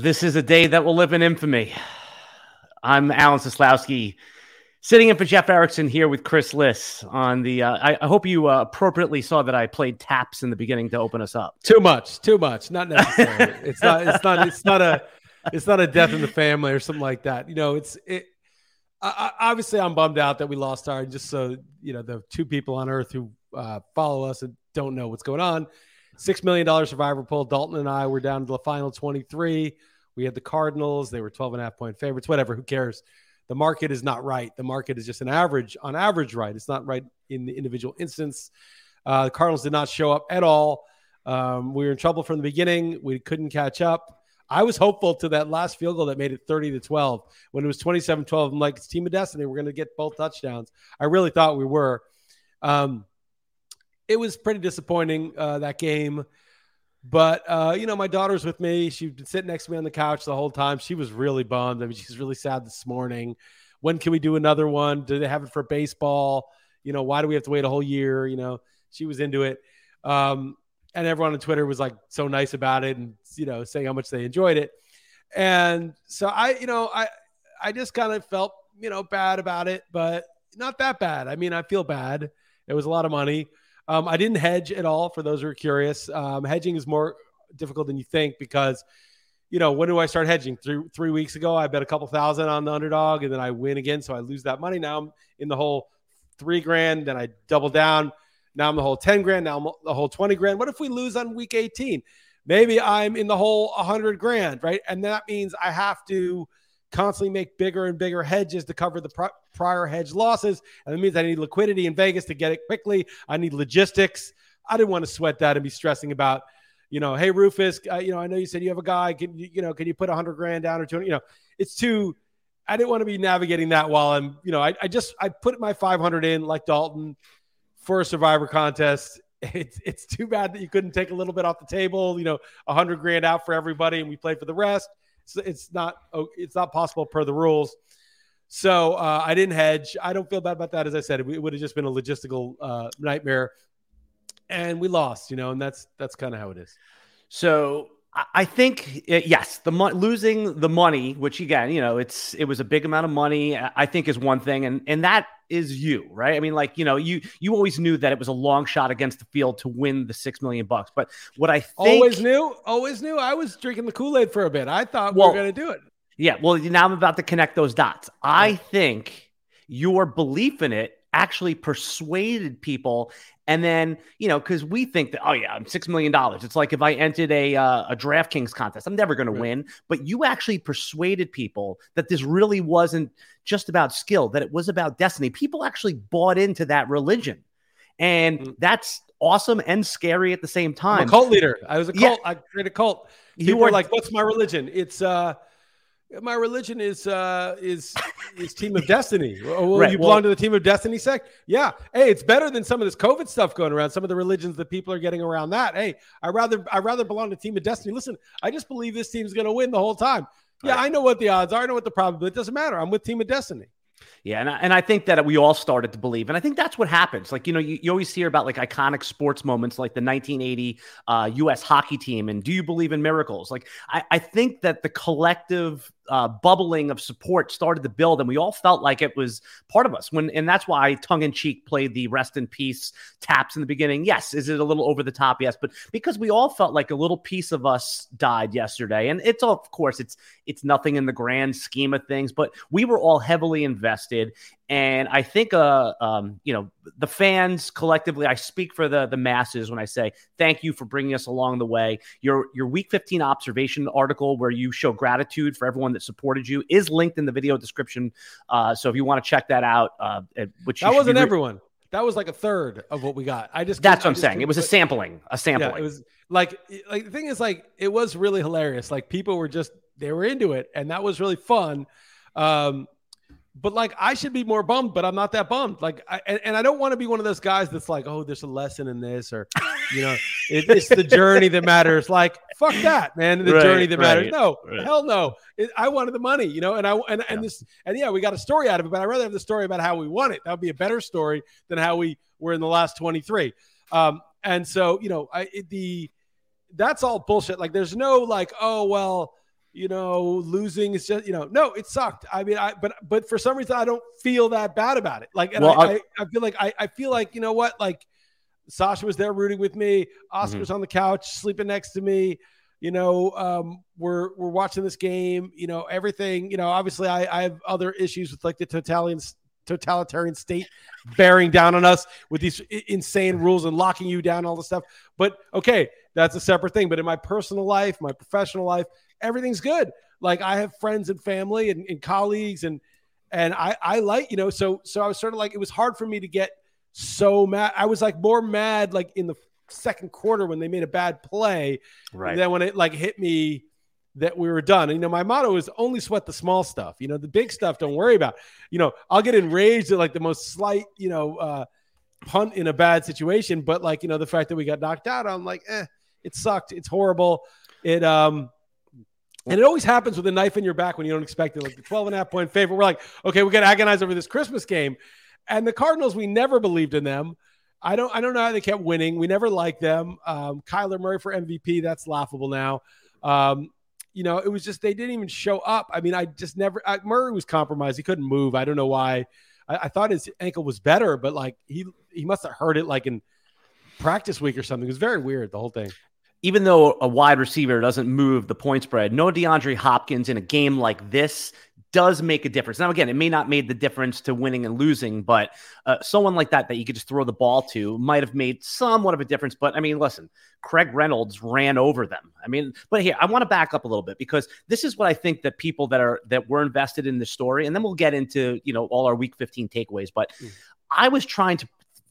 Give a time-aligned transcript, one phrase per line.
[0.00, 1.72] This is a day that will live in infamy.
[2.82, 4.16] I'm Alan Seslowsky,
[4.80, 7.62] sitting in for Jeff Erickson here with Chris Liss on the.
[7.62, 10.88] Uh, I, I, hope you uh, appropriately saw that I played taps in the beginning
[10.90, 11.56] to open us up.
[11.62, 12.70] Too much, too much.
[12.70, 13.54] Not necessary.
[13.62, 14.06] it's not.
[14.06, 14.48] It's not.
[14.48, 15.02] It's not a.
[15.52, 17.48] It's not a death in the family or something like that.
[17.48, 18.26] You know, it's it.
[19.02, 21.04] I, obviously, I'm bummed out that we lost our.
[21.04, 24.94] Just so you know, the two people on Earth who uh, follow us and don't
[24.94, 25.66] know what's going on
[26.20, 27.46] Six million dollar survivor pool.
[27.46, 29.74] Dalton and I were down to the final 23.
[30.20, 31.10] We had the Cardinals.
[31.10, 32.28] They were 12 and a half point favorites.
[32.28, 32.54] Whatever.
[32.54, 33.02] Who cares?
[33.48, 34.54] The market is not right.
[34.54, 36.54] The market is just an average, on average, right.
[36.54, 38.50] It's not right in the individual instance.
[39.06, 40.84] Uh, the Cardinals did not show up at all.
[41.24, 43.00] Um, we were in trouble from the beginning.
[43.02, 44.22] We couldn't catch up.
[44.50, 47.22] I was hopeful to that last field goal that made it 30 to 12.
[47.52, 49.46] When it was 27 12, I'm like, it's team of destiny.
[49.46, 50.70] We're going to get both touchdowns.
[51.00, 52.02] I really thought we were.
[52.60, 53.06] Um,
[54.06, 56.26] it was pretty disappointing uh, that game.
[57.02, 58.90] But uh, you know, my daughter's with me.
[58.90, 60.78] She's been sitting next to me on the couch the whole time.
[60.78, 61.82] She was really bummed.
[61.82, 63.36] I mean, she's really sad this morning.
[63.80, 65.04] When can we do another one?
[65.04, 66.50] Do they have it for baseball?
[66.84, 68.26] You know, why do we have to wait a whole year?
[68.26, 68.60] You know,
[68.90, 69.60] she was into it.
[70.04, 70.56] Um,
[70.94, 73.92] and everyone on Twitter was like so nice about it and you know saying how
[73.92, 74.70] much they enjoyed it.
[75.34, 77.08] And so I, you know, I
[77.62, 80.24] I just kind of felt you know bad about it, but
[80.56, 81.28] not that bad.
[81.28, 82.30] I mean, I feel bad.
[82.66, 83.48] It was a lot of money.
[83.90, 86.08] Um, I didn't hedge at all for those who are curious.
[86.08, 87.16] Um, hedging is more
[87.56, 88.84] difficult than you think because,
[89.50, 90.56] you know, when do I start hedging?
[90.56, 93.50] Three, three weeks ago, I bet a couple thousand on the underdog and then I
[93.50, 94.00] win again.
[94.00, 94.78] So I lose that money.
[94.78, 95.88] Now I'm in the hole
[96.38, 98.12] three grand, then I double down.
[98.54, 99.44] Now I'm the hole 10 grand.
[99.44, 100.60] Now I'm the hole 20 grand.
[100.60, 102.00] What if we lose on week 18?
[102.46, 104.82] Maybe I'm in the hole 100 grand, right?
[104.86, 106.46] And that means I have to
[106.90, 110.60] constantly make bigger and bigger hedges to cover the prior hedge losses.
[110.86, 113.06] And that means I need liquidity in Vegas to get it quickly.
[113.28, 114.32] I need logistics.
[114.68, 116.42] I didn't want to sweat that and be stressing about,
[116.90, 119.12] you know, hey Rufus, uh, you know, I know you said you have a guy.
[119.12, 121.00] Can you, you know, can you put a hundred grand down or two?
[121.00, 121.20] You know,
[121.58, 122.16] it's too.
[122.68, 125.28] I didn't want to be navigating that while I'm, you know, I, I just I
[125.28, 127.16] put my 500 in like Dalton
[127.82, 129.20] for a Survivor contest.
[129.42, 132.18] It's it's too bad that you couldn't take a little bit off the table.
[132.18, 134.86] You know, a hundred grand out for everybody, and we played for the rest.
[135.24, 137.76] So it's not oh, it's not possible per the rules.
[138.48, 139.96] So uh, I didn't hedge.
[140.02, 140.86] I don't feel bad about that.
[140.86, 143.52] As I said, it would have just been a logistical uh, nightmare,
[144.48, 145.30] and we lost.
[145.30, 146.76] You know, and that's that's kind of how it is.
[147.28, 152.34] So I think uh, yes, the mo- losing the money, which again, you know, it's
[152.34, 153.56] it was a big amount of money.
[153.56, 156.34] Uh, I think is one thing, and and that is you, right?
[156.34, 158.90] I mean, like you know, you you always knew that it was a long shot
[158.90, 160.90] against the field to win the six million bucks.
[160.94, 164.44] But what I think, always knew, always knew, I was drinking the Kool Aid for
[164.44, 164.66] a bit.
[164.66, 165.80] I thought well, we were going to do it.
[166.16, 168.10] Yeah, well, now I'm about to connect those dots.
[168.22, 169.30] I think
[169.68, 173.12] your belief in it actually persuaded people
[173.50, 176.44] and then, you know, because we think that, oh yeah, I'm six million dollars.
[176.44, 179.34] It's like if I entered a uh, a DraftKings contest, I'm never going right.
[179.34, 179.64] to win.
[179.88, 183.10] But you actually persuaded people that this really wasn't
[183.44, 185.30] just about skill; that it was about destiny.
[185.30, 187.42] People actually bought into that religion,
[187.98, 188.50] and mm-hmm.
[188.60, 191.08] that's awesome and scary at the same time.
[191.08, 191.58] Cult leader.
[191.68, 192.20] I was a cult.
[192.22, 192.30] Yeah.
[192.30, 193.08] I created a cult.
[193.36, 195.34] People you were like, "What's my religion?" It's uh
[196.20, 197.94] my religion is uh is
[198.36, 199.40] is team of destiny.
[199.50, 199.92] Well, right.
[199.92, 201.28] you belong well, to the team of destiny sect?
[201.46, 201.72] Yeah.
[201.92, 203.90] Hey, it's better than some of this COVID stuff going around.
[203.90, 205.74] Some of the religions that people are getting around that.
[205.74, 207.94] Hey, I rather I rather belong to team of destiny.
[207.94, 210.26] Listen, I just believe this team's going to win the whole time.
[210.62, 210.86] Yeah, right.
[210.86, 211.62] I know what the odds are.
[211.62, 212.26] I know what the problem.
[212.26, 212.78] It doesn't matter.
[212.78, 213.66] I'm with team of destiny.
[214.22, 216.56] Yeah, and I, and I think that we all started to believe, and I think
[216.56, 217.32] that's what happens.
[217.32, 220.78] Like you know, you, you always hear about like iconic sports moments, like the 1980
[221.08, 221.62] uh, U.S.
[221.62, 223.50] hockey team, and do you believe in miracles?
[223.50, 228.28] Like I, I think that the collective uh, bubbling of support started to build, and
[228.28, 230.10] we all felt like it was part of us.
[230.10, 233.66] When and that's why tongue in cheek played the rest in peace taps in the
[233.66, 234.04] beginning.
[234.04, 235.40] Yes, is it a little over the top?
[235.40, 239.20] Yes, but because we all felt like a little piece of us died yesterday, and
[239.24, 240.16] it's of course, it's
[240.46, 244.32] it's nothing in the grand scheme of things, but we were all heavily invested,
[244.70, 249.16] and I think, uh, um, you know, the fans collectively, I speak for the the
[249.16, 251.98] masses when I say thank you for bringing us along the way.
[252.20, 256.62] Your your Week 15 observation article, where you show gratitude for everyone that supported you,
[256.70, 258.12] is linked in the video description.
[258.48, 260.20] Uh, so if you want to check that out, uh,
[260.62, 261.60] which that wasn't re- everyone.
[261.90, 263.50] That was like a third of what we got.
[263.52, 264.40] I just that's what I'm saying.
[264.40, 265.72] It was a sampling, a sampling.
[265.72, 266.56] Yeah, it was like
[266.88, 268.92] like the thing is like it was really hilarious.
[268.92, 271.88] Like people were just they were into it, and that was really fun.
[272.36, 272.86] Um,
[273.54, 275.82] but like I should be more bummed, but I'm not that bummed.
[275.82, 278.06] Like, I, and, and I don't want to be one of those guys that's like,
[278.06, 279.48] oh, there's a lesson in this, or
[279.92, 280.12] you know,
[280.50, 282.08] it, it's the journey that matters.
[282.08, 283.44] Like, fuck that, man.
[283.44, 284.32] The right, journey that right, matters.
[284.32, 284.84] No, right.
[284.84, 285.34] hell no.
[285.56, 288.20] It, I wanted the money, you know, and I and, and this and yeah, we
[288.20, 290.06] got a story out of it, but I'd rather have the story about how we
[290.06, 290.40] won it.
[290.44, 293.52] That would be a better story than how we were in the last 23.
[293.90, 296.10] Um, and so you know, I it, the
[296.76, 297.58] that's all bullshit.
[297.58, 299.34] Like, there's no like, oh well
[299.72, 302.26] you know, losing is just, you know, no, it sucked.
[302.32, 305.28] I mean, I, but, but for some reason, I don't feel that bad about it.
[305.34, 307.78] Like, and well, I, I, I, feel like, I, I feel like, you know what,
[307.78, 308.04] like
[308.68, 310.06] Sasha was there rooting with me.
[310.32, 310.74] Oscar's mm-hmm.
[310.74, 312.38] on the couch, sleeping next to me.
[312.80, 317.38] You know, um, we're, we're watching this game, you know, everything, you know, obviously I,
[317.38, 319.20] I have other issues with like the totalitarian,
[319.66, 320.68] totalitarian state
[321.16, 324.84] bearing down on us with these insane rules and locking you down, all this stuff.
[325.16, 326.88] But okay, that's a separate thing.
[326.88, 328.86] But in my personal life, my professional life,
[329.20, 329.90] everything's good.
[330.20, 332.80] Like I have friends and family and, and colleagues and
[333.32, 335.70] and I I like you know so so I was sort of like it was
[335.70, 336.50] hard for me to get
[336.92, 337.72] so mad.
[337.76, 339.34] I was like more mad like in the
[339.68, 341.80] second quarter when they made a bad play,
[342.12, 342.36] right?
[342.36, 343.64] Then when it like hit me
[344.16, 344.90] that we were done.
[344.90, 346.96] And you know, my motto is only sweat the small stuff.
[346.98, 348.34] You know, the big stuff don't worry about.
[348.70, 351.64] You know, I'll get enraged at like the most slight, you know, uh
[352.26, 355.06] punt in a bad situation, but like, you know, the fact that we got knocked
[355.06, 355.86] out, I'm like, eh,
[356.24, 356.72] it sucked.
[356.72, 357.42] It's horrible.
[357.82, 358.50] It um
[359.46, 361.62] and it always happens with a knife in your back when you don't expect it.
[361.62, 362.76] Like the 12 and a half point favorite.
[362.76, 364.96] We're like, okay, we got to agonize over this Christmas game.
[365.48, 367.36] And the Cardinals, we never believed in them.
[367.82, 369.16] I don't I don't know how they kept winning.
[369.16, 370.18] We never liked them.
[370.26, 372.82] Um, Kyler Murray for MVP, that's laughable now.
[373.22, 373.70] Um,
[374.12, 375.88] you know, it was just they didn't even show up.
[375.90, 377.96] I mean, I just never I, Murray was compromised.
[377.96, 378.54] He couldn't move.
[378.54, 379.24] I don't know why.
[379.66, 382.84] I, I, thought his ankle was better, but like he he must have hurt it
[382.84, 383.22] like in
[383.98, 384.86] practice week or something.
[384.86, 385.90] It was very weird, the whole thing
[386.42, 390.40] even though a wide receiver doesn't move the point spread, no DeAndre Hopkins in a
[390.40, 391.52] game like this
[391.92, 392.78] does make a difference.
[392.78, 395.50] Now, again, it may not made the difference to winning and losing, but
[395.86, 398.62] uh, someone like that that you could just throw the ball to might have made
[398.62, 399.54] somewhat of a difference.
[399.54, 400.30] But I mean, listen,
[400.62, 402.32] Craig Reynolds ran over them.
[402.44, 404.96] I mean, but here I want to back up a little bit because this is
[404.96, 407.82] what I think that people that are that were invested in the story, and then
[407.82, 410.10] we'll get into you know all our Week 15 takeaways.
[410.14, 410.50] But mm.
[410.90, 411.68] I was trying to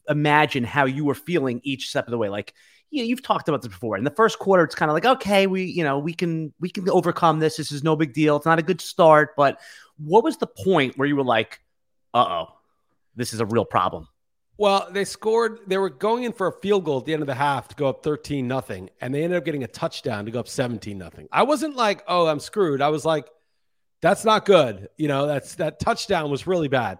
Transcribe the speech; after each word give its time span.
imagine 0.08 0.64
how 0.64 0.84
you 0.84 1.04
were 1.04 1.14
feeling 1.14 1.60
each 1.62 1.88
step 1.88 2.06
of 2.06 2.10
the 2.10 2.18
way, 2.18 2.28
like 2.28 2.52
you 2.90 3.02
know, 3.02 3.06
you've 3.06 3.22
talked 3.22 3.48
about 3.48 3.62
this 3.62 3.68
before. 3.68 3.96
In 3.96 4.04
the 4.04 4.10
first 4.10 4.38
quarter, 4.38 4.64
it's 4.64 4.74
kind 4.74 4.90
of 4.90 4.94
like, 4.94 5.04
okay, 5.04 5.46
we, 5.46 5.64
you 5.64 5.84
know, 5.84 5.98
we 5.98 6.12
can 6.12 6.52
we 6.60 6.68
can 6.68 6.88
overcome 6.90 7.38
this. 7.38 7.56
This 7.56 7.72
is 7.72 7.84
no 7.84 7.96
big 7.96 8.12
deal. 8.12 8.36
It's 8.36 8.46
not 8.46 8.58
a 8.58 8.62
good 8.62 8.80
start. 8.80 9.36
But 9.36 9.60
what 9.98 10.24
was 10.24 10.36
the 10.36 10.46
point 10.46 10.98
where 10.98 11.06
you 11.06 11.16
were 11.16 11.24
like, 11.24 11.60
uh 12.14 12.24
oh, 12.28 12.48
this 13.14 13.32
is 13.32 13.40
a 13.40 13.46
real 13.46 13.64
problem? 13.64 14.08
Well, 14.58 14.88
they 14.90 15.06
scored. 15.06 15.60
They 15.68 15.78
were 15.78 15.88
going 15.88 16.24
in 16.24 16.32
for 16.32 16.48
a 16.48 16.52
field 16.60 16.84
goal 16.84 16.98
at 16.98 17.06
the 17.06 17.14
end 17.14 17.22
of 17.22 17.26
the 17.26 17.34
half 17.34 17.68
to 17.68 17.76
go 17.76 17.88
up 17.88 18.02
13 18.02 18.46
nothing, 18.46 18.90
and 19.00 19.14
they 19.14 19.22
ended 19.24 19.38
up 19.38 19.44
getting 19.44 19.64
a 19.64 19.68
touchdown 19.68 20.26
to 20.26 20.30
go 20.30 20.40
up 20.40 20.48
17 20.48 20.98
nothing. 20.98 21.28
I 21.32 21.44
wasn't 21.44 21.76
like, 21.76 22.02
oh, 22.06 22.26
I'm 22.26 22.40
screwed. 22.40 22.82
I 22.82 22.88
was 22.88 23.04
like, 23.04 23.26
that's 24.02 24.24
not 24.24 24.44
good. 24.44 24.88
You 24.98 25.08
know, 25.08 25.26
that's 25.26 25.54
that 25.54 25.80
touchdown 25.80 26.30
was 26.30 26.46
really 26.46 26.68
bad. 26.68 26.98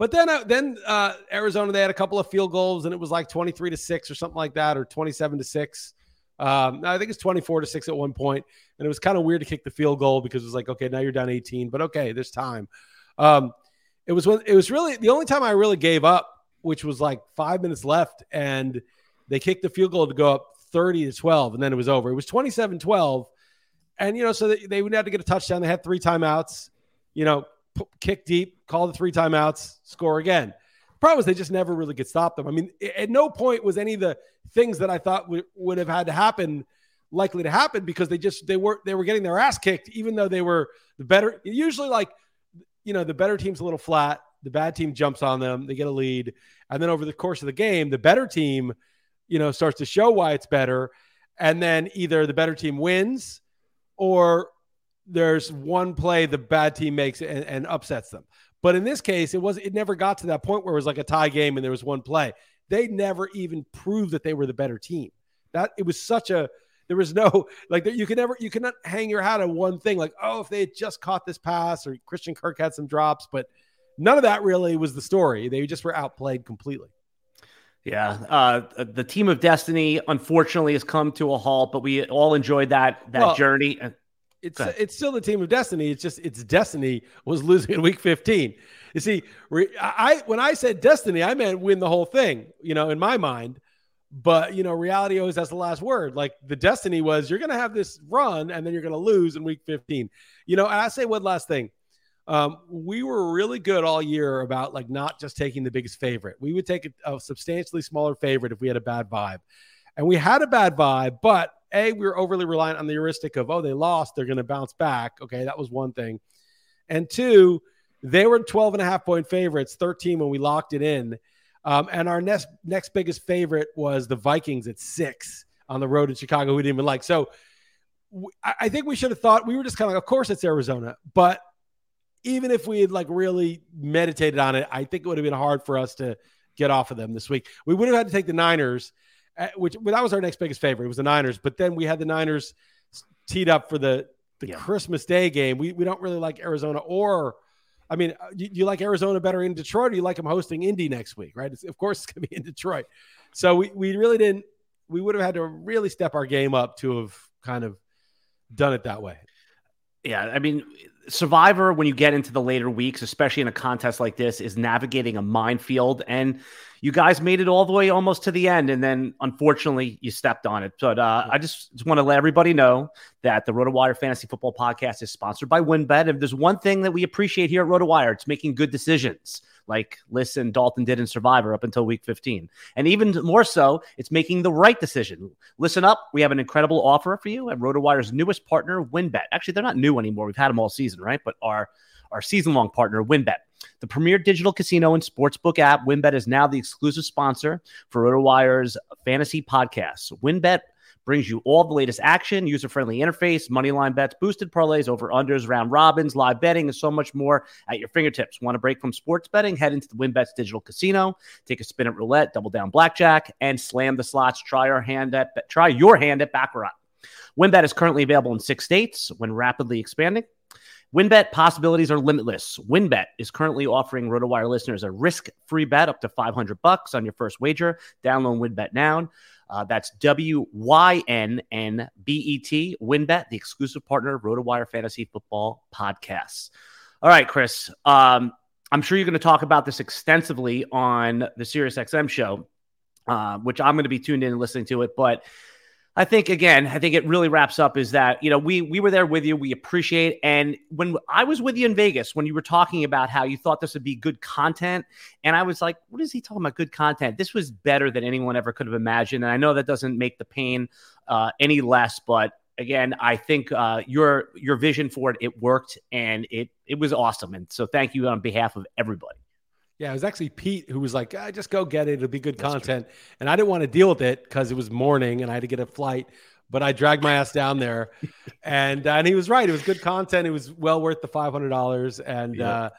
But 0.00 0.10
then, 0.12 0.30
uh, 0.30 0.44
then 0.44 0.78
uh, 0.86 1.12
Arizona 1.30 1.72
they 1.72 1.82
had 1.82 1.90
a 1.90 1.94
couple 1.94 2.18
of 2.18 2.26
field 2.30 2.52
goals, 2.52 2.86
and 2.86 2.94
it 2.94 2.96
was 2.96 3.10
like 3.10 3.28
twenty 3.28 3.52
three 3.52 3.68
to 3.68 3.76
six 3.76 4.10
or 4.10 4.14
something 4.14 4.34
like 4.36 4.54
that, 4.54 4.78
or 4.78 4.86
twenty 4.86 5.12
seven 5.12 5.36
to 5.36 5.44
six. 5.44 5.92
Um, 6.38 6.80
I 6.86 6.96
think 6.96 7.10
it's 7.10 7.18
twenty 7.18 7.42
four 7.42 7.60
to 7.60 7.66
six 7.66 7.86
at 7.86 7.94
one 7.94 8.14
point, 8.14 8.46
and 8.78 8.86
it 8.86 8.88
was 8.88 8.98
kind 8.98 9.18
of 9.18 9.24
weird 9.24 9.42
to 9.42 9.44
kick 9.44 9.62
the 9.62 9.70
field 9.70 9.98
goal 9.98 10.22
because 10.22 10.42
it 10.42 10.46
was 10.46 10.54
like, 10.54 10.70
okay, 10.70 10.88
now 10.88 11.00
you're 11.00 11.12
down 11.12 11.28
eighteen, 11.28 11.68
but 11.68 11.82
okay, 11.82 12.12
there's 12.12 12.30
time. 12.30 12.66
Um, 13.18 13.52
it 14.06 14.14
was 14.14 14.26
when 14.26 14.40
it 14.46 14.54
was 14.54 14.70
really 14.70 14.96
the 14.96 15.10
only 15.10 15.26
time 15.26 15.42
I 15.42 15.50
really 15.50 15.76
gave 15.76 16.02
up, 16.02 16.34
which 16.62 16.82
was 16.82 16.98
like 16.98 17.20
five 17.36 17.60
minutes 17.60 17.84
left, 17.84 18.22
and 18.32 18.80
they 19.28 19.38
kicked 19.38 19.60
the 19.60 19.68
field 19.68 19.92
goal 19.92 20.06
to 20.06 20.14
go 20.14 20.32
up 20.32 20.46
thirty 20.72 21.04
to 21.04 21.12
twelve, 21.12 21.52
and 21.52 21.62
then 21.62 21.74
it 21.74 21.76
was 21.76 21.90
over. 21.90 22.08
It 22.08 22.14
was 22.14 22.24
27-12. 22.24 23.26
and 23.98 24.16
you 24.16 24.24
know, 24.24 24.32
so 24.32 24.48
they, 24.48 24.64
they 24.64 24.80
would 24.80 24.94
have 24.94 25.04
to 25.04 25.10
get 25.10 25.20
a 25.20 25.24
touchdown. 25.24 25.60
They 25.60 25.68
had 25.68 25.84
three 25.84 26.00
timeouts. 26.00 26.70
You 27.12 27.26
know, 27.26 27.44
kick 28.00 28.24
deep, 28.24 28.66
call 28.66 28.86
the 28.86 28.92
three 28.92 29.12
timeouts, 29.12 29.78
score 29.82 30.18
again. 30.18 30.54
Problem 31.00 31.20
is 31.20 31.24
they 31.24 31.34
just 31.34 31.50
never 31.50 31.74
really 31.74 31.94
could 31.94 32.06
stop 32.06 32.36
them. 32.36 32.46
I 32.46 32.50
mean, 32.50 32.70
at 32.96 33.08
no 33.08 33.30
point 33.30 33.64
was 33.64 33.78
any 33.78 33.94
of 33.94 34.00
the 34.00 34.18
things 34.52 34.78
that 34.78 34.90
I 34.90 34.98
thought 34.98 35.24
w- 35.24 35.44
would 35.54 35.78
have 35.78 35.88
had 35.88 36.06
to 36.06 36.12
happen 36.12 36.66
likely 37.12 37.42
to 37.42 37.50
happen 37.50 37.84
because 37.84 38.08
they 38.08 38.18
just 38.18 38.46
they 38.46 38.56
were 38.56 38.80
they 38.84 38.94
were 38.94 39.04
getting 39.04 39.22
their 39.22 39.38
ass 39.38 39.58
kicked 39.58 39.88
even 39.90 40.14
though 40.14 40.28
they 40.28 40.42
were 40.42 40.68
the 40.98 41.04
better 41.04 41.40
usually 41.44 41.88
like 41.88 42.08
you 42.84 42.92
know 42.92 43.02
the 43.02 43.14
better 43.14 43.36
team's 43.36 43.60
a 43.60 43.64
little 43.64 43.78
flat 43.78 44.20
the 44.42 44.50
bad 44.50 44.76
team 44.76 44.94
jumps 44.94 45.22
on 45.22 45.40
them 45.40 45.66
they 45.66 45.74
get 45.74 45.88
a 45.88 45.90
lead 45.90 46.32
and 46.70 46.80
then 46.80 46.88
over 46.88 47.04
the 47.04 47.12
course 47.12 47.42
of 47.42 47.46
the 47.46 47.52
game 47.52 47.90
the 47.90 47.98
better 47.98 48.26
team 48.26 48.72
you 49.26 49.38
know 49.38 49.50
starts 49.50 49.78
to 49.78 49.84
show 49.84 50.10
why 50.10 50.32
it's 50.32 50.46
better 50.46 50.90
and 51.38 51.60
then 51.60 51.88
either 51.94 52.26
the 52.26 52.34
better 52.34 52.54
team 52.54 52.78
wins 52.78 53.40
or 53.96 54.50
there's 55.10 55.52
one 55.52 55.94
play 55.94 56.26
the 56.26 56.38
bad 56.38 56.74
team 56.74 56.94
makes 56.94 57.20
and, 57.20 57.44
and 57.44 57.66
upsets 57.66 58.10
them. 58.10 58.24
But 58.62 58.74
in 58.74 58.84
this 58.84 59.00
case, 59.00 59.34
it 59.34 59.40
was 59.40 59.56
it 59.58 59.74
never 59.74 59.94
got 59.94 60.18
to 60.18 60.28
that 60.28 60.42
point 60.42 60.64
where 60.64 60.74
it 60.74 60.76
was 60.76 60.86
like 60.86 60.98
a 60.98 61.04
tie 61.04 61.28
game 61.28 61.56
and 61.56 61.64
there 61.64 61.70
was 61.70 61.84
one 61.84 62.02
play. 62.02 62.32
They 62.68 62.86
never 62.88 63.28
even 63.34 63.64
proved 63.72 64.12
that 64.12 64.22
they 64.22 64.34
were 64.34 64.46
the 64.46 64.54
better 64.54 64.78
team. 64.78 65.10
That 65.52 65.72
it 65.78 65.84
was 65.84 66.00
such 66.00 66.30
a 66.30 66.48
there 66.88 66.96
was 66.96 67.14
no 67.14 67.46
like 67.70 67.86
you 67.86 68.06
can 68.06 68.16
never 68.16 68.36
you 68.38 68.50
cannot 68.50 68.74
hang 68.84 69.08
your 69.08 69.22
hat 69.22 69.40
on 69.40 69.54
one 69.54 69.78
thing 69.78 69.96
like 69.98 70.12
oh 70.22 70.40
if 70.40 70.48
they 70.48 70.60
had 70.60 70.74
just 70.76 71.00
caught 71.00 71.24
this 71.24 71.38
pass 71.38 71.86
or 71.86 71.96
Christian 72.06 72.34
Kirk 72.34 72.58
had 72.58 72.74
some 72.74 72.86
drops, 72.86 73.26
but 73.32 73.46
none 73.96 74.16
of 74.16 74.22
that 74.22 74.42
really 74.42 74.76
was 74.76 74.94
the 74.94 75.02
story. 75.02 75.48
They 75.48 75.66
just 75.66 75.84
were 75.84 75.96
outplayed 75.96 76.44
completely. 76.44 76.88
Yeah, 77.82 78.18
uh, 78.28 78.84
the 78.84 79.04
team 79.04 79.30
of 79.30 79.40
destiny 79.40 80.00
unfortunately 80.06 80.74
has 80.74 80.84
come 80.84 81.12
to 81.12 81.32
a 81.32 81.38
halt, 81.38 81.72
but 81.72 81.82
we 81.82 82.04
all 82.04 82.34
enjoyed 82.34 82.68
that 82.68 83.00
that 83.12 83.20
well, 83.20 83.34
journey. 83.34 83.78
It's 84.42 84.60
it's 84.60 84.94
still 84.94 85.12
the 85.12 85.20
team 85.20 85.42
of 85.42 85.48
destiny. 85.48 85.90
It's 85.90 86.02
just 86.02 86.18
its 86.20 86.42
destiny 86.44 87.02
was 87.24 87.42
losing 87.42 87.74
in 87.74 87.82
week 87.82 88.00
15. 88.00 88.54
You 88.94 89.00
see, 89.00 89.22
I 89.80 90.22
when 90.26 90.40
I 90.40 90.54
said 90.54 90.80
destiny, 90.80 91.22
I 91.22 91.34
meant 91.34 91.60
win 91.60 91.78
the 91.78 91.88
whole 91.88 92.06
thing. 92.06 92.46
You 92.62 92.74
know, 92.74 92.90
in 92.90 92.98
my 92.98 93.16
mind. 93.16 93.60
But 94.12 94.54
you 94.54 94.64
know, 94.64 94.72
reality 94.72 95.20
always 95.20 95.36
has 95.36 95.50
the 95.50 95.56
last 95.56 95.82
word. 95.82 96.16
Like 96.16 96.32
the 96.44 96.56
destiny 96.56 97.00
was, 97.00 97.30
you're 97.30 97.38
going 97.38 97.50
to 97.50 97.58
have 97.58 97.72
this 97.72 98.00
run, 98.08 98.50
and 98.50 98.66
then 98.66 98.72
you're 98.72 98.82
going 98.82 98.92
to 98.92 98.98
lose 98.98 99.36
in 99.36 99.44
week 99.44 99.60
15. 99.66 100.10
You 100.46 100.56
know, 100.56 100.66
and 100.66 100.74
I 100.74 100.88
say 100.88 101.04
one 101.04 101.22
last 101.22 101.46
thing. 101.46 101.70
Um, 102.26 102.58
we 102.68 103.02
were 103.02 103.32
really 103.32 103.58
good 103.58 103.84
all 103.84 104.02
year 104.02 104.40
about 104.40 104.74
like 104.74 104.88
not 104.88 105.20
just 105.20 105.36
taking 105.36 105.62
the 105.62 105.70
biggest 105.70 106.00
favorite. 106.00 106.36
We 106.40 106.52
would 106.52 106.66
take 106.66 106.86
a, 106.86 107.14
a 107.14 107.20
substantially 107.20 107.82
smaller 107.82 108.14
favorite 108.14 108.52
if 108.52 108.60
we 108.60 108.68
had 108.68 108.76
a 108.76 108.80
bad 108.80 109.08
vibe. 109.08 109.38
And 109.96 110.06
we 110.06 110.16
had 110.16 110.42
a 110.42 110.46
bad 110.46 110.76
vibe, 110.76 111.18
but 111.22 111.52
A, 111.72 111.92
we 111.92 112.06
were 112.06 112.18
overly 112.18 112.44
reliant 112.44 112.78
on 112.78 112.86
the 112.86 112.92
heuristic 112.92 113.36
of, 113.36 113.50
oh, 113.50 113.60
they 113.60 113.72
lost, 113.72 114.14
they're 114.14 114.24
going 114.24 114.36
to 114.38 114.44
bounce 114.44 114.72
back. 114.72 115.12
Okay, 115.22 115.44
that 115.44 115.58
was 115.58 115.70
one 115.70 115.92
thing. 115.92 116.20
And 116.88 117.08
two, 117.08 117.62
they 118.02 118.26
were 118.26 118.40
12 118.40 118.74
and 118.74 118.82
a 118.82 118.84
half 118.84 119.04
point 119.04 119.28
favorites, 119.28 119.76
13 119.78 120.18
when 120.18 120.30
we 120.30 120.38
locked 120.38 120.72
it 120.72 120.82
in. 120.82 121.18
Um, 121.64 121.88
and 121.92 122.08
our 122.08 122.20
next 122.20 122.48
next 122.64 122.94
biggest 122.94 123.26
favorite 123.26 123.68
was 123.76 124.08
the 124.08 124.16
Vikings 124.16 124.66
at 124.66 124.78
six 124.78 125.44
on 125.68 125.80
the 125.80 125.88
road 125.88 126.08
in 126.08 126.16
Chicago. 126.16 126.54
We 126.54 126.62
didn't 126.62 126.76
even 126.76 126.86
like. 126.86 127.02
So 127.02 127.30
I 128.42 128.68
think 128.70 128.86
we 128.86 128.96
should 128.96 129.10
have 129.10 129.20
thought 129.20 129.46
we 129.46 129.56
were 129.56 129.62
just 129.62 129.76
kind 129.76 129.88
of 129.88 129.94
like, 129.94 130.02
of 130.02 130.06
course 130.06 130.30
it's 130.30 130.42
Arizona, 130.42 130.96
but 131.14 131.40
even 132.24 132.50
if 132.50 132.66
we 132.66 132.80
had 132.80 132.90
like 132.90 133.06
really 133.08 133.62
meditated 133.74 134.38
on 134.38 134.56
it, 134.56 134.66
I 134.70 134.84
think 134.84 135.04
it 135.04 135.08
would 135.08 135.18
have 135.18 135.24
been 135.24 135.32
hard 135.32 135.64
for 135.64 135.78
us 135.78 135.94
to 135.96 136.16
get 136.56 136.70
off 136.70 136.90
of 136.90 136.96
them 136.96 137.14
this 137.14 137.30
week. 137.30 137.46
We 137.66 137.74
would 137.74 137.88
have 137.88 137.96
had 137.96 138.06
to 138.08 138.12
take 138.12 138.26
the 138.26 138.32
Niners, 138.32 138.92
which 139.56 139.76
well, 139.80 139.94
that 139.94 140.02
was 140.02 140.12
our 140.12 140.20
next 140.20 140.38
biggest 140.38 140.60
favorite. 140.60 140.86
It 140.86 140.88
was 140.88 140.96
the 140.96 141.02
Niners, 141.02 141.38
but 141.38 141.56
then 141.56 141.74
we 141.74 141.84
had 141.84 141.98
the 141.98 142.04
Niners 142.04 142.54
teed 143.28 143.48
up 143.48 143.68
for 143.68 143.78
the 143.78 144.06
the 144.40 144.48
yeah. 144.48 144.56
Christmas 144.56 145.04
Day 145.04 145.30
game. 145.30 145.58
We 145.58 145.72
we 145.72 145.84
don't 145.84 146.00
really 146.00 146.18
like 146.18 146.40
Arizona 146.40 146.78
or. 146.78 147.36
I 147.92 147.96
mean, 147.96 148.14
uh, 148.20 148.28
do 148.36 148.48
you 148.52 148.66
like 148.66 148.80
Arizona 148.82 149.18
better 149.18 149.42
in 149.42 149.52
Detroit, 149.52 149.90
or 149.90 149.96
you 149.96 150.02
like 150.02 150.14
them 150.14 150.24
hosting 150.24 150.62
Indy 150.62 150.88
next 150.88 151.16
week? 151.16 151.32
Right? 151.34 151.52
It's, 151.52 151.64
of 151.64 151.76
course, 151.76 151.98
it's 152.04 152.12
going 152.12 152.22
to 152.22 152.28
be 152.28 152.36
in 152.36 152.44
Detroit. 152.44 152.86
So 153.34 153.56
we, 153.56 153.72
we 153.74 153.96
really 153.96 154.16
didn't. 154.16 154.44
We 154.88 155.00
would 155.00 155.16
have 155.16 155.24
had 155.24 155.34
to 155.34 155.42
really 155.42 155.88
step 155.88 156.14
our 156.14 156.24
game 156.24 156.54
up 156.54 156.76
to 156.78 156.98
have 156.98 157.18
kind 157.42 157.64
of 157.64 157.76
done 158.54 158.74
it 158.74 158.84
that 158.84 159.02
way. 159.02 159.16
Yeah, 160.04 160.22
I 160.22 160.38
mean, 160.38 160.62
Survivor, 161.08 161.72
when 161.72 161.86
you 161.86 161.94
get 161.94 162.14
into 162.14 162.32
the 162.32 162.40
later 162.40 162.70
weeks, 162.70 163.02
especially 163.02 163.42
in 163.42 163.48
a 163.48 163.52
contest 163.52 164.00
like 164.00 164.16
this, 164.16 164.40
is 164.40 164.56
navigating 164.56 165.16
a 165.16 165.22
minefield. 165.22 166.02
And 166.06 166.40
you 166.80 166.92
guys 166.92 167.20
made 167.20 167.40
it 167.40 167.48
all 167.48 167.64
the 167.64 167.72
way 167.72 167.90
almost 167.90 168.22
to 168.24 168.32
the 168.32 168.48
end. 168.48 168.70
And 168.70 168.82
then 168.82 169.14
unfortunately, 169.20 169.98
you 170.00 170.10
stepped 170.10 170.46
on 170.46 170.62
it. 170.62 170.72
But 170.80 170.98
uh, 170.98 171.26
I 171.30 171.38
just, 171.38 171.72
just 171.72 171.86
want 171.86 171.98
to 171.98 172.02
let 172.02 172.16
everybody 172.16 172.54
know 172.54 172.90
that 173.22 173.44
the 173.44 173.52
RotoWire 173.52 173.96
Fantasy 173.96 174.26
Football 174.26 174.54
Podcast 174.54 175.02
is 175.02 175.10
sponsored 175.10 175.48
by 175.48 175.60
WynnBET. 175.60 176.08
If 176.08 176.18
there's 176.18 176.34
one 176.34 176.58
thing 176.58 176.82
that 176.82 176.92
we 176.92 177.02
appreciate 177.02 177.50
here 177.50 177.62
at 177.62 177.68
RotoWire, 177.68 178.12
it's 178.12 178.26
making 178.26 178.54
good 178.54 178.70
decisions 178.70 179.42
like 179.66 179.98
Liss 180.10 180.36
and 180.36 180.52
Dalton 180.52 180.84
did 180.84 180.98
in 180.98 181.06
Survivor 181.06 181.54
up 181.54 181.64
until 181.64 181.86
week 181.86 182.02
15. 182.04 182.48
And 182.76 182.88
even 182.88 183.12
more 183.22 183.44
so, 183.44 183.82
it's 183.98 184.10
making 184.10 184.42
the 184.42 184.52
right 184.52 184.78
decision. 184.80 185.30
Listen 185.58 185.84
up. 185.84 186.08
We 186.12 186.22
have 186.22 186.32
an 186.32 186.40
incredible 186.40 186.84
offer 186.84 187.18
for 187.22 187.28
you 187.28 187.50
at 187.50 187.58
RotoWire's 187.58 188.12
newest 188.12 188.46
partner, 188.46 188.82
WynnBET. 188.84 189.24
Actually, 189.32 189.52
they're 189.52 189.62
not 189.62 189.76
new 189.76 189.98
anymore. 189.98 190.26
We've 190.26 190.36
had 190.36 190.48
them 190.48 190.58
all 190.58 190.70
season, 190.70 191.00
right? 191.00 191.20
But 191.24 191.36
our, 191.42 191.68
our 192.10 192.22
season 192.22 192.54
long 192.54 192.70
partner, 192.70 193.04
WynnBET. 193.04 193.36
The 193.80 193.86
premier 193.86 194.18
digital 194.18 194.52
casino 194.52 194.94
and 194.94 195.02
sportsbook 195.02 195.58
app, 195.58 195.86
WynnBET 195.86 196.14
is 196.14 196.26
now 196.26 196.46
the 196.46 196.58
exclusive 196.58 197.04
sponsor 197.04 197.62
for 197.88 198.02
RotoWire's 198.02 198.76
fantasy 199.04 199.42
podcasts. 199.42 200.12
WynnBET 200.22 200.60
brings 201.04 201.28
you 201.28 201.40
all 201.44 201.64
the 201.64 201.74
latest 201.74 201.98
action, 202.02 202.46
user 202.46 202.68
friendly 202.68 202.98
interface, 202.98 203.50
money 203.50 203.70
line 203.70 203.92
bets, 203.92 204.14
boosted 204.20 204.52
parlays, 204.52 204.88
over 204.88 205.08
unders, 205.08 205.48
round 205.48 205.70
robins, 205.70 206.14
live 206.14 206.40
betting, 206.40 206.68
and 206.68 206.76
so 206.76 206.90
much 206.90 207.14
more 207.14 207.46
at 207.68 207.78
your 207.78 207.88
fingertips. 207.88 208.40
Want 208.40 208.54
to 208.54 208.58
break 208.58 208.80
from 208.80 208.92
sports 208.92 209.26
betting? 209.26 209.56
Head 209.56 209.72
into 209.72 209.88
the 209.88 209.94
WynnBET's 209.94 210.34
digital 210.36 210.60
casino, 210.60 211.16
take 211.46 211.60
a 211.60 211.64
spin 211.64 211.86
at 211.86 211.96
roulette, 211.96 212.32
double 212.32 212.50
down 212.50 212.70
blackjack, 212.70 213.34
and 213.40 213.60
slam 213.60 213.96
the 213.96 214.04
slots. 214.04 214.42
Try 214.42 214.68
our 214.68 214.82
hand 214.82 215.14
at 215.14 215.48
try 215.48 215.68
your 215.68 215.96
hand 215.96 216.22
at 216.22 216.32
baccarat. 216.32 216.72
WynnBET 217.38 217.64
is 217.64 217.72
currently 217.72 218.02
available 218.02 218.32
in 218.32 218.38
six 218.38 218.64
states 218.64 219.10
when 219.16 219.32
rapidly 219.32 219.80
expanding. 219.80 220.24
WynnBET 220.94 221.30
possibilities 221.30 221.90
are 221.92 221.98
limitless. 221.98 222.58
WynnBET 222.68 223.06
is 223.18 223.30
currently 223.30 223.66
offering 223.66 224.08
RotoWire 224.08 224.48
listeners 224.48 224.82
a 224.82 224.90
risk-free 224.90 225.66
bet 225.66 225.88
up 225.88 226.00
to 226.00 226.08
500 226.08 226.60
bucks 226.62 226.94
on 226.94 227.04
your 227.04 227.12
first 227.12 227.40
wager. 227.40 227.78
Download 228.04 228.40
WynnBET 228.40 228.72
now. 228.72 229.08
Uh, 229.48 229.64
that's 229.64 229.90
W 230.00 230.46
Y 230.52 231.02
N 231.06 231.42
N 231.52 231.88
B 232.04 232.14
E 232.14 232.38
T, 232.38 232.76
WynnBET, 232.80 233.28
the 233.30 233.36
exclusive 233.36 233.84
partner 233.84 234.14
of 234.14 234.22
RotoWire 234.22 234.68
Fantasy 234.68 235.08
Football 235.12 235.64
Podcasts. 235.74 236.50
All 237.02 237.08
right, 237.08 237.26
Chris. 237.26 237.70
Um, 237.84 238.32
I'm 238.72 238.82
sure 238.82 238.98
you're 238.98 239.04
going 239.04 239.12
to 239.14 239.18
talk 239.18 239.42
about 239.42 239.64
this 239.64 239.80
extensively 239.80 240.64
on 240.70 241.20
the 241.36 241.44
SiriusXM 241.44 242.08
show, 242.08 242.48
uh, 243.08 243.38
which 243.38 243.60
I'm 243.60 243.74
going 243.74 243.84
to 243.84 243.88
be 243.88 243.98
tuned 243.98 244.22
in 244.22 244.32
and 244.32 244.40
listening 244.40 244.66
to 244.66 244.82
it. 244.82 244.90
But 244.96 245.24
I 245.96 246.04
think 246.04 246.28
again, 246.28 246.68
I 246.68 246.78
think 246.78 246.94
it 246.94 247.04
really 247.04 247.28
wraps 247.28 247.58
up 247.58 247.76
is 247.76 247.90
that 247.90 248.22
you 248.22 248.30
know 248.30 248.38
we 248.38 248.62
we 248.62 248.78
were 248.78 248.92
there 248.92 249.06
with 249.06 249.24
you, 249.24 249.36
we 249.36 249.50
appreciate, 249.50 250.20
and 250.22 250.56
when 250.68 250.96
I 251.08 251.24
was 251.24 251.42
with 251.42 251.56
you 251.56 251.66
in 251.66 251.74
Vegas, 251.74 252.14
when 252.14 252.26
you 252.26 252.34
were 252.34 252.42
talking 252.42 252.84
about 252.84 253.10
how 253.10 253.24
you 253.24 253.36
thought 253.36 253.60
this 253.60 253.74
would 253.74 253.82
be 253.82 253.96
good 253.96 254.20
content, 254.20 254.86
and 255.24 255.34
I 255.34 255.42
was 255.42 255.60
like, 255.60 255.76
what 255.88 256.00
is 256.00 256.12
he 256.12 256.20
talking 256.20 256.42
about? 256.42 256.54
Good 256.54 256.70
content. 256.70 257.18
This 257.18 257.34
was 257.34 257.50
better 257.50 257.90
than 257.90 258.04
anyone 258.04 258.36
ever 258.36 258.52
could 258.52 258.68
have 258.68 258.74
imagined, 258.74 259.24
and 259.24 259.32
I 259.32 259.36
know 259.36 259.52
that 259.54 259.66
doesn't 259.66 259.98
make 259.98 260.16
the 260.18 260.24
pain 260.24 260.68
uh, 261.08 261.32
any 261.40 261.60
less, 261.60 262.00
but 262.06 262.32
again, 262.56 262.94
I 263.00 263.16
think 263.16 263.50
uh, 263.50 263.82
your 263.86 264.28
your 264.36 264.56
vision 264.56 264.90
for 264.90 265.10
it 265.10 265.16
it 265.20 265.42
worked, 265.42 265.76
and 265.90 266.24
it 266.30 266.50
it 266.66 266.78
was 266.78 266.92
awesome, 266.92 267.34
and 267.34 267.50
so 267.50 267.66
thank 267.66 267.96
you 267.96 268.06
on 268.06 268.20
behalf 268.20 268.54
of 268.54 268.64
everybody. 268.78 269.18
Yeah, 269.80 269.88
it 269.88 269.94
was 269.94 270.04
actually 270.04 270.28
Pete 270.28 270.68
who 270.68 270.78
was 270.78 270.92
like, 270.92 271.14
ah, 271.18 271.30
just 271.30 271.48
go 271.48 271.64
get 271.64 271.88
it. 271.88 271.94
It'll 271.94 272.08
be 272.08 272.20
good 272.20 272.36
That's 272.36 272.52
content. 272.52 272.86
True. 272.86 272.94
And 273.18 273.30
I 273.30 273.34
didn't 273.34 273.48
want 273.48 273.62
to 273.62 273.66
deal 273.66 273.88
with 273.88 274.02
it 274.02 274.22
because 274.22 274.50
it 274.50 274.54
was 274.54 274.70
morning 274.70 275.22
and 275.22 275.30
I 275.30 275.34
had 275.34 275.40
to 275.40 275.46
get 275.46 275.58
a 275.58 275.64
flight. 275.64 276.06
But 276.50 276.62
I 276.62 276.72
dragged 276.72 277.02
my 277.02 277.14
ass 277.14 277.32
down 277.32 277.60
there, 277.60 277.90
and 278.42 278.86
and 278.86 279.06
he 279.06 279.14
was 279.14 279.30
right. 279.30 279.48
It 279.48 279.52
was 279.52 279.62
good 279.62 279.80
content. 279.80 280.26
It 280.26 280.32
was 280.32 280.52
well 280.52 280.82
worth 280.82 281.00
the 281.00 281.08
five 281.08 281.32
hundred 281.32 281.48
dollars. 281.48 281.98
And 281.98 282.36
yeah. 282.36 282.50
uh, 282.50 282.70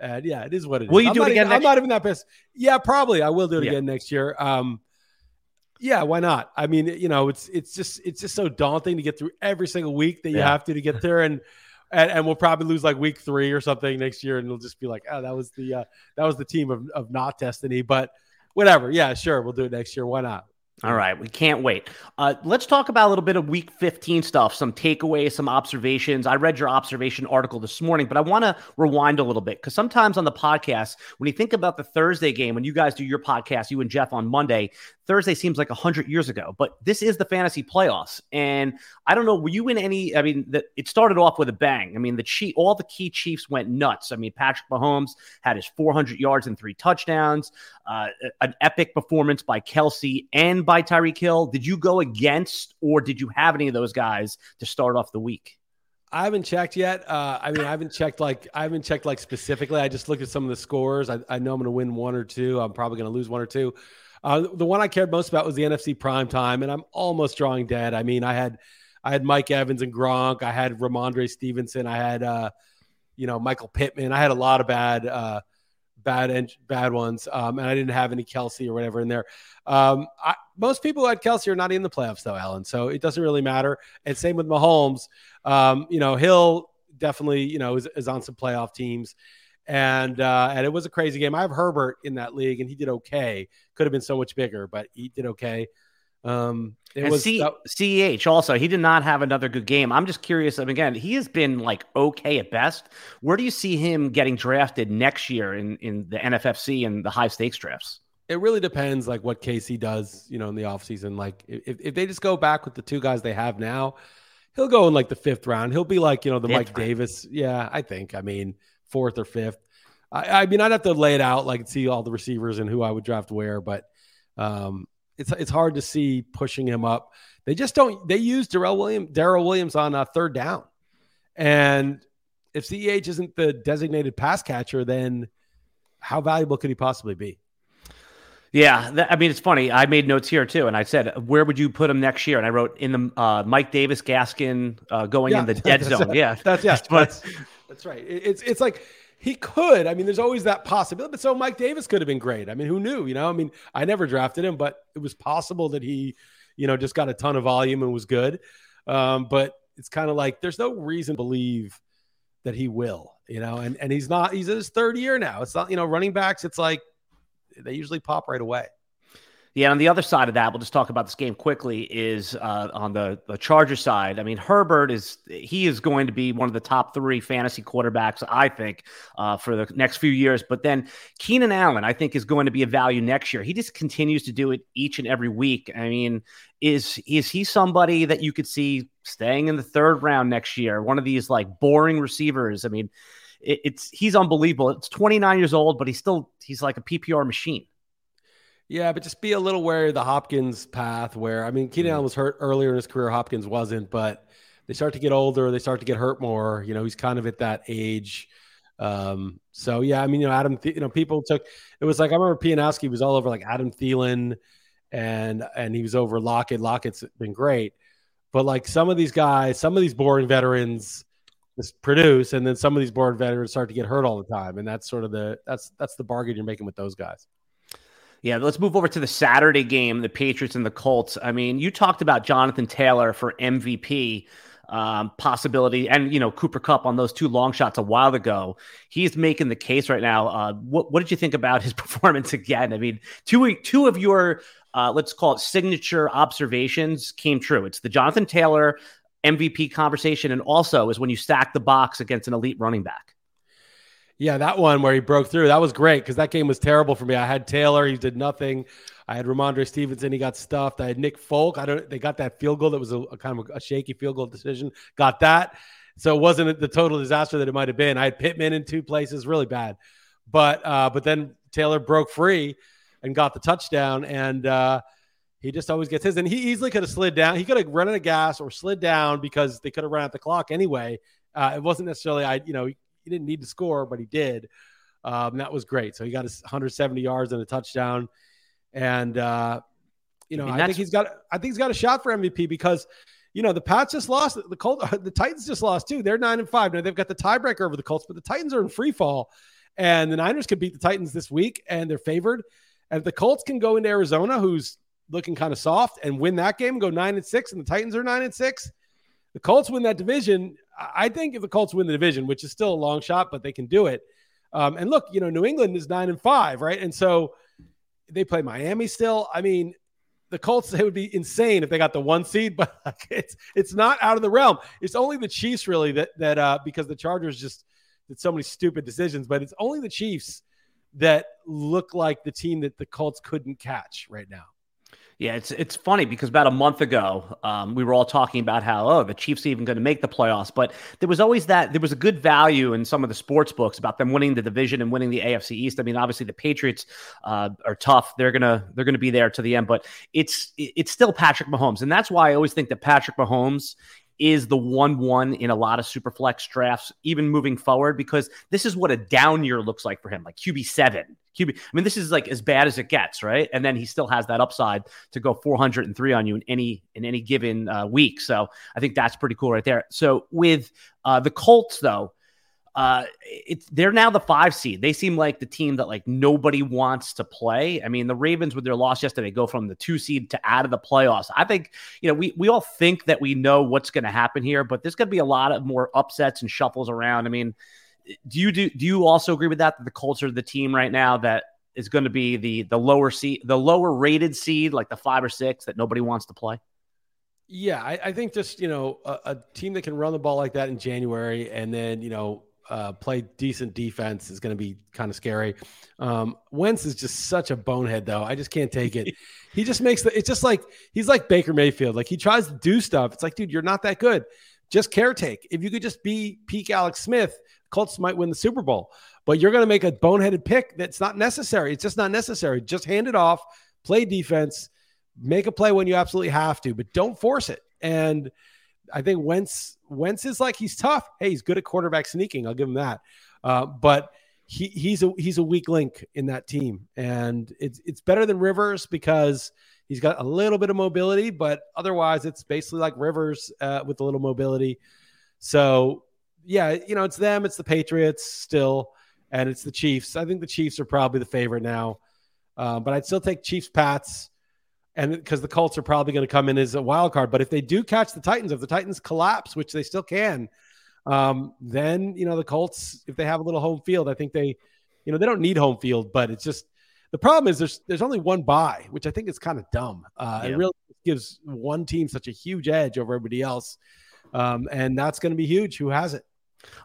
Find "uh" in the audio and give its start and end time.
15.74-15.84, 22.18-22.34, 47.86-48.08, 57.08-57.38, 64.22-64.46, 72.22-72.50, 75.06-75.40, 90.18-90.50, 129.94-130.04, 143.20-143.42, 144.90-145.06, 172.36-172.68, 179.18-179.36, 240.28-240.52, 244.74-244.92, 270.66-270.90, 274.44-274.80, 281.36-281.52, 289.16-289.60, 326.38-326.58, 347.24-347.50, 367.68-367.86, 371.04-371.20, 372.78-373.04, 402.68-402.92, 433.44-433.66, 443.60-443.82, 452.56-452.80, 470.16-470.40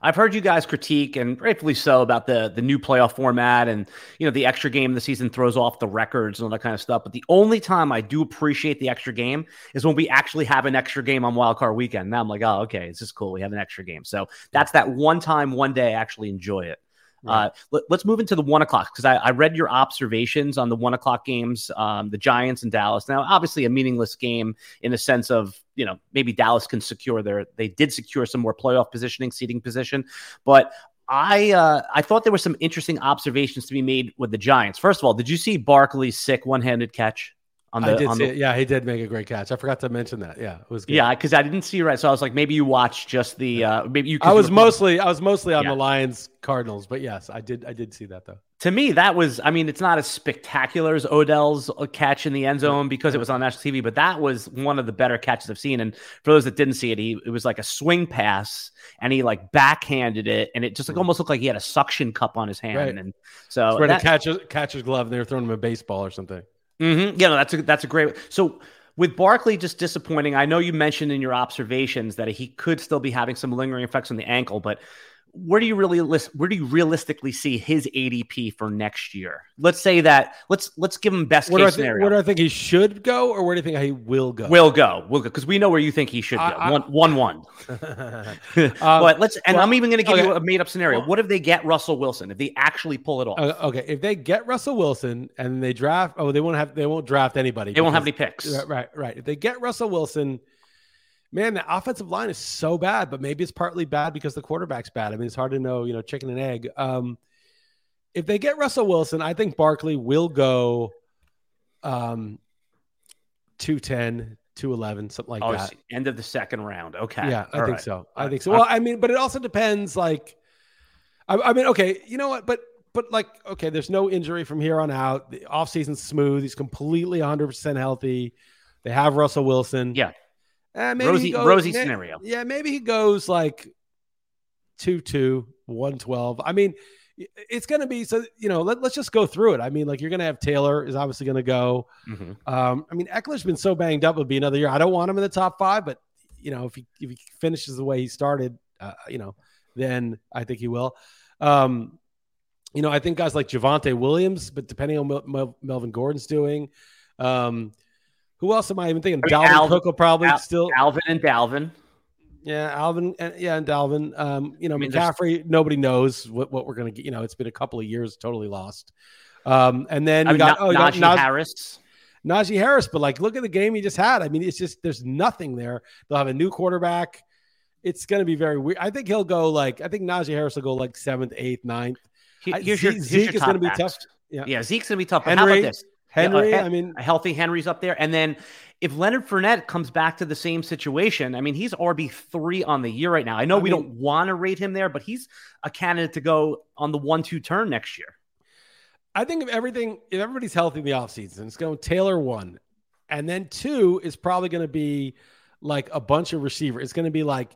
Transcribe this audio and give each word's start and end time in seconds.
I've 0.02 0.16
heard 0.16 0.36
you 0.36 0.42
guys 0.42 0.66
critique, 0.66 1.16
and 1.16 1.40
rightfully 1.42 1.74
so, 1.74 2.02
about 2.02 2.28
the 2.28 2.52
the 2.54 2.62
new 2.62 2.78
playoff 2.78 3.14
format 3.14 3.68
and 3.68 3.90
you 4.20 4.28
know 4.28 4.32
the 4.32 4.46
extra 4.46 4.70
game 4.70 4.94
the 4.94 5.02
season 5.02 5.30
throws 5.30 5.58
off 5.58 5.80
the 5.80 5.88
records 5.88 6.40
and 6.40 6.46
all 6.46 6.50
that 6.50 6.62
kind 6.62 6.74
of 6.74 6.82
stuff. 6.82 7.04
But 7.04 7.14
the 7.14 7.24
only 7.30 7.60
time 7.60 7.92
I 7.92 8.02
do 8.02 8.22
appreciate 8.22 8.80
the 8.80 8.90
extra 8.90 9.14
game 9.14 9.46
is 9.74 9.86
when 9.86 9.96
we 9.96 10.10
actually 10.10 10.46
have 10.46 10.66
an 10.66 10.76
extra 10.76 11.04
game 11.04 11.26
on 11.26 11.36
Wild 11.36 11.58
Card 11.58 11.76
Weekend. 11.76 12.10
Now 12.10 12.22
I'm 12.22 12.28
like, 12.28 12.42
oh, 12.44 12.62
okay, 12.62 12.88
this 12.88 13.02
is 13.02 13.12
cool. 13.12 13.32
We 13.32 13.42
have 13.42 13.54
an 13.54 13.60
extra 13.60 13.84
game, 13.84 14.04
so 14.04 14.28
that's 14.52 14.72
that 14.74 14.90
one 14.90 15.20
time, 15.20 15.52
one 15.52 15.74
day. 15.74 15.94
I 15.94 16.02
actually 16.02 16.30
enjoy 16.30 16.62
it. 16.62 16.80
Uh, 17.28 17.50
let, 17.72 17.84
us 17.90 18.06
move 18.06 18.20
into 18.20 18.36
the 18.36 18.42
one 18.42 18.62
o'clock 18.62 18.94
because 18.94 19.06
I, 19.06 19.16
I, 19.16 19.32
read 19.32 19.56
your 19.56 19.70
observations 19.70 20.58
on 20.58 20.70
the 20.70 20.76
one 20.76 20.94
o'clock 20.94 21.26
games, 21.26 21.72
um, 21.78 22.10
the 22.10 22.18
Giants 22.18 22.64
and 22.64 22.72
Dallas. 22.72 23.08
Now, 23.08 23.22
obviously, 23.22 23.66
a 23.66 23.70
meaningless 23.70 24.16
game 24.16 24.56
in 24.82 24.92
the 24.92 24.98
sense 24.98 25.32
of 25.32 25.60
you 25.76 25.86
know 25.86 25.98
maybe 26.14 26.34
Dallas 26.34 26.68
can 26.68 26.82
secure 26.82 27.22
their 27.22 27.46
they 27.56 27.70
did 27.70 27.94
secure 27.94 28.26
some 28.26 28.42
more 28.42 28.54
playoff 28.54 28.92
positioning, 28.92 29.32
seating 29.32 29.62
position, 29.62 30.06
but 30.44 30.72
I 31.08 31.52
uh, 31.52 31.82
I 31.94 32.02
thought 32.02 32.24
there 32.24 32.32
were 32.32 32.38
some 32.38 32.56
interesting 32.60 33.00
observations 33.00 33.66
to 33.68 33.74
be 33.74 33.82
made 33.82 34.14
with 34.18 34.32
the 34.32 34.38
Giants. 34.38 34.80
First 34.80 35.02
of 35.02 35.06
all, 35.06 35.14
did 35.14 35.30
you 35.30 35.38
see 35.38 35.58
Barkley's 35.58 36.18
sick 36.18 36.46
one 36.46 36.62
handed 36.62 36.94
catch? 36.94 37.36
The, 37.82 37.88
I 37.88 37.96
did 37.96 38.12
see 38.12 38.28
the. 38.28 38.36
Yeah, 38.36 38.56
he 38.56 38.66
did 38.66 38.86
make 38.86 39.02
a 39.02 39.08
great 39.08 39.26
catch. 39.26 39.52
I 39.52 39.56
forgot 39.56 39.80
to 39.80 39.90
mention 39.90 40.20
that. 40.20 40.38
Yeah, 40.40 40.58
it 40.58 40.70
was 40.70 40.86
good. 40.86 40.94
Yeah, 40.94 41.10
because 41.10 41.34
I 41.34 41.42
didn't 41.42 41.64
see 41.64 41.82
right, 41.82 42.00
so 42.00 42.08
I 42.08 42.12
was 42.12 42.22
like, 42.22 42.34
maybe 42.34 42.54
you 42.54 42.66
watched 42.66 43.08
just 43.08 43.38
the. 43.38 43.64
Uh, 43.64 43.86
maybe 43.86 44.10
you. 44.10 44.20
I 44.22 44.32
was 44.32 44.52
mostly 44.52 45.00
I 45.00 45.06
was 45.06 45.22
mostly 45.22 45.56
on 45.56 45.64
yeah. 45.64 45.72
the 45.72 45.76
Lions 45.76 46.30
Cardinals, 46.42 46.86
but 46.86 47.02
yes, 47.02 47.32
I 47.32 47.42
did 47.42 47.66
I 47.66 47.74
did 47.74 47.92
see 47.94 48.06
that 48.06 48.26
though. 48.26 48.38
To 48.60 48.72
me, 48.72 48.92
that 48.92 49.16
was. 49.16 49.42
I 49.44 49.50
mean, 49.50 49.70
it's 49.70 49.82
not 49.82 49.98
as 49.98 50.06
spectacular 50.06 50.94
as 50.94 51.08
Odell's 51.08 51.72
uh, 51.72 51.88
catch 51.92 52.28
in 52.28 52.34
the 52.34 52.46
end 52.46 52.60
zone 52.60 52.90
because 52.90 53.16
it 53.16 53.18
was 53.18 53.32
on 53.32 53.40
national 53.40 53.74
TV, 53.74 53.84
but 53.84 53.96
that 53.96 54.22
was 54.22 54.48
one 54.50 54.78
of 54.78 54.86
the 54.86 54.94
better 54.94 55.18
catches 55.18 55.50
I've 55.50 55.58
seen. 55.58 55.80
And 55.80 55.96
for 55.96 56.32
those 56.32 56.44
that 56.44 56.56
didn't 56.56 56.76
see 56.76 56.92
it, 56.92 57.00
he 57.00 57.18
it 57.26 57.32
was 57.32 57.44
like 57.44 57.58
a 57.58 57.64
swing 57.64 58.06
pass, 58.06 58.70
and 59.02 59.12
he 59.12 59.24
like 59.24 59.52
backhanded 59.52 60.28
it, 60.28 60.52
and 60.54 60.64
it 60.64 60.76
just 60.76 60.90
like 60.90 60.96
mm. 60.96 61.00
almost 61.00 61.18
looked 61.18 61.30
like 61.30 61.42
he 61.42 61.48
had 61.48 61.56
a 61.56 61.62
suction 61.62 62.14
cup 62.14 62.38
on 62.38 62.48
his 62.48 62.60
hand. 62.60 62.78
Right. 62.78 62.96
And 62.96 63.14
so, 63.50 63.82
it's 63.84 63.88
that, 63.88 64.02
catch 64.02 64.28
catcher's 64.50 64.84
glove, 64.84 65.08
and 65.08 65.14
they 65.14 65.18
were 65.18 65.26
throwing 65.26 65.46
him 65.46 65.52
a 65.52 65.58
baseball 65.58 66.06
or 66.06 66.12
something. 66.12 66.44
Mm-hmm. 66.80 67.20
Yeah, 67.20 67.30
no, 67.30 67.36
that's 67.36 67.54
a 67.54 67.62
that's 67.62 67.84
a 67.84 67.88
great. 67.88 68.16
So 68.30 68.60
with 68.96 69.16
Barkley 69.16 69.58
just 69.58 69.78
disappointing, 69.78 70.36
I 70.36 70.46
know 70.46 70.60
you 70.60 70.74
mentioned 70.74 71.12
in 71.12 71.22
your 71.22 71.34
observations 71.34 72.16
that 72.18 72.28
he 72.28 72.48
could 72.48 72.80
still 72.80 73.00
be 73.00 73.12
having 73.12 73.36
some 73.36 73.52
lingering 73.52 73.84
effects 73.84 74.12
on 74.12 74.18
the 74.18 74.26
ankle, 74.26 74.60
but 74.60 74.80
where 75.34 75.60
do 75.60 75.66
you 75.66 75.76
really 75.76 76.00
list 76.00 76.30
where 76.36 76.48
do 76.48 76.56
you 76.56 76.66
realistically 76.66 77.32
see 77.32 77.58
his 77.58 77.90
ADP 77.96 78.56
for 78.56 78.70
next 78.70 79.16
year? 79.16 79.42
Let's 79.58 79.82
say 79.82 80.00
that 80.02 80.36
let's 80.50 80.72
let's 80.78 80.96
give 80.98 81.12
him 81.12 81.26
best 81.26 81.50
where 81.50 81.66
case 81.66 81.76
think, 81.76 81.82
scenario. 81.82 82.04
Where 82.04 82.12
do 82.12 82.18
I 82.18 82.22
think 82.22 82.38
he 82.38 82.50
should 82.50 83.04
go, 83.04 83.32
or 83.32 83.44
where 83.44 83.56
do 83.56 83.60
you 83.60 83.64
think 83.64 83.84
he 83.84 83.92
will 83.92 84.32
go? 84.32 84.48
Will 84.48 84.70
go, 84.70 85.06
will 85.10 85.22
go, 85.22 85.24
because 85.24 85.48
we 85.48 85.58
know 85.58 85.70
where 85.70 85.80
you 85.80 85.92
think 85.92 86.12
he 86.12 86.22
should 86.22 86.38
go. 86.38 86.44
I, 86.44 86.70
one, 86.70 86.84
one, 86.84 87.16
one. 87.16 87.42
um, 87.68 88.74
but 88.80 89.20
let's, 89.20 89.38
and 89.48 89.56
well, 89.56 89.64
I'm 89.64 89.74
even 89.74 89.90
going 89.90 89.98
to 89.98 90.04
give 90.04 90.20
okay. 90.20 90.28
you 90.28 90.34
a 90.34 90.40
made 90.40 90.62
up 90.62 90.70
scenario. 90.70 91.00
Well, 91.00 91.10
what 91.10 91.20
if 91.20 91.28
they 91.28 91.40
get 91.40 91.66
Russell 91.66 91.98
Wilson? 91.98 92.30
If 92.30 92.38
they 92.38 92.54
actually 92.56 93.00
pull 93.00 93.22
it 93.22 93.28
off? 93.28 93.40
Uh, 93.40 93.56
okay, 93.68 93.84
if 93.88 94.02
they 94.02 94.16
get 94.16 94.46
Russell 94.46 94.76
Wilson 94.76 95.30
and 95.40 95.64
they 95.64 95.74
draft, 95.74 96.16
oh, 96.18 96.32
they 96.32 96.42
won't 96.42 96.58
have, 96.58 96.76
they 96.76 96.86
won't 96.86 97.08
draft 97.08 97.38
anybody. 97.38 97.72
They 97.72 97.76
because, 97.76 97.84
won't 97.84 97.96
have 97.96 98.04
any 98.04 98.12
picks. 98.12 98.48
Right, 98.48 98.68
right, 98.68 98.90
right. 98.96 99.18
If 99.18 99.26
they 99.26 99.36
get 99.36 99.60
Russell 99.62 99.90
Wilson 99.90 100.40
man, 101.34 101.56
the 101.56 101.76
offensive 101.76 102.10
line 102.10 102.30
is 102.30 102.38
so 102.38 102.78
bad, 102.78 103.10
but 103.10 103.20
maybe 103.20 103.44
it's 103.44 103.52
partly 103.52 103.86
bad 103.86 104.14
because 104.14 104.36
the 104.36 104.42
quarterback's 104.42 104.92
bad. 104.92 105.12
I 105.12 105.18
mean, 105.18 105.26
it's 105.26 105.36
hard 105.36 105.52
to 105.52 105.60
know, 105.60 105.84
you 105.84 105.94
know, 105.94 106.02
chicken 106.02 106.30
and 106.30 106.40
egg. 106.40 106.70
Um, 106.78 107.18
if 108.14 108.28
they 108.28 108.38
get 108.38 108.58
Russell 108.58 108.86
Wilson, 108.86 109.22
I 109.22 109.34
think 109.34 109.58
Barkley 109.58 109.96
will 109.96 110.30
go 110.30 110.92
um 111.82 112.40
210, 113.58 114.38
211, 114.56 115.10
something 115.10 115.32
like 115.32 115.44
oh, 115.44 115.52
that. 115.54 115.74
End 115.92 116.08
of 116.08 116.16
the 116.16 116.24
second 116.24 116.62
round. 116.62 116.96
Okay. 116.96 117.30
Yeah, 117.30 117.46
I 117.52 117.60
All 117.60 117.66
think 117.66 117.78
right. 117.78 117.82
so. 117.82 118.08
I 118.16 118.30
think 118.30 118.42
so. 118.42 118.52
Well, 118.52 118.66
I 118.70 118.80
mean, 118.80 119.00
but 119.00 119.10
it 119.10 119.18
also 119.18 119.40
depends 119.40 119.96
like 119.96 120.38
I, 121.28 121.38
I 121.38 121.54
mean, 121.54 121.66
okay, 121.68 122.02
you 122.06 122.18
know 122.18 122.30
what, 122.30 122.46
but 122.46 122.60
but 122.94 123.12
like, 123.12 123.28
okay, 123.48 123.72
there's 123.72 123.90
no 123.90 124.10
injury 124.10 124.44
from 124.44 124.62
here 124.62 124.80
on 124.80 124.92
out. 124.92 125.32
The 125.32 125.48
offseason's 125.52 126.02
smooth. 126.02 126.44
He's 126.44 126.54
completely 126.54 127.20
100% 127.20 127.76
healthy. 127.76 128.34
They 128.84 128.92
have 128.92 129.16
Russell 129.16 129.46
Wilson. 129.46 129.96
Yeah. 129.96 130.12
Uh, 130.76 130.96
maybe 130.96 131.10
rosy, 131.10 131.32
goes, 131.32 131.46
rosy 131.46 131.72
scenario. 131.72 132.20
Yeah, 132.24 132.44
maybe 132.44 132.72
he 132.72 132.80
goes 132.80 133.30
like 133.30 133.68
2 134.80 135.02
2, 135.02 135.48
112. 135.66 136.42
I 136.44 136.52
mean, 136.52 136.74
it's 137.18 137.66
going 137.66 137.82
to 137.82 137.88
be 137.88 138.04
so, 138.06 138.24
you 138.38 138.50
know, 138.50 138.62
let, 138.62 138.80
us 138.80 138.94
just 138.94 139.12
go 139.12 139.28
through 139.28 139.54
it. 139.54 139.62
I 139.62 139.70
mean, 139.70 139.88
like 139.88 140.02
you're 140.02 140.10
going 140.10 140.20
to 140.20 140.26
have 140.26 140.40
Taylor 140.40 140.84
is 140.84 140.96
obviously 140.96 141.26
going 141.26 141.36
to 141.36 141.44
go. 141.44 141.88
Mm-hmm. 142.10 142.32
Um, 142.52 142.86
I 142.92 142.96
mean, 142.96 143.08
Ekeler's 143.08 143.44
been 143.44 143.56
so 143.56 143.76
banged 143.76 144.04
up, 144.04 144.16
it'll 144.16 144.26
be 144.26 144.38
another 144.38 144.58
year. 144.58 144.68
I 144.68 144.78
don't 144.78 144.92
want 144.92 145.10
him 145.10 145.18
in 145.18 145.22
the 145.22 145.30
top 145.30 145.60
five, 145.60 145.86
but, 145.86 146.00
you 146.40 146.52
know, 146.52 146.66
if 146.66 146.76
he, 146.76 146.86
if 147.00 147.12
he 147.12 147.18
finishes 147.40 147.78
the 147.78 147.84
way 147.84 148.00
he 148.00 148.08
started, 148.08 148.58
uh, 148.80 148.94
you 149.08 149.20
know, 149.20 149.36
then 149.76 150.20
I 150.34 150.44
think 150.44 150.60
he 150.60 150.68
will. 150.68 150.96
Um, 151.40 152.00
you 152.74 152.82
know, 152.82 152.90
I 152.90 153.00
think 153.00 153.18
guys 153.18 153.36
like 153.36 153.48
Javonte 153.48 153.94
Williams, 153.94 154.50
but 154.50 154.68
depending 154.68 154.98
on 154.98 155.08
what 155.08 155.28
Mel- 155.28 155.58
Melvin 155.62 155.92
Gordon's 155.92 156.26
doing, 156.26 156.70
um, 157.20 157.72
who 158.44 158.54
else 158.54 158.70
am 158.70 158.78
I 158.78 158.90
even 158.90 159.02
thinking? 159.02 159.22
I 159.24 159.28
mean, 159.30 159.42
Dalvin 159.42 159.52
Alvin, 159.54 159.70
Cook 159.70 159.86
will 159.86 159.94
probably 159.94 160.28
Al- 160.28 160.38
still 160.38 160.70
Alvin 160.76 161.02
and 161.08 161.22
Dalvin. 161.22 161.72
Yeah, 162.44 162.70
Alvin. 162.74 163.16
And, 163.18 163.34
yeah, 163.40 163.56
and 163.56 163.66
Dalvin. 163.66 164.20
Um, 164.20 164.58
you 164.60 164.68
know, 164.68 164.76
I 164.76 164.80
mean, 164.80 164.92
McCaffrey. 164.92 165.46
Nobody 165.46 165.78
knows 165.78 166.30
what, 166.30 166.52
what 166.52 166.66
we're 166.66 166.74
gonna 166.74 166.92
get. 166.92 167.06
You 167.06 167.12
know, 167.12 167.24
it's 167.24 167.36
been 167.36 167.48
a 167.48 167.52
couple 167.52 167.80
of 167.80 167.86
years 167.86 168.18
totally 168.18 168.50
lost. 168.50 168.92
Um, 169.46 169.88
and 169.90 170.06
then 170.06 170.28
I 170.28 170.32
mean, 170.32 170.40
got, 170.40 170.58
oh, 170.60 170.72
Najee 170.72 170.74
got 170.74 170.94
Naj- 170.96 171.18
Harris. 171.20 171.80
Najee 172.28 172.58
Harris, 172.58 172.90
but 172.92 173.00
like, 173.00 173.22
look 173.22 173.38
at 173.38 173.44
the 173.44 173.48
game 173.48 173.76
he 173.76 173.82
just 173.82 173.96
had. 173.96 174.22
I 174.22 174.28
mean, 174.28 174.44
it's 174.44 174.58
just 174.58 174.84
there's 174.84 175.06
nothing 175.06 175.56
there. 175.56 175.82
They'll 176.10 176.18
have 176.18 176.28
a 176.28 176.34
new 176.34 176.50
quarterback. 176.50 177.24
It's 177.82 178.06
going 178.06 178.20
to 178.20 178.26
be 178.26 178.36
very 178.36 178.58
weird. 178.58 178.78
I 178.78 178.90
think 178.90 179.08
he'll 179.08 179.24
go 179.24 179.52
like 179.52 179.80
I 179.80 179.88
think 179.88 180.04
Najee 180.04 180.34
Harris 180.34 180.56
will 180.56 180.64
go 180.64 180.74
like 180.74 180.98
seventh, 180.98 181.32
eighth, 181.38 181.64
ninth. 181.64 182.00
Here's 182.42 182.84
your, 182.84 182.92
Zeke, 182.92 183.32
your 183.32 183.36
is 183.36 183.42
going 183.42 183.54
to 183.54 183.60
be 183.60 183.70
tough. 183.70 183.96
Yeah. 184.30 184.44
yeah, 184.48 184.64
Zeke's 184.64 184.90
going 184.90 184.98
to 184.98 185.06
be 185.06 185.06
tough. 185.06 185.24
Henry, 185.24 185.38
how 185.38 185.46
about 185.46 185.62
this? 185.62 185.86
Uh, 186.16 186.22
Henry, 186.22 186.52
yeah, 186.52 186.64
I 186.64 186.70
mean, 186.70 186.94
a 186.98 187.02
healthy 187.02 187.34
Henry's 187.34 187.68
up 187.68 187.82
there. 187.82 188.00
And 188.00 188.14
then 188.14 188.38
if 188.82 188.96
Leonard 188.96 189.28
Fournette 189.28 189.68
comes 189.68 189.90
back 189.90 190.18
to 190.18 190.26
the 190.26 190.36
same 190.36 190.62
situation, 190.62 191.36
I 191.36 191.42
mean, 191.42 191.56
he's 191.56 191.74
RB3 191.74 192.68
on 192.68 192.82
the 192.82 192.92
year 192.92 193.12
right 193.12 193.26
now. 193.26 193.38
I 193.38 193.46
know 193.46 193.58
I 193.58 193.60
we 193.60 193.70
mean, 193.70 193.82
don't 193.82 193.94
want 193.96 194.28
to 194.28 194.36
rate 194.36 194.60
him 194.60 194.74
there, 194.74 194.90
but 194.90 195.04
he's 195.04 195.28
a 195.64 195.70
candidate 195.70 196.14
to 196.14 196.22
go 196.22 196.64
on 196.78 196.92
the 196.92 196.98
one 196.98 197.24
two 197.24 197.40
turn 197.40 197.70
next 197.70 197.98
year. 197.98 198.16
I 199.16 199.26
think 199.26 199.44
if 199.44 199.50
everything, 199.50 200.00
if 200.12 200.20
everybody's 200.20 200.54
healthy 200.54 200.80
in 200.80 200.86
the 200.86 200.92
offseason, 200.92 201.46
it's 201.46 201.58
going 201.58 201.78
to 201.78 201.82
Taylor 201.82 202.20
one. 202.20 202.60
And 203.10 203.30
then 203.30 203.48
two 203.48 204.02
is 204.04 204.16
probably 204.16 204.50
going 204.50 204.64
to 204.64 204.68
be 204.68 205.16
like 205.62 205.90
a 205.92 206.00
bunch 206.00 206.34
of 206.34 206.42
receivers. 206.42 206.84
It's 206.84 206.94
going 206.94 207.06
to 207.06 207.12
be 207.12 207.24
like 207.24 207.52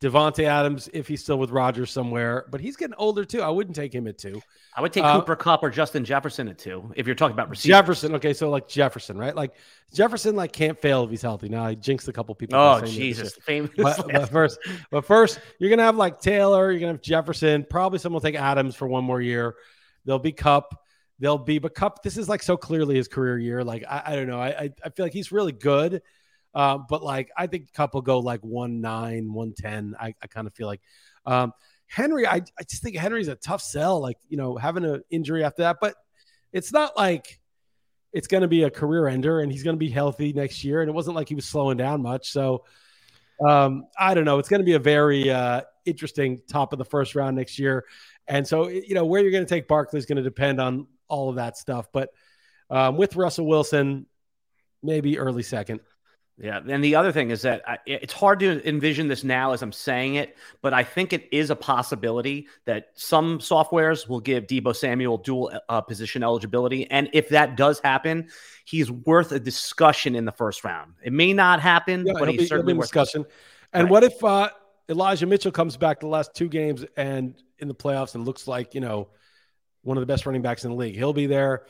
Davante 0.00 0.44
Adams, 0.44 0.88
if 0.92 1.08
he's 1.08 1.22
still 1.22 1.38
with 1.38 1.50
Rodgers 1.50 1.90
somewhere, 1.90 2.46
but 2.50 2.60
he's 2.60 2.76
getting 2.76 2.94
older 2.98 3.24
too. 3.24 3.42
I 3.42 3.48
wouldn't 3.48 3.74
take 3.74 3.92
him 3.92 4.06
at 4.06 4.16
two. 4.16 4.40
I 4.76 4.80
would 4.80 4.92
take 4.92 5.02
uh, 5.02 5.18
Cooper 5.18 5.34
Kupp 5.34 5.64
or 5.64 5.70
Justin 5.70 6.04
Jefferson 6.04 6.46
at 6.46 6.56
two 6.56 6.92
if 6.94 7.06
you're 7.06 7.16
talking 7.16 7.32
about 7.32 7.50
receivers. 7.50 7.76
Jefferson, 7.76 8.14
okay, 8.14 8.32
so 8.32 8.48
like 8.48 8.68
Jefferson, 8.68 9.18
right? 9.18 9.34
Like 9.34 9.54
Jefferson, 9.92 10.36
like 10.36 10.52
can't 10.52 10.78
fail 10.80 11.02
if 11.02 11.10
he's 11.10 11.22
healthy. 11.22 11.48
Now 11.48 11.64
I 11.64 11.74
jinxed 11.74 12.06
a 12.06 12.12
couple 12.12 12.32
people. 12.36 12.56
Oh 12.56 12.80
Jesus, 12.82 13.34
famous. 13.34 13.70
But, 13.76 14.06
but, 14.06 14.26
first, 14.30 14.60
but 14.92 15.04
first, 15.04 15.40
you're 15.58 15.70
gonna 15.70 15.82
have 15.82 15.96
like 15.96 16.20
Taylor. 16.20 16.70
You're 16.70 16.78
gonna 16.78 16.92
have 16.92 17.02
Jefferson. 17.02 17.66
Probably 17.68 17.98
someone 17.98 18.22
will 18.22 18.30
take 18.30 18.40
Adams 18.40 18.76
for 18.76 18.86
one 18.86 19.02
more 19.02 19.20
year. 19.20 19.56
There'll 20.04 20.20
be 20.20 20.32
Kupp. 20.32 20.80
There'll 21.18 21.38
be, 21.38 21.58
but 21.58 21.74
Kupp. 21.74 22.04
This 22.04 22.16
is 22.16 22.28
like 22.28 22.44
so 22.44 22.56
clearly 22.56 22.94
his 22.94 23.08
career 23.08 23.36
year. 23.36 23.64
Like 23.64 23.82
I, 23.88 24.02
I 24.06 24.14
don't 24.14 24.28
know. 24.28 24.40
I, 24.40 24.70
I 24.84 24.90
feel 24.90 25.04
like 25.04 25.12
he's 25.12 25.32
really 25.32 25.50
good. 25.50 26.02
Uh, 26.58 26.76
but 26.76 27.04
like 27.04 27.30
I 27.36 27.46
think 27.46 27.72
Kupp 27.72 27.94
will 27.94 28.02
go 28.02 28.18
like 28.18 28.40
one 28.40 28.80
nine, 28.80 29.32
one 29.32 29.54
ten. 29.56 29.94
I, 29.98 30.12
I 30.20 30.26
kind 30.26 30.48
of 30.48 30.54
feel 30.54 30.66
like 30.66 30.80
um, 31.24 31.52
Henry. 31.86 32.26
I, 32.26 32.42
I 32.58 32.64
just 32.68 32.82
think 32.82 32.96
Henry's 32.96 33.28
a 33.28 33.36
tough 33.36 33.62
sell. 33.62 34.00
Like 34.00 34.16
you 34.28 34.36
know 34.36 34.56
having 34.56 34.84
an 34.84 35.04
injury 35.08 35.44
after 35.44 35.62
that, 35.62 35.76
but 35.80 35.94
it's 36.52 36.72
not 36.72 36.96
like 36.96 37.38
it's 38.12 38.26
going 38.26 38.40
to 38.40 38.48
be 38.48 38.64
a 38.64 38.70
career 38.70 39.06
ender, 39.06 39.38
and 39.38 39.52
he's 39.52 39.62
going 39.62 39.76
to 39.76 39.78
be 39.78 39.88
healthy 39.88 40.32
next 40.32 40.64
year. 40.64 40.80
And 40.80 40.90
it 40.90 40.92
wasn't 40.92 41.14
like 41.14 41.28
he 41.28 41.36
was 41.36 41.44
slowing 41.44 41.76
down 41.76 42.02
much. 42.02 42.32
So 42.32 42.64
um, 43.46 43.84
I 43.96 44.14
don't 44.14 44.24
know. 44.24 44.40
It's 44.40 44.48
going 44.48 44.60
to 44.60 44.66
be 44.66 44.74
a 44.74 44.80
very 44.80 45.30
uh, 45.30 45.60
interesting 45.84 46.42
top 46.50 46.72
of 46.72 46.80
the 46.80 46.84
first 46.84 47.14
round 47.14 47.36
next 47.36 47.60
year. 47.60 47.84
And 48.26 48.44
so 48.44 48.66
you 48.66 48.94
know 48.94 49.06
where 49.06 49.22
you're 49.22 49.30
going 49.30 49.46
to 49.46 49.48
take 49.48 49.68
Barkley 49.68 50.00
is 50.00 50.06
going 50.06 50.16
to 50.16 50.24
depend 50.24 50.60
on 50.60 50.88
all 51.06 51.30
of 51.30 51.36
that 51.36 51.56
stuff. 51.56 51.86
But 51.92 52.10
um, 52.68 52.96
with 52.96 53.14
Russell 53.14 53.46
Wilson, 53.46 54.06
maybe 54.82 55.20
early 55.20 55.44
second. 55.44 55.78
Yeah, 56.40 56.60
and 56.68 56.84
the 56.84 56.94
other 56.94 57.10
thing 57.10 57.30
is 57.30 57.42
that 57.42 57.68
I, 57.68 57.78
it's 57.84 58.12
hard 58.12 58.38
to 58.40 58.66
envision 58.66 59.08
this 59.08 59.24
now 59.24 59.52
as 59.52 59.60
I'm 59.60 59.72
saying 59.72 60.14
it, 60.14 60.36
but 60.62 60.72
I 60.72 60.84
think 60.84 61.12
it 61.12 61.28
is 61.32 61.50
a 61.50 61.56
possibility 61.56 62.46
that 62.64 62.90
some 62.94 63.40
softwares 63.40 64.08
will 64.08 64.20
give 64.20 64.46
Deebo 64.46 64.74
Samuel 64.76 65.18
dual 65.18 65.50
uh, 65.68 65.80
position 65.80 66.22
eligibility, 66.22 66.88
and 66.92 67.10
if 67.12 67.30
that 67.30 67.56
does 67.56 67.80
happen, 67.80 68.28
he's 68.64 68.88
worth 68.88 69.32
a 69.32 69.40
discussion 69.40 70.14
in 70.14 70.26
the 70.26 70.32
first 70.32 70.62
round. 70.62 70.94
It 71.02 71.12
may 71.12 71.32
not 71.32 71.60
happen, 71.60 72.06
yeah, 72.06 72.12
but 72.16 72.28
he's 72.28 72.42
be, 72.42 72.46
certainly 72.46 72.72
worth 72.74 72.84
a 72.84 72.86
discussion. 72.86 73.26
And 73.72 73.84
right. 73.84 73.90
what 73.90 74.04
if 74.04 74.22
uh, 74.22 74.50
Elijah 74.88 75.26
Mitchell 75.26 75.50
comes 75.50 75.76
back 75.76 75.98
the 75.98 76.06
last 76.06 76.34
two 76.34 76.48
games 76.48 76.84
and 76.96 77.34
in 77.58 77.66
the 77.66 77.74
playoffs 77.74 78.14
and 78.14 78.24
looks 78.24 78.46
like 78.46 78.76
you 78.76 78.80
know 78.80 79.08
one 79.82 79.96
of 79.96 80.02
the 80.02 80.06
best 80.06 80.24
running 80.24 80.42
backs 80.42 80.64
in 80.64 80.70
the 80.70 80.76
league? 80.76 80.94
He'll 80.94 81.12
be 81.12 81.26
there, 81.26 81.66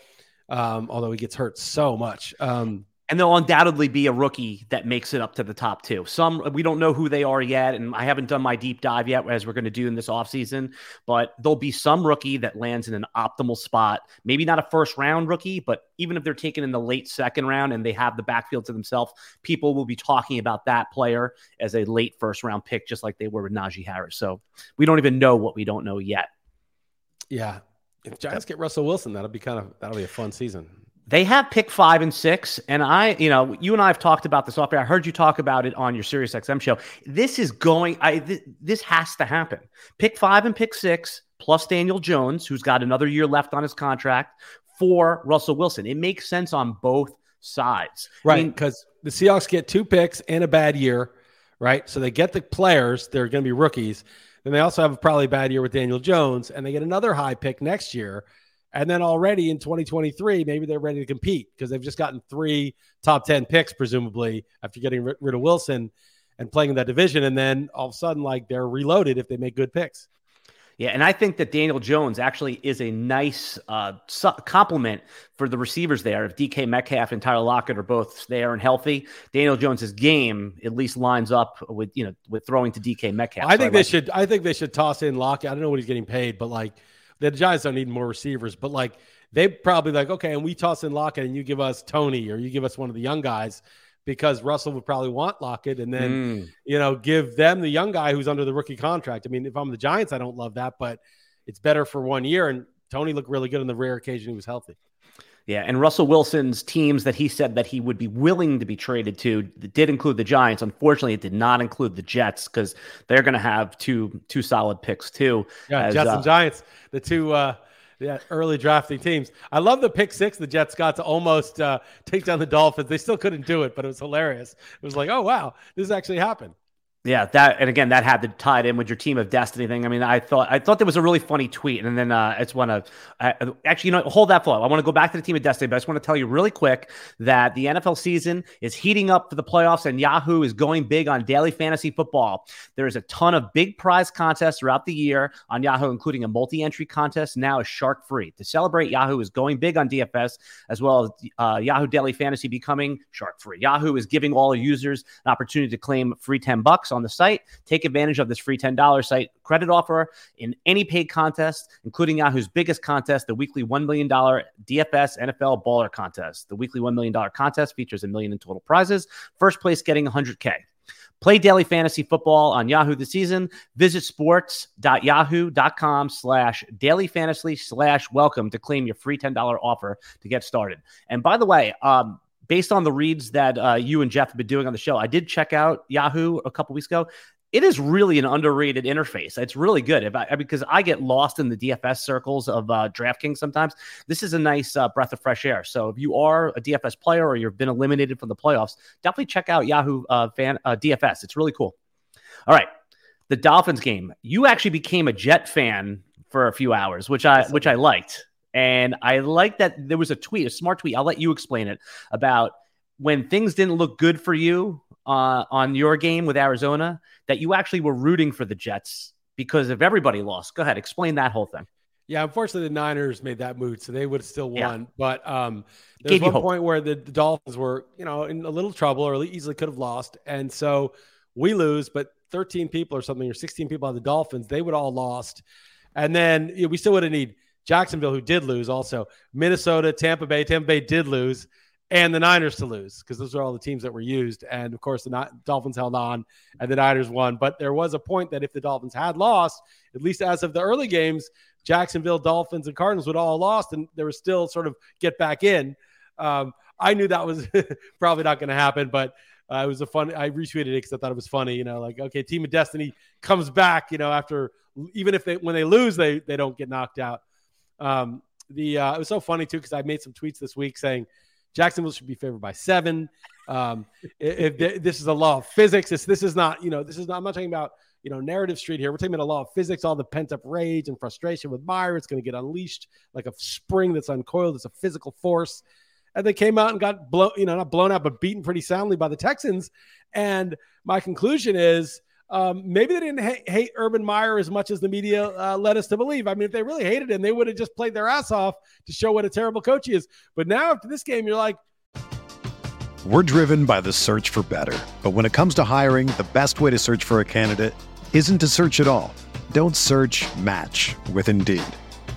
um, 0.50 0.88
although 0.90 1.10
he 1.10 1.16
gets 1.16 1.34
hurt 1.34 1.56
so 1.56 1.96
much. 1.96 2.34
Um, 2.38 2.84
and 3.08 3.18
there'll 3.18 3.36
undoubtedly 3.36 3.88
be 3.88 4.06
a 4.06 4.12
rookie 4.12 4.66
that 4.68 4.86
makes 4.86 5.14
it 5.14 5.22
up 5.22 5.34
to 5.36 5.42
the 5.42 5.54
top 5.54 5.80
two. 5.82 6.04
Some 6.04 6.42
we 6.52 6.62
don't 6.62 6.78
know 6.78 6.92
who 6.92 7.08
they 7.08 7.24
are 7.24 7.40
yet, 7.40 7.74
and 7.74 7.94
I 7.94 8.04
haven't 8.04 8.28
done 8.28 8.42
my 8.42 8.54
deep 8.54 8.82
dive 8.82 9.08
yet, 9.08 9.28
as 9.30 9.46
we're 9.46 9.54
going 9.54 9.64
to 9.64 9.70
do 9.70 9.86
in 9.86 9.94
this 9.94 10.08
offseason. 10.08 10.74
But 11.06 11.34
there'll 11.40 11.56
be 11.56 11.72
some 11.72 12.06
rookie 12.06 12.36
that 12.38 12.56
lands 12.56 12.86
in 12.86 12.94
an 12.94 13.06
optimal 13.16 13.56
spot. 13.56 14.02
Maybe 14.24 14.44
not 14.44 14.58
a 14.58 14.66
first 14.70 14.98
round 14.98 15.28
rookie, 15.28 15.60
but 15.60 15.84
even 15.96 16.18
if 16.18 16.24
they're 16.24 16.34
taken 16.34 16.64
in 16.64 16.70
the 16.70 16.80
late 16.80 17.08
second 17.08 17.46
round 17.46 17.72
and 17.72 17.84
they 17.84 17.92
have 17.92 18.16
the 18.16 18.22
backfield 18.22 18.66
to 18.66 18.72
themselves, 18.74 19.12
people 19.42 19.74
will 19.74 19.86
be 19.86 19.96
talking 19.96 20.38
about 20.38 20.66
that 20.66 20.92
player 20.92 21.32
as 21.58 21.74
a 21.74 21.84
late 21.84 22.14
first 22.18 22.44
round 22.44 22.64
pick, 22.66 22.86
just 22.86 23.02
like 23.02 23.16
they 23.16 23.28
were 23.28 23.42
with 23.42 23.52
Najee 23.52 23.86
Harris. 23.86 24.16
So 24.16 24.42
we 24.76 24.84
don't 24.84 24.98
even 24.98 25.18
know 25.18 25.36
what 25.36 25.56
we 25.56 25.64
don't 25.64 25.84
know 25.84 25.98
yet. 25.98 26.28
Yeah. 27.30 27.60
If 28.04 28.18
Giants 28.18 28.44
get 28.44 28.58
Russell 28.58 28.84
Wilson, 28.84 29.14
that'll 29.14 29.28
be 29.30 29.38
kind 29.38 29.58
of 29.58 29.74
that'll 29.80 29.96
be 29.96 30.04
a 30.04 30.08
fun 30.08 30.30
season 30.30 30.68
they 31.08 31.24
have 31.24 31.50
pick 31.50 31.70
five 31.70 32.02
and 32.02 32.12
six. 32.12 32.60
And 32.68 32.82
I, 32.82 33.16
you 33.18 33.30
know, 33.30 33.56
you 33.60 33.72
and 33.72 33.82
I 33.82 33.86
have 33.86 33.98
talked 33.98 34.26
about 34.26 34.44
this 34.44 34.58
off 34.58 34.72
I 34.72 34.84
heard 34.84 35.06
you 35.06 35.12
talk 35.12 35.38
about 35.38 35.64
it 35.64 35.74
on 35.74 35.94
your 35.94 36.04
Sirius 36.04 36.34
XM 36.34 36.60
show. 36.60 36.76
This 37.06 37.38
is 37.38 37.50
going, 37.50 37.96
I, 38.00 38.18
th- 38.18 38.42
this 38.60 38.82
has 38.82 39.16
to 39.16 39.24
happen. 39.24 39.60
Pick 39.96 40.18
five 40.18 40.44
and 40.44 40.54
pick 40.54 40.74
six, 40.74 41.22
plus 41.38 41.66
Daniel 41.66 41.98
Jones, 41.98 42.46
who's 42.46 42.62
got 42.62 42.82
another 42.82 43.06
year 43.06 43.26
left 43.26 43.54
on 43.54 43.62
his 43.62 43.72
contract 43.72 44.40
for 44.78 45.22
Russell 45.24 45.56
Wilson. 45.56 45.86
It 45.86 45.96
makes 45.96 46.28
sense 46.28 46.52
on 46.52 46.76
both 46.82 47.12
sides. 47.40 48.10
Right. 48.22 48.46
Because 48.46 48.84
I 48.86 48.92
mean, 48.96 49.00
the 49.04 49.10
Seahawks 49.10 49.48
get 49.48 49.66
two 49.66 49.84
picks 49.84 50.20
and 50.20 50.44
a 50.44 50.48
bad 50.48 50.76
year, 50.76 51.12
right? 51.58 51.88
So 51.88 52.00
they 52.00 52.10
get 52.10 52.32
the 52.32 52.42
players, 52.42 53.08
they're 53.08 53.28
going 53.28 53.42
to 53.42 53.48
be 53.48 53.52
rookies. 53.52 54.04
Then 54.44 54.52
they 54.52 54.60
also 54.60 54.82
have 54.82 54.92
a 54.92 54.96
probably 54.96 55.24
a 55.24 55.28
bad 55.28 55.52
year 55.52 55.62
with 55.62 55.72
Daniel 55.72 55.98
Jones, 55.98 56.50
and 56.50 56.64
they 56.64 56.72
get 56.72 56.82
another 56.82 57.14
high 57.14 57.34
pick 57.34 57.60
next 57.62 57.94
year. 57.94 58.24
And 58.72 58.88
then 58.88 59.02
already 59.02 59.50
in 59.50 59.58
2023, 59.58 60.44
maybe 60.44 60.66
they're 60.66 60.78
ready 60.78 61.00
to 61.00 61.06
compete 61.06 61.48
because 61.54 61.70
they've 61.70 61.80
just 61.80 61.98
gotten 61.98 62.20
three 62.28 62.74
top 63.02 63.24
10 63.24 63.46
picks, 63.46 63.72
presumably, 63.72 64.44
after 64.62 64.80
getting 64.80 65.02
rid 65.20 65.34
of 65.34 65.40
Wilson 65.40 65.90
and 66.38 66.52
playing 66.52 66.70
in 66.70 66.76
that 66.76 66.86
division. 66.86 67.24
And 67.24 67.36
then 67.36 67.70
all 67.74 67.86
of 67.86 67.90
a 67.90 67.96
sudden, 67.96 68.22
like 68.22 68.48
they're 68.48 68.68
reloaded 68.68 69.18
if 69.18 69.28
they 69.28 69.36
make 69.36 69.56
good 69.56 69.72
picks. 69.72 70.08
Yeah, 70.78 70.90
and 70.90 71.02
I 71.02 71.10
think 71.10 71.38
that 71.38 71.50
Daniel 71.50 71.80
Jones 71.80 72.20
actually 72.20 72.60
is 72.62 72.80
a 72.80 72.92
nice 72.92 73.58
uh, 73.66 73.94
complement 74.46 75.02
for 75.36 75.48
the 75.48 75.58
receivers 75.58 76.04
there. 76.04 76.24
If 76.24 76.36
DK 76.36 76.68
Metcalf 76.68 77.10
and 77.10 77.20
Tyler 77.20 77.42
Lockett 77.42 77.78
are 77.78 77.82
both 77.82 78.28
there 78.28 78.52
and 78.52 78.62
healthy, 78.62 79.08
Daniel 79.32 79.56
Jones's 79.56 79.90
game 79.90 80.54
at 80.64 80.72
least 80.72 80.96
lines 80.96 81.32
up 81.32 81.58
with 81.68 81.90
you 81.94 82.04
know 82.04 82.14
with 82.28 82.46
throwing 82.46 82.70
to 82.72 82.80
DK 82.80 83.12
Metcalf. 83.12 83.50
I 83.50 83.56
think 83.56 83.60
so 83.60 83.66
I 83.66 83.70
they 83.70 83.78
like 83.78 83.86
should. 83.86 84.10
I 84.10 84.26
think 84.26 84.44
they 84.44 84.52
should 84.52 84.72
toss 84.72 85.02
in 85.02 85.16
Lockett. 85.16 85.50
I 85.50 85.54
don't 85.54 85.62
know 85.62 85.70
what 85.70 85.80
he's 85.80 85.86
getting 85.86 86.06
paid, 86.06 86.38
but 86.38 86.46
like 86.46 86.74
the 87.20 87.30
Giants 87.30 87.64
don't 87.64 87.74
need 87.74 87.88
more 87.88 88.06
receivers, 88.06 88.54
but 88.54 88.70
like 88.70 88.98
they 89.32 89.48
probably 89.48 89.92
like, 89.92 90.10
okay, 90.10 90.32
and 90.32 90.44
we 90.44 90.54
toss 90.54 90.84
in 90.84 90.92
Lockett 90.92 91.26
and 91.26 91.36
you 91.36 91.42
give 91.42 91.60
us 91.60 91.82
Toney 91.82 92.30
or 92.30 92.36
you 92.36 92.50
give 92.50 92.64
us 92.64 92.78
one 92.78 92.88
of 92.88 92.94
the 92.94 93.00
young 93.00 93.20
guys 93.20 93.62
because 94.04 94.42
Russell 94.42 94.72
would 94.72 94.86
probably 94.86 95.10
want 95.10 95.42
Lockett 95.42 95.80
and 95.80 95.92
then, 95.92 96.10
mm. 96.10 96.48
you 96.64 96.78
know, 96.78 96.96
give 96.96 97.36
them 97.36 97.60
the 97.60 97.68
young 97.68 97.92
guy 97.92 98.12
who's 98.12 98.26
under 98.26 98.44
the 98.44 98.54
rookie 98.54 98.76
contract. 98.76 99.26
I 99.26 99.30
mean, 99.30 99.44
if 99.44 99.56
I'm 99.56 99.70
the 99.70 99.76
Giants, 99.76 100.12
I 100.12 100.18
don't 100.18 100.36
love 100.36 100.54
that, 100.54 100.74
but 100.78 101.00
it's 101.46 101.58
better 101.58 101.84
for 101.84 102.00
one 102.00 102.24
year. 102.24 102.48
And 102.48 102.64
Toney 102.90 103.12
looked 103.12 103.28
really 103.28 103.50
good 103.50 103.60
on 103.60 103.66
the 103.66 103.74
rare 103.74 103.96
occasion 103.96 104.30
he 104.30 104.34
was 104.34 104.46
healthy. 104.46 104.76
Yeah, 105.48 105.64
and 105.66 105.80
Russell 105.80 106.06
Wilson's 106.06 106.62
teams 106.62 107.04
that 107.04 107.14
he 107.14 107.26
said 107.26 107.54
that 107.54 107.66
he 107.66 107.80
would 107.80 107.96
be 107.96 108.06
willing 108.06 108.58
to 108.60 108.66
be 108.66 108.76
traded 108.76 109.16
to 109.20 109.44
did 109.44 109.88
include 109.88 110.18
the 110.18 110.24
Giants. 110.24 110.60
Unfortunately, 110.60 111.14
it 111.14 111.22
did 111.22 111.32
not 111.32 111.62
include 111.62 111.96
the 111.96 112.02
Jets 112.02 112.48
because 112.48 112.74
they're 113.06 113.22
going 113.22 113.32
to 113.32 113.40
have 113.40 113.76
two 113.78 114.20
two 114.28 114.42
solid 114.42 114.82
picks 114.82 115.10
too. 115.10 115.46
Yeah, 115.70 115.84
as, 115.84 115.94
Jets 115.94 116.10
uh, 116.10 116.14
and 116.16 116.22
Giants, 116.22 116.62
the 116.90 117.00
two 117.00 117.32
uh, 117.32 117.54
yeah, 117.98 118.18
early 118.28 118.58
drafting 118.58 118.98
teams. 118.98 119.32
I 119.50 119.60
love 119.60 119.80
the 119.80 119.88
pick 119.88 120.12
six 120.12 120.36
the 120.36 120.46
Jets 120.46 120.74
got 120.74 120.96
to 120.96 121.02
almost 121.02 121.62
uh, 121.62 121.78
take 122.04 122.26
down 122.26 122.38
the 122.40 122.46
Dolphins. 122.46 122.90
They 122.90 122.98
still 122.98 123.16
couldn't 123.16 123.46
do 123.46 123.62
it, 123.62 123.74
but 123.74 123.86
it 123.86 123.88
was 123.88 124.00
hilarious. 124.00 124.52
It 124.52 124.84
was 124.84 124.96
like, 124.96 125.08
oh 125.08 125.22
wow, 125.22 125.54
this 125.76 125.90
actually 125.90 126.18
happened. 126.18 126.52
Yeah, 127.08 127.24
that 127.24 127.56
and 127.58 127.70
again 127.70 127.88
that 127.88 128.04
had 128.04 128.20
to 128.20 128.28
tie 128.28 128.60
in 128.60 128.76
with 128.76 128.90
your 128.90 128.96
team 128.96 129.16
of 129.16 129.30
destiny 129.30 129.66
thing. 129.66 129.86
I 129.86 129.88
mean, 129.88 130.02
I 130.02 130.20
thought 130.20 130.48
I 130.50 130.58
thought 130.58 130.78
there 130.78 130.84
was 130.84 130.96
a 130.96 131.00
really 131.00 131.18
funny 131.18 131.48
tweet, 131.48 131.82
and 131.82 131.96
then 131.96 132.12
uh, 132.12 132.34
I 132.36 132.40
just 132.40 132.54
want 132.54 132.70
to 132.70 132.84
actually, 133.64 133.88
you 133.88 133.92
know, 133.92 134.02
hold 134.02 134.28
that 134.28 134.44
flow. 134.44 134.62
I 134.62 134.66
want 134.66 134.78
to 134.78 134.84
go 134.84 134.92
back 134.92 135.12
to 135.12 135.16
the 135.16 135.22
team 135.22 135.34
of 135.34 135.40
destiny, 135.40 135.68
but 135.68 135.76
I 135.76 135.78
just 135.78 135.88
want 135.88 136.02
to 136.02 136.06
tell 136.06 136.18
you 136.18 136.26
really 136.26 136.50
quick 136.50 136.90
that 137.18 137.54
the 137.54 137.64
NFL 137.64 137.96
season 137.96 138.44
is 138.60 138.74
heating 138.74 139.08
up 139.08 139.30
for 139.30 139.36
the 139.36 139.42
playoffs, 139.42 139.86
and 139.86 139.98
Yahoo 139.98 140.42
is 140.42 140.52
going 140.52 140.84
big 140.84 141.08
on 141.08 141.24
daily 141.24 141.50
fantasy 141.50 141.90
football. 141.90 142.46
There 142.76 142.86
is 142.86 142.94
a 142.94 143.00
ton 143.02 143.34
of 143.34 143.54
big 143.54 143.78
prize 143.78 144.10
contests 144.10 144.58
throughout 144.58 144.84
the 144.84 144.92
year 144.92 145.32
on 145.48 145.62
Yahoo, 145.62 145.90
including 145.90 146.24
a 146.24 146.28
multi-entry 146.28 146.84
contest 146.84 147.38
now 147.38 147.58
is 147.60 147.66
shark 147.66 148.06
free. 148.06 148.32
To 148.32 148.44
celebrate, 148.44 148.90
Yahoo 148.90 149.18
is 149.20 149.30
going 149.30 149.56
big 149.56 149.78
on 149.78 149.88
DFS 149.88 150.36
as 150.68 150.82
well 150.82 151.04
as 151.04 151.30
uh, 151.38 151.56
Yahoo 151.56 151.86
Daily 151.86 152.12
Fantasy 152.12 152.48
becoming 152.48 152.98
shark 153.12 153.40
free. 153.40 153.58
Yahoo 153.60 153.96
is 153.96 154.04
giving 154.04 154.34
all 154.34 154.54
users 154.54 155.04
an 155.24 155.32
opportunity 155.32 155.70
to 155.70 155.78
claim 155.78 156.14
free 156.20 156.38
ten 156.38 156.60
bucks 156.60 156.92
on 156.92 156.97
the 157.02 157.08
site. 157.08 157.42
Take 157.66 157.84
advantage 157.84 158.18
of 158.18 158.28
this 158.28 158.38
free 158.38 158.58
$10 158.58 159.04
site 159.04 159.30
credit 159.42 159.68
offer 159.68 160.08
in 160.38 160.54
any 160.66 160.84
paid 160.84 161.06
contest, 161.06 161.70
including 161.84 162.18
Yahoo's 162.18 162.48
biggest 162.48 162.82
contest, 162.82 163.26
the 163.26 163.34
weekly 163.34 163.64
$1 163.64 163.86
million 163.86 164.08
DFS 164.08 165.18
NFL 165.18 165.64
Baller 165.64 165.90
Contest. 165.90 166.48
The 166.48 166.56
weekly 166.56 166.80
$1 166.80 166.94
million 166.94 167.14
contest 167.34 167.74
features 167.74 168.04
a 168.04 168.08
million 168.08 168.32
in 168.32 168.38
total 168.38 168.60
prizes. 168.60 169.06
First 169.38 169.60
place 169.60 169.82
getting 169.82 170.06
100K. 170.06 170.52
Play 171.20 171.38
daily 171.38 171.64
fantasy 171.64 172.04
football 172.04 172.52
on 172.52 172.68
Yahoo 172.68 172.94
this 172.94 173.10
season. 173.10 173.50
Visit 173.76 174.04
sports.yahoo.com 174.04 176.08
slash 176.08 176.64
daily 176.76 177.08
fantasy 177.08 177.56
slash 177.56 178.10
welcome 178.12 178.50
to 178.50 178.58
claim 178.58 178.86
your 178.86 178.94
free 178.94 179.18
$10 179.18 179.34
offer 179.60 179.98
to 180.20 180.28
get 180.28 180.44
started. 180.44 180.80
And 181.08 181.20
by 181.22 181.36
the 181.36 181.46
way, 181.46 181.74
um, 181.82 182.20
based 182.48 182.72
on 182.72 182.82
the 182.82 182.92
reads 182.92 183.30
that 183.32 183.58
uh, 183.58 183.74
you 183.74 184.02
and 184.02 184.10
Jeff 184.10 184.28
have 184.28 184.36
been 184.36 184.46
doing 184.46 184.66
on 184.66 184.72
the 184.72 184.78
show, 184.78 184.96
I 184.96 185.06
did 185.06 185.28
check 185.28 185.52
out 185.52 185.84
Yahoo 185.88 186.38
a 186.44 186.50
couple 186.50 186.74
weeks 186.74 186.86
ago. 186.86 187.06
It 187.50 187.64
is 187.64 187.80
really 187.80 188.18
an 188.18 188.26
underrated 188.26 188.84
interface. 188.84 189.38
It's 189.38 189.56
really 189.56 189.80
good 189.80 190.04
if 190.04 190.14
I, 190.14 190.34
because 190.36 190.62
I 190.68 190.82
get 190.82 191.00
lost 191.00 191.38
in 191.38 191.48
the 191.48 191.56
DFS 191.56 191.98
circles 191.98 192.46
of 192.46 192.70
uh, 192.70 192.90
DraftKings 192.90 193.38
sometimes. 193.38 193.74
This 194.06 194.22
is 194.22 194.34
a 194.34 194.38
nice 194.38 194.76
uh, 194.76 194.88
breath 194.90 195.14
of 195.14 195.20
fresh 195.20 195.46
air. 195.46 195.64
So 195.64 195.88
if 195.88 195.96
you 195.96 196.14
are 196.16 196.48
a 196.48 196.60
DFS 196.60 197.00
player 197.00 197.26
or 197.26 197.36
you've 197.36 197.56
been 197.56 197.70
eliminated 197.70 198.20
from 198.20 198.28
the 198.28 198.36
playoffs, 198.36 198.76
definitely 199.02 199.26
check 199.26 199.48
out 199.48 199.66
Yahoo 199.66 200.04
uh, 200.10 200.28
fan 200.36 200.58
uh, 200.66 200.76
DFS. 200.76 201.24
It's 201.24 201.36
really 201.36 201.52
cool. 201.52 201.74
All 202.46 202.54
right, 202.54 202.68
the 203.28 203.36
Dolphins 203.36 203.80
game. 203.80 204.12
You 204.20 204.46
actually 204.46 204.72
became 204.72 205.08
a 205.08 205.12
Jet 205.12 205.48
fan 205.48 206.02
for 206.28 206.48
a 206.48 206.52
few 206.52 206.74
hours, 206.74 207.08
which 207.08 207.24
I 207.24 207.48
which 207.48 207.66
I 207.66 207.74
liked. 207.74 208.26
And 208.54 208.96
I 209.02 209.18
like 209.18 209.58
that 209.58 209.88
there 209.88 209.98
was 209.98 210.10
a 210.10 210.16
tweet, 210.16 210.46
a 210.46 210.50
smart 210.50 210.78
tweet. 210.78 210.96
I'll 210.96 211.04
let 211.04 211.20
you 211.20 211.30
explain 211.32 211.68
it 211.68 211.78
about 212.10 212.52
when 212.98 213.28
things 213.28 213.54
didn't 213.54 213.74
look 213.74 213.98
good 213.98 214.20
for 214.20 214.34
you 214.34 214.82
uh, 215.06 215.44
on 215.50 215.74
your 215.74 215.96
game 215.96 216.26
with 216.26 216.36
Arizona 216.36 217.00
that 217.28 217.38
you 217.38 217.54
actually 217.54 217.80
were 217.80 217.94
rooting 217.94 218.32
for 218.32 218.44
the 218.44 218.54
Jets 218.54 219.12
because 219.36 219.70
if 219.70 219.80
everybody 219.80 220.22
lost. 220.22 220.54
Go 220.54 220.62
ahead, 220.62 220.76
explain 220.76 221.14
that 221.14 221.32
whole 221.32 221.46
thing. 221.46 221.66
Yeah, 222.08 222.24
unfortunately, 222.24 222.68
the 222.68 222.74
Niners 222.74 223.22
made 223.22 223.38
that 223.38 223.58
move, 223.58 223.82
so 223.82 223.92
they 223.92 224.06
would 224.06 224.22
have 224.22 224.26
still 224.26 224.50
won. 224.50 224.80
Yeah. 224.80 224.86
But 224.96 225.28
um, 225.28 225.64
there 226.00 226.10
Gave 226.10 226.22
was 226.22 226.32
one 226.32 226.42
point 226.42 226.62
where 226.62 226.80
the, 226.80 226.94
the, 226.94 227.12
Dolphins 227.12 227.54
were, 227.54 227.84
you 227.98 228.06
know, 228.06 228.24
in 228.24 228.46
a 228.46 228.50
little 228.50 228.72
trouble 228.72 229.02
or 229.02 229.22
easily 229.24 229.54
could 229.54 229.68
have 229.68 229.76
lost, 229.76 230.16
and 230.24 230.50
so 230.50 230.94
we 231.34 231.52
lose. 231.52 231.90
But 231.90 232.08
13 232.30 232.68
people 232.68 232.96
or 232.96 233.02
something, 233.02 233.28
or 233.30 233.34
16 233.34 233.68
people 233.68 233.88
on 233.88 233.94
the 233.94 234.00
Dolphins, 234.00 234.48
they 234.48 234.62
would 234.62 234.72
all 234.72 234.92
lost, 234.92 235.42
and 235.94 236.16
then 236.16 236.48
you 236.54 236.62
know, 236.62 236.68
we 236.68 236.78
still 236.78 236.92
would 236.92 237.02
have 237.02 237.12
need 237.12 237.34
Jacksonville, 237.68 238.14
who 238.14 238.22
did 238.22 238.44
lose, 238.44 238.70
also 238.70 239.06
Minnesota, 239.34 239.92
Tampa 239.92 240.26
Bay. 240.26 240.42
Tampa 240.42 240.66
Bay 240.66 240.80
did 240.80 241.06
lose, 241.06 241.46
and 241.90 242.14
the 242.14 242.18
Niners 242.18 242.56
to 242.56 242.66
lose 242.66 243.00
because 243.00 243.18
those 243.18 243.34
are 243.34 243.42
all 243.42 243.52
the 243.52 243.58
teams 243.58 243.82
that 243.82 243.92
were 243.92 244.00
used. 244.00 244.42
And 244.50 244.72
of 244.72 244.80
course, 244.80 245.04
the 245.04 245.30
Dolphins 245.44 245.76
held 245.76 245.94
on, 245.94 246.24
and 246.58 246.72
the 246.72 246.76
Niners 246.76 247.10
won. 247.10 247.36
But 247.36 247.58
there 247.58 247.74
was 247.74 247.92
a 247.92 247.98
point 247.98 248.30
that 248.30 248.42
if 248.42 248.54
the 248.54 248.60
Dolphins 248.62 248.94
had 248.94 249.18
lost, 249.18 249.60
at 249.94 250.00
least 250.00 250.22
as 250.22 250.42
of 250.42 250.54
the 250.54 250.62
early 250.62 250.86
games, 250.86 251.28
Jacksonville, 251.62 252.18
Dolphins, 252.18 252.68
and 252.68 252.74
Cardinals 252.74 253.06
would 253.06 253.16
all 253.16 253.36
lost, 253.36 253.74
and 253.74 253.86
there 253.96 254.06
was 254.06 254.16
still 254.16 254.48
sort 254.48 254.66
of 254.66 254.74
get 254.98 255.18
back 255.18 255.42
in. 255.42 255.76
Um, 256.18 256.54
I 256.80 256.94
knew 256.94 257.06
that 257.08 257.26
was 257.26 257.48
probably 257.98 258.24
not 258.24 258.38
going 258.38 258.48
to 258.48 258.54
happen, 258.54 258.88
but 258.88 259.12
uh, 259.50 259.60
it 259.62 259.66
was 259.66 259.82
a 259.82 259.86
fun. 259.86 260.14
I 260.14 260.30
retweeted 260.30 260.68
it 260.68 260.76
because 260.76 260.94
I 260.94 260.96
thought 260.96 261.10
it 261.10 261.16
was 261.16 261.28
funny. 261.28 261.54
You 261.54 261.64
know, 261.64 261.82
like 261.82 262.00
okay, 262.00 262.22
Team 262.22 262.44
of 262.44 262.50
Destiny 262.50 262.94
comes 263.20 263.50
back. 263.50 263.92
You 263.92 263.98
know, 263.98 264.10
after 264.10 264.52
even 264.94 265.14
if 265.14 265.26
they 265.26 265.36
when 265.36 265.54
they 265.54 265.64
lose, 265.64 265.96
they 265.96 266.20
they 266.20 266.38
don't 266.38 266.56
get 266.56 266.70
knocked 266.70 266.98
out. 266.98 267.20
Um, 267.80 268.22
the 268.50 268.78
uh, 268.78 268.94
it 268.94 268.98
was 268.98 269.08
so 269.08 269.20
funny 269.20 269.46
too 269.46 269.58
because 269.58 269.72
I 269.72 269.82
made 269.82 270.02
some 270.02 270.12
tweets 270.12 270.38
this 270.38 270.56
week 270.56 270.78
saying 270.78 271.06
Jacksonville 271.54 271.92
should 271.92 272.06
be 272.06 272.14
favored 272.14 272.40
by 272.40 272.52
seven. 272.52 273.08
Um, 273.48 273.86
if, 274.20 274.82
this 274.82 275.00
is 275.00 275.06
a 275.06 275.12
law 275.12 275.38
of 275.38 275.46
physics, 275.46 275.90
this 275.90 276.04
this 276.04 276.22
is 276.22 276.36
not 276.36 276.62
you 276.62 276.70
know 276.70 276.82
this 276.82 276.98
is 276.98 277.08
not. 277.08 277.18
I'm 277.18 277.24
not 277.24 277.34
talking 277.34 277.48
about 277.48 277.72
you 278.02 278.10
know 278.10 278.20
narrative 278.20 278.58
street 278.58 278.80
here. 278.80 278.90
We're 278.90 278.98
talking 278.98 279.14
about 279.14 279.24
a 279.24 279.26
law 279.26 279.42
of 279.42 279.48
physics, 279.54 279.84
all 279.84 279.96
the 279.96 280.04
pent 280.04 280.32
up 280.32 280.40
rage 280.44 280.88
and 280.88 280.98
frustration 280.98 281.50
with 281.50 281.62
Meyer. 281.64 281.96
It's 281.96 282.06
going 282.06 282.22
to 282.22 282.24
get 282.24 282.34
unleashed 282.38 282.88
like 283.14 283.26
a 283.26 283.32
spring 283.36 283.92
that's 283.92 284.08
uncoiled. 284.08 284.56
It's 284.56 284.64
a 284.64 284.70
physical 284.70 285.14
force. 285.20 285.62
And 286.14 286.26
they 286.26 286.32
came 286.32 286.58
out 286.58 286.70
and 286.70 286.80
got 286.80 287.10
blown, 287.10 287.30
you 287.36 287.44
know, 287.44 287.56
not 287.56 287.70
blown 287.70 287.92
out, 287.92 288.02
but 288.02 288.20
beaten 288.20 288.42
pretty 288.42 288.62
soundly 288.62 288.96
by 288.96 289.08
the 289.08 289.16
Texans. 289.16 289.70
And 290.14 290.56
my 290.84 291.00
conclusion 291.00 291.54
is 291.54 292.00
um, 292.30 292.62
maybe 292.66 292.94
they 292.94 293.00
didn't 293.00 293.20
ha- 293.20 293.42
hate 293.46 293.70
Urban 293.76 294.04
Meyer 294.04 294.38
as 294.38 294.50
much 294.50 294.70
as 294.70 294.80
the 294.80 294.88
media 294.88 295.30
uh, 295.38 295.56
led 295.56 295.76
us 295.76 295.86
to 295.88 295.96
believe. 295.96 296.26
I 296.26 296.34
mean, 296.34 296.44
if 296.44 296.52
they 296.52 296.62
really 296.62 296.84
hated 296.84 297.10
him, 297.10 297.22
they 297.22 297.32
would 297.32 297.46
have 297.46 297.56
just 297.56 297.74
played 297.74 297.94
their 297.94 298.08
ass 298.08 298.30
off 298.30 298.54
to 298.86 298.92
show 298.92 299.12
what 299.12 299.24
a 299.24 299.30
terrible 299.30 299.62
coach 299.62 299.86
he 299.86 299.94
is. 299.94 300.06
But 300.36 300.46
now 300.46 300.72
after 300.72 300.88
this 300.88 301.02
game, 301.02 301.26
you're 301.26 301.36
like, 301.36 301.56
we're 303.06 303.22
driven 303.22 303.64
by 303.64 303.80
the 303.80 303.92
search 303.92 304.28
for 304.28 304.42
better. 304.42 304.78
But 305.02 305.10
when 305.10 305.24
it 305.24 305.32
comes 305.32 305.54
to 305.54 305.64
hiring, 305.64 306.08
the 306.08 306.26
best 306.34 306.60
way 306.60 306.70
to 306.70 306.78
search 306.78 307.04
for 307.04 307.20
a 307.20 307.24
candidate 307.24 307.74
isn't 308.12 308.38
to 308.38 308.48
search 308.48 308.80
at 308.80 308.88
all. 308.88 309.14
Don't 309.52 309.76
search. 309.76 310.26
Match 310.36 310.94
with 311.14 311.28
Indeed. 311.28 311.62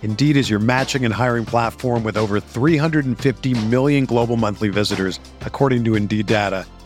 Indeed 0.02 0.36
is 0.36 0.50
your 0.50 0.60
matching 0.60 1.06
and 1.06 1.14
hiring 1.14 1.46
platform 1.46 2.04
with 2.04 2.18
over 2.18 2.40
350 2.40 3.66
million 3.68 4.06
global 4.06 4.36
monthly 4.36 4.70
visitors, 4.70 5.20
according 5.42 5.86
to 5.86 5.96
Indeed 5.96 6.26
data 6.26 6.66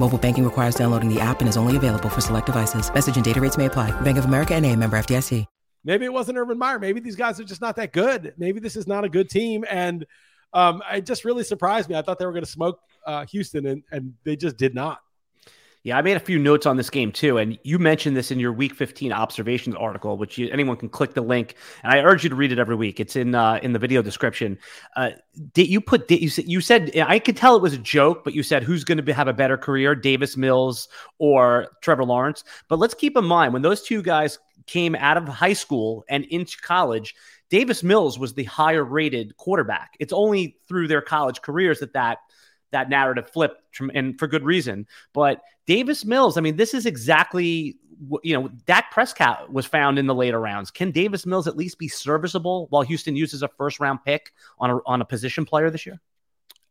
Mobile 0.00 0.16
banking 0.16 0.44
requires 0.44 0.74
downloading 0.74 1.12
the 1.12 1.20
app 1.20 1.40
and 1.40 1.48
is 1.48 1.58
only 1.58 1.76
available 1.76 2.08
for 2.08 2.22
select 2.22 2.46
devices. 2.46 2.92
Message 2.92 3.16
and 3.16 3.24
data 3.24 3.38
rates 3.38 3.58
may 3.58 3.66
apply. 3.66 3.90
Bank 4.00 4.16
of 4.16 4.24
America 4.24 4.54
and 4.54 4.64
a 4.64 4.74
member 4.74 4.98
FDIC. 4.98 5.44
Maybe 5.84 6.06
it 6.06 6.12
wasn't 6.12 6.38
Urban 6.38 6.58
Meyer. 6.58 6.78
Maybe 6.78 7.00
these 7.00 7.16
guys 7.16 7.38
are 7.38 7.44
just 7.44 7.60
not 7.60 7.76
that 7.76 7.92
good. 7.92 8.32
Maybe 8.38 8.60
this 8.60 8.76
is 8.76 8.86
not 8.86 9.04
a 9.04 9.10
good 9.10 9.28
team. 9.28 9.64
And 9.68 10.06
um, 10.54 10.82
it 10.90 11.04
just 11.04 11.26
really 11.26 11.44
surprised 11.44 11.90
me. 11.90 11.96
I 11.96 12.02
thought 12.02 12.18
they 12.18 12.24
were 12.24 12.32
going 12.32 12.44
to 12.44 12.50
smoke 12.50 12.80
uh, 13.06 13.26
Houston, 13.26 13.66
and, 13.66 13.82
and 13.90 14.14
they 14.24 14.36
just 14.36 14.56
did 14.56 14.74
not. 14.74 15.00
Yeah, 15.82 15.96
I 15.96 16.02
made 16.02 16.18
a 16.18 16.20
few 16.20 16.38
notes 16.38 16.66
on 16.66 16.76
this 16.76 16.90
game 16.90 17.10
too, 17.10 17.38
and 17.38 17.58
you 17.62 17.78
mentioned 17.78 18.14
this 18.14 18.30
in 18.30 18.38
your 18.38 18.52
Week 18.52 18.74
15 18.74 19.12
observations 19.12 19.74
article, 19.74 20.18
which 20.18 20.36
you, 20.36 20.50
anyone 20.52 20.76
can 20.76 20.90
click 20.90 21.14
the 21.14 21.22
link, 21.22 21.54
and 21.82 21.90
I 21.90 22.02
urge 22.02 22.22
you 22.22 22.28
to 22.28 22.36
read 22.36 22.52
it 22.52 22.58
every 22.58 22.74
week. 22.74 23.00
It's 23.00 23.16
in 23.16 23.34
uh, 23.34 23.60
in 23.62 23.72
the 23.72 23.78
video 23.78 24.02
description. 24.02 24.58
Uh, 24.94 25.12
did 25.54 25.68
you 25.68 25.80
put 25.80 26.06
did 26.06 26.20
you 26.20 26.44
you 26.46 26.60
said 26.60 26.94
I 26.98 27.18
could 27.18 27.36
tell 27.36 27.56
it 27.56 27.62
was 27.62 27.72
a 27.72 27.78
joke, 27.78 28.24
but 28.24 28.34
you 28.34 28.42
said 28.42 28.62
who's 28.62 28.84
going 28.84 29.02
to 29.02 29.14
have 29.14 29.26
a 29.26 29.32
better 29.32 29.56
career, 29.56 29.94
Davis 29.94 30.36
Mills 30.36 30.86
or 31.18 31.68
Trevor 31.80 32.04
Lawrence? 32.04 32.44
But 32.68 32.78
let's 32.78 32.94
keep 32.94 33.16
in 33.16 33.24
mind 33.24 33.54
when 33.54 33.62
those 33.62 33.82
two 33.82 34.02
guys 34.02 34.38
came 34.66 34.94
out 34.94 35.16
of 35.16 35.26
high 35.28 35.54
school 35.54 36.04
and 36.10 36.24
into 36.26 36.58
college, 36.58 37.14
Davis 37.48 37.82
Mills 37.82 38.18
was 38.18 38.34
the 38.34 38.44
higher 38.44 38.84
rated 38.84 39.36
quarterback. 39.38 39.94
It's 39.98 40.12
only 40.12 40.58
through 40.68 40.88
their 40.88 41.00
college 41.00 41.40
careers 41.40 41.80
that 41.80 41.94
that 41.94 42.18
that 42.72 42.88
narrative 42.88 43.30
flipped, 43.30 43.80
and 43.94 44.18
for 44.18 44.26
good 44.26 44.44
reason. 44.44 44.86
But 45.12 45.40
Davis 45.66 46.04
Mills, 46.04 46.36
I 46.36 46.40
mean, 46.40 46.56
this 46.56 46.74
is 46.74 46.86
exactly 46.86 47.76
you 48.22 48.34
know, 48.34 48.48
Dak 48.66 48.90
Prescott 48.90 49.52
was 49.52 49.66
found 49.66 49.98
in 49.98 50.06
the 50.06 50.14
later 50.14 50.40
rounds. 50.40 50.70
Can 50.70 50.90
Davis 50.90 51.26
Mills 51.26 51.46
at 51.46 51.56
least 51.56 51.78
be 51.78 51.88
serviceable 51.88 52.66
while 52.70 52.82
Houston 52.82 53.14
uses 53.14 53.42
a 53.42 53.48
first 53.48 53.80
round 53.80 54.00
pick 54.04 54.32
on 54.58 54.70
a 54.70 54.78
on 54.86 55.02
a 55.02 55.04
position 55.04 55.44
player 55.44 55.70
this 55.70 55.86
year? 55.86 56.00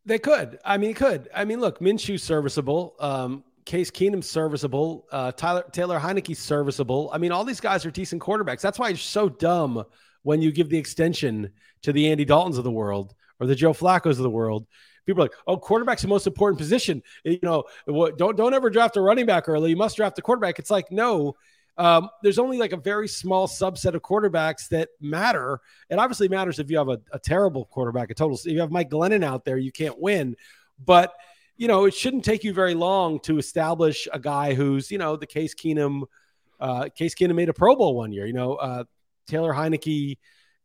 They 0.06 0.18
could. 0.18 0.60
I 0.66 0.78
mean, 0.78 0.94
could. 0.94 1.30
I 1.36 1.46
mean, 1.46 1.60
look, 1.60 1.80
Minshew 1.80 2.20
serviceable. 2.20 2.96
Um, 3.00 3.44
Case 3.66 3.92
Keenum 3.92 4.24
serviceable. 4.24 5.06
Uh, 5.12 5.32
Tyler 5.32 5.64
Taylor 5.72 6.00
Heinicke 6.00 6.36
serviceable. 6.36 7.10
I 7.14 7.20
mean, 7.20 7.32
all 7.32 7.44
these 7.44 7.60
guys 7.60 7.86
are 7.86 7.92
decent 7.92 8.22
quarterbacks. 8.22 8.62
That's 8.62 8.80
why 8.80 8.90
it's 8.90 9.02
so 9.02 9.30
dumb 9.30 9.84
when 10.24 10.42
you 10.42 10.52
give 10.52 10.70
the 10.70 10.78
extension 10.78 11.52
to 11.84 11.94
the 11.94 12.10
Andy 12.10 12.26
Daltons 12.26 12.58
of 12.58 12.64
the 12.64 12.72
world 12.72 13.14
or 13.40 13.48
the 13.48 13.56
Joe 13.56 13.74
Flacco's 13.74 14.18
of 14.18 14.24
the 14.24 14.30
world 14.30 14.66
people 15.10 15.24
are 15.24 15.26
like, 15.26 15.36
"Oh, 15.48 15.58
quarterback's 15.58 16.02
the 16.02 16.08
most 16.08 16.28
important 16.28 16.58
position." 16.58 17.04
You 17.24 17.40
know, 17.44 17.64
don't 17.88 18.38
don't 18.38 18.54
ever 18.54 18.70
draft 18.70 18.98
a 18.98 19.02
running 19.02 19.26
back 19.26 19.50
early. 19.50 19.72
You 19.72 19.76
must 19.76 19.98
draft 19.98 20.20
a 20.20 20.22
quarterback. 20.22 20.60
It's 20.60 20.72
like 20.72 20.92
no. 20.92 21.36
Um, 21.78 22.10
there's 22.24 22.40
only 22.40 22.58
like 22.58 22.74
a 22.74 22.78
very 22.78 23.08
small 23.08 23.48
subset 23.48 23.94
of 23.94 24.02
quarterbacks 24.02 24.68
that 24.70 24.90
matter. 25.00 25.62
It 25.90 25.98
obviously 25.98 26.28
matters 26.28 26.60
if 26.60 26.70
you 26.70 26.78
have 26.78 26.90
a, 26.90 27.00
a 27.14 27.20
terrible 27.20 27.66
quarterback, 27.66 28.12
a 28.12 28.14
total. 28.14 28.38
If 28.38 28.48
you 28.48 28.60
have 28.60 28.72
Mike 28.72 28.90
Glennon 28.90 29.24
out 29.24 29.46
there, 29.46 29.58
you 29.58 29.72
can't 29.72 29.98
win. 30.00 30.36
But 30.86 31.14
you 31.56 31.68
know, 31.68 31.86
it 31.86 31.94
shouldn't 31.94 32.24
take 32.24 32.44
you 32.44 32.54
very 32.54 32.74
long 32.74 33.20
to 33.22 33.38
establish 33.38 34.08
a 34.14 34.20
guy 34.20 34.54
who's, 34.54 34.90
you 34.90 34.98
know, 34.98 35.18
the 35.18 35.28
Case 35.28 35.54
Keenum. 35.54 36.04
Uh, 36.60 36.88
Case 36.96 37.16
Keenum 37.16 37.36
made 37.36 37.50
a 37.50 37.54
Pro 37.54 37.76
Bowl 37.76 37.96
one 37.96 38.12
year. 38.14 38.26
You 38.26 38.34
know, 38.34 38.56
uh, 38.56 38.84
Taylor 39.28 39.54
Heinicke, 39.54 40.18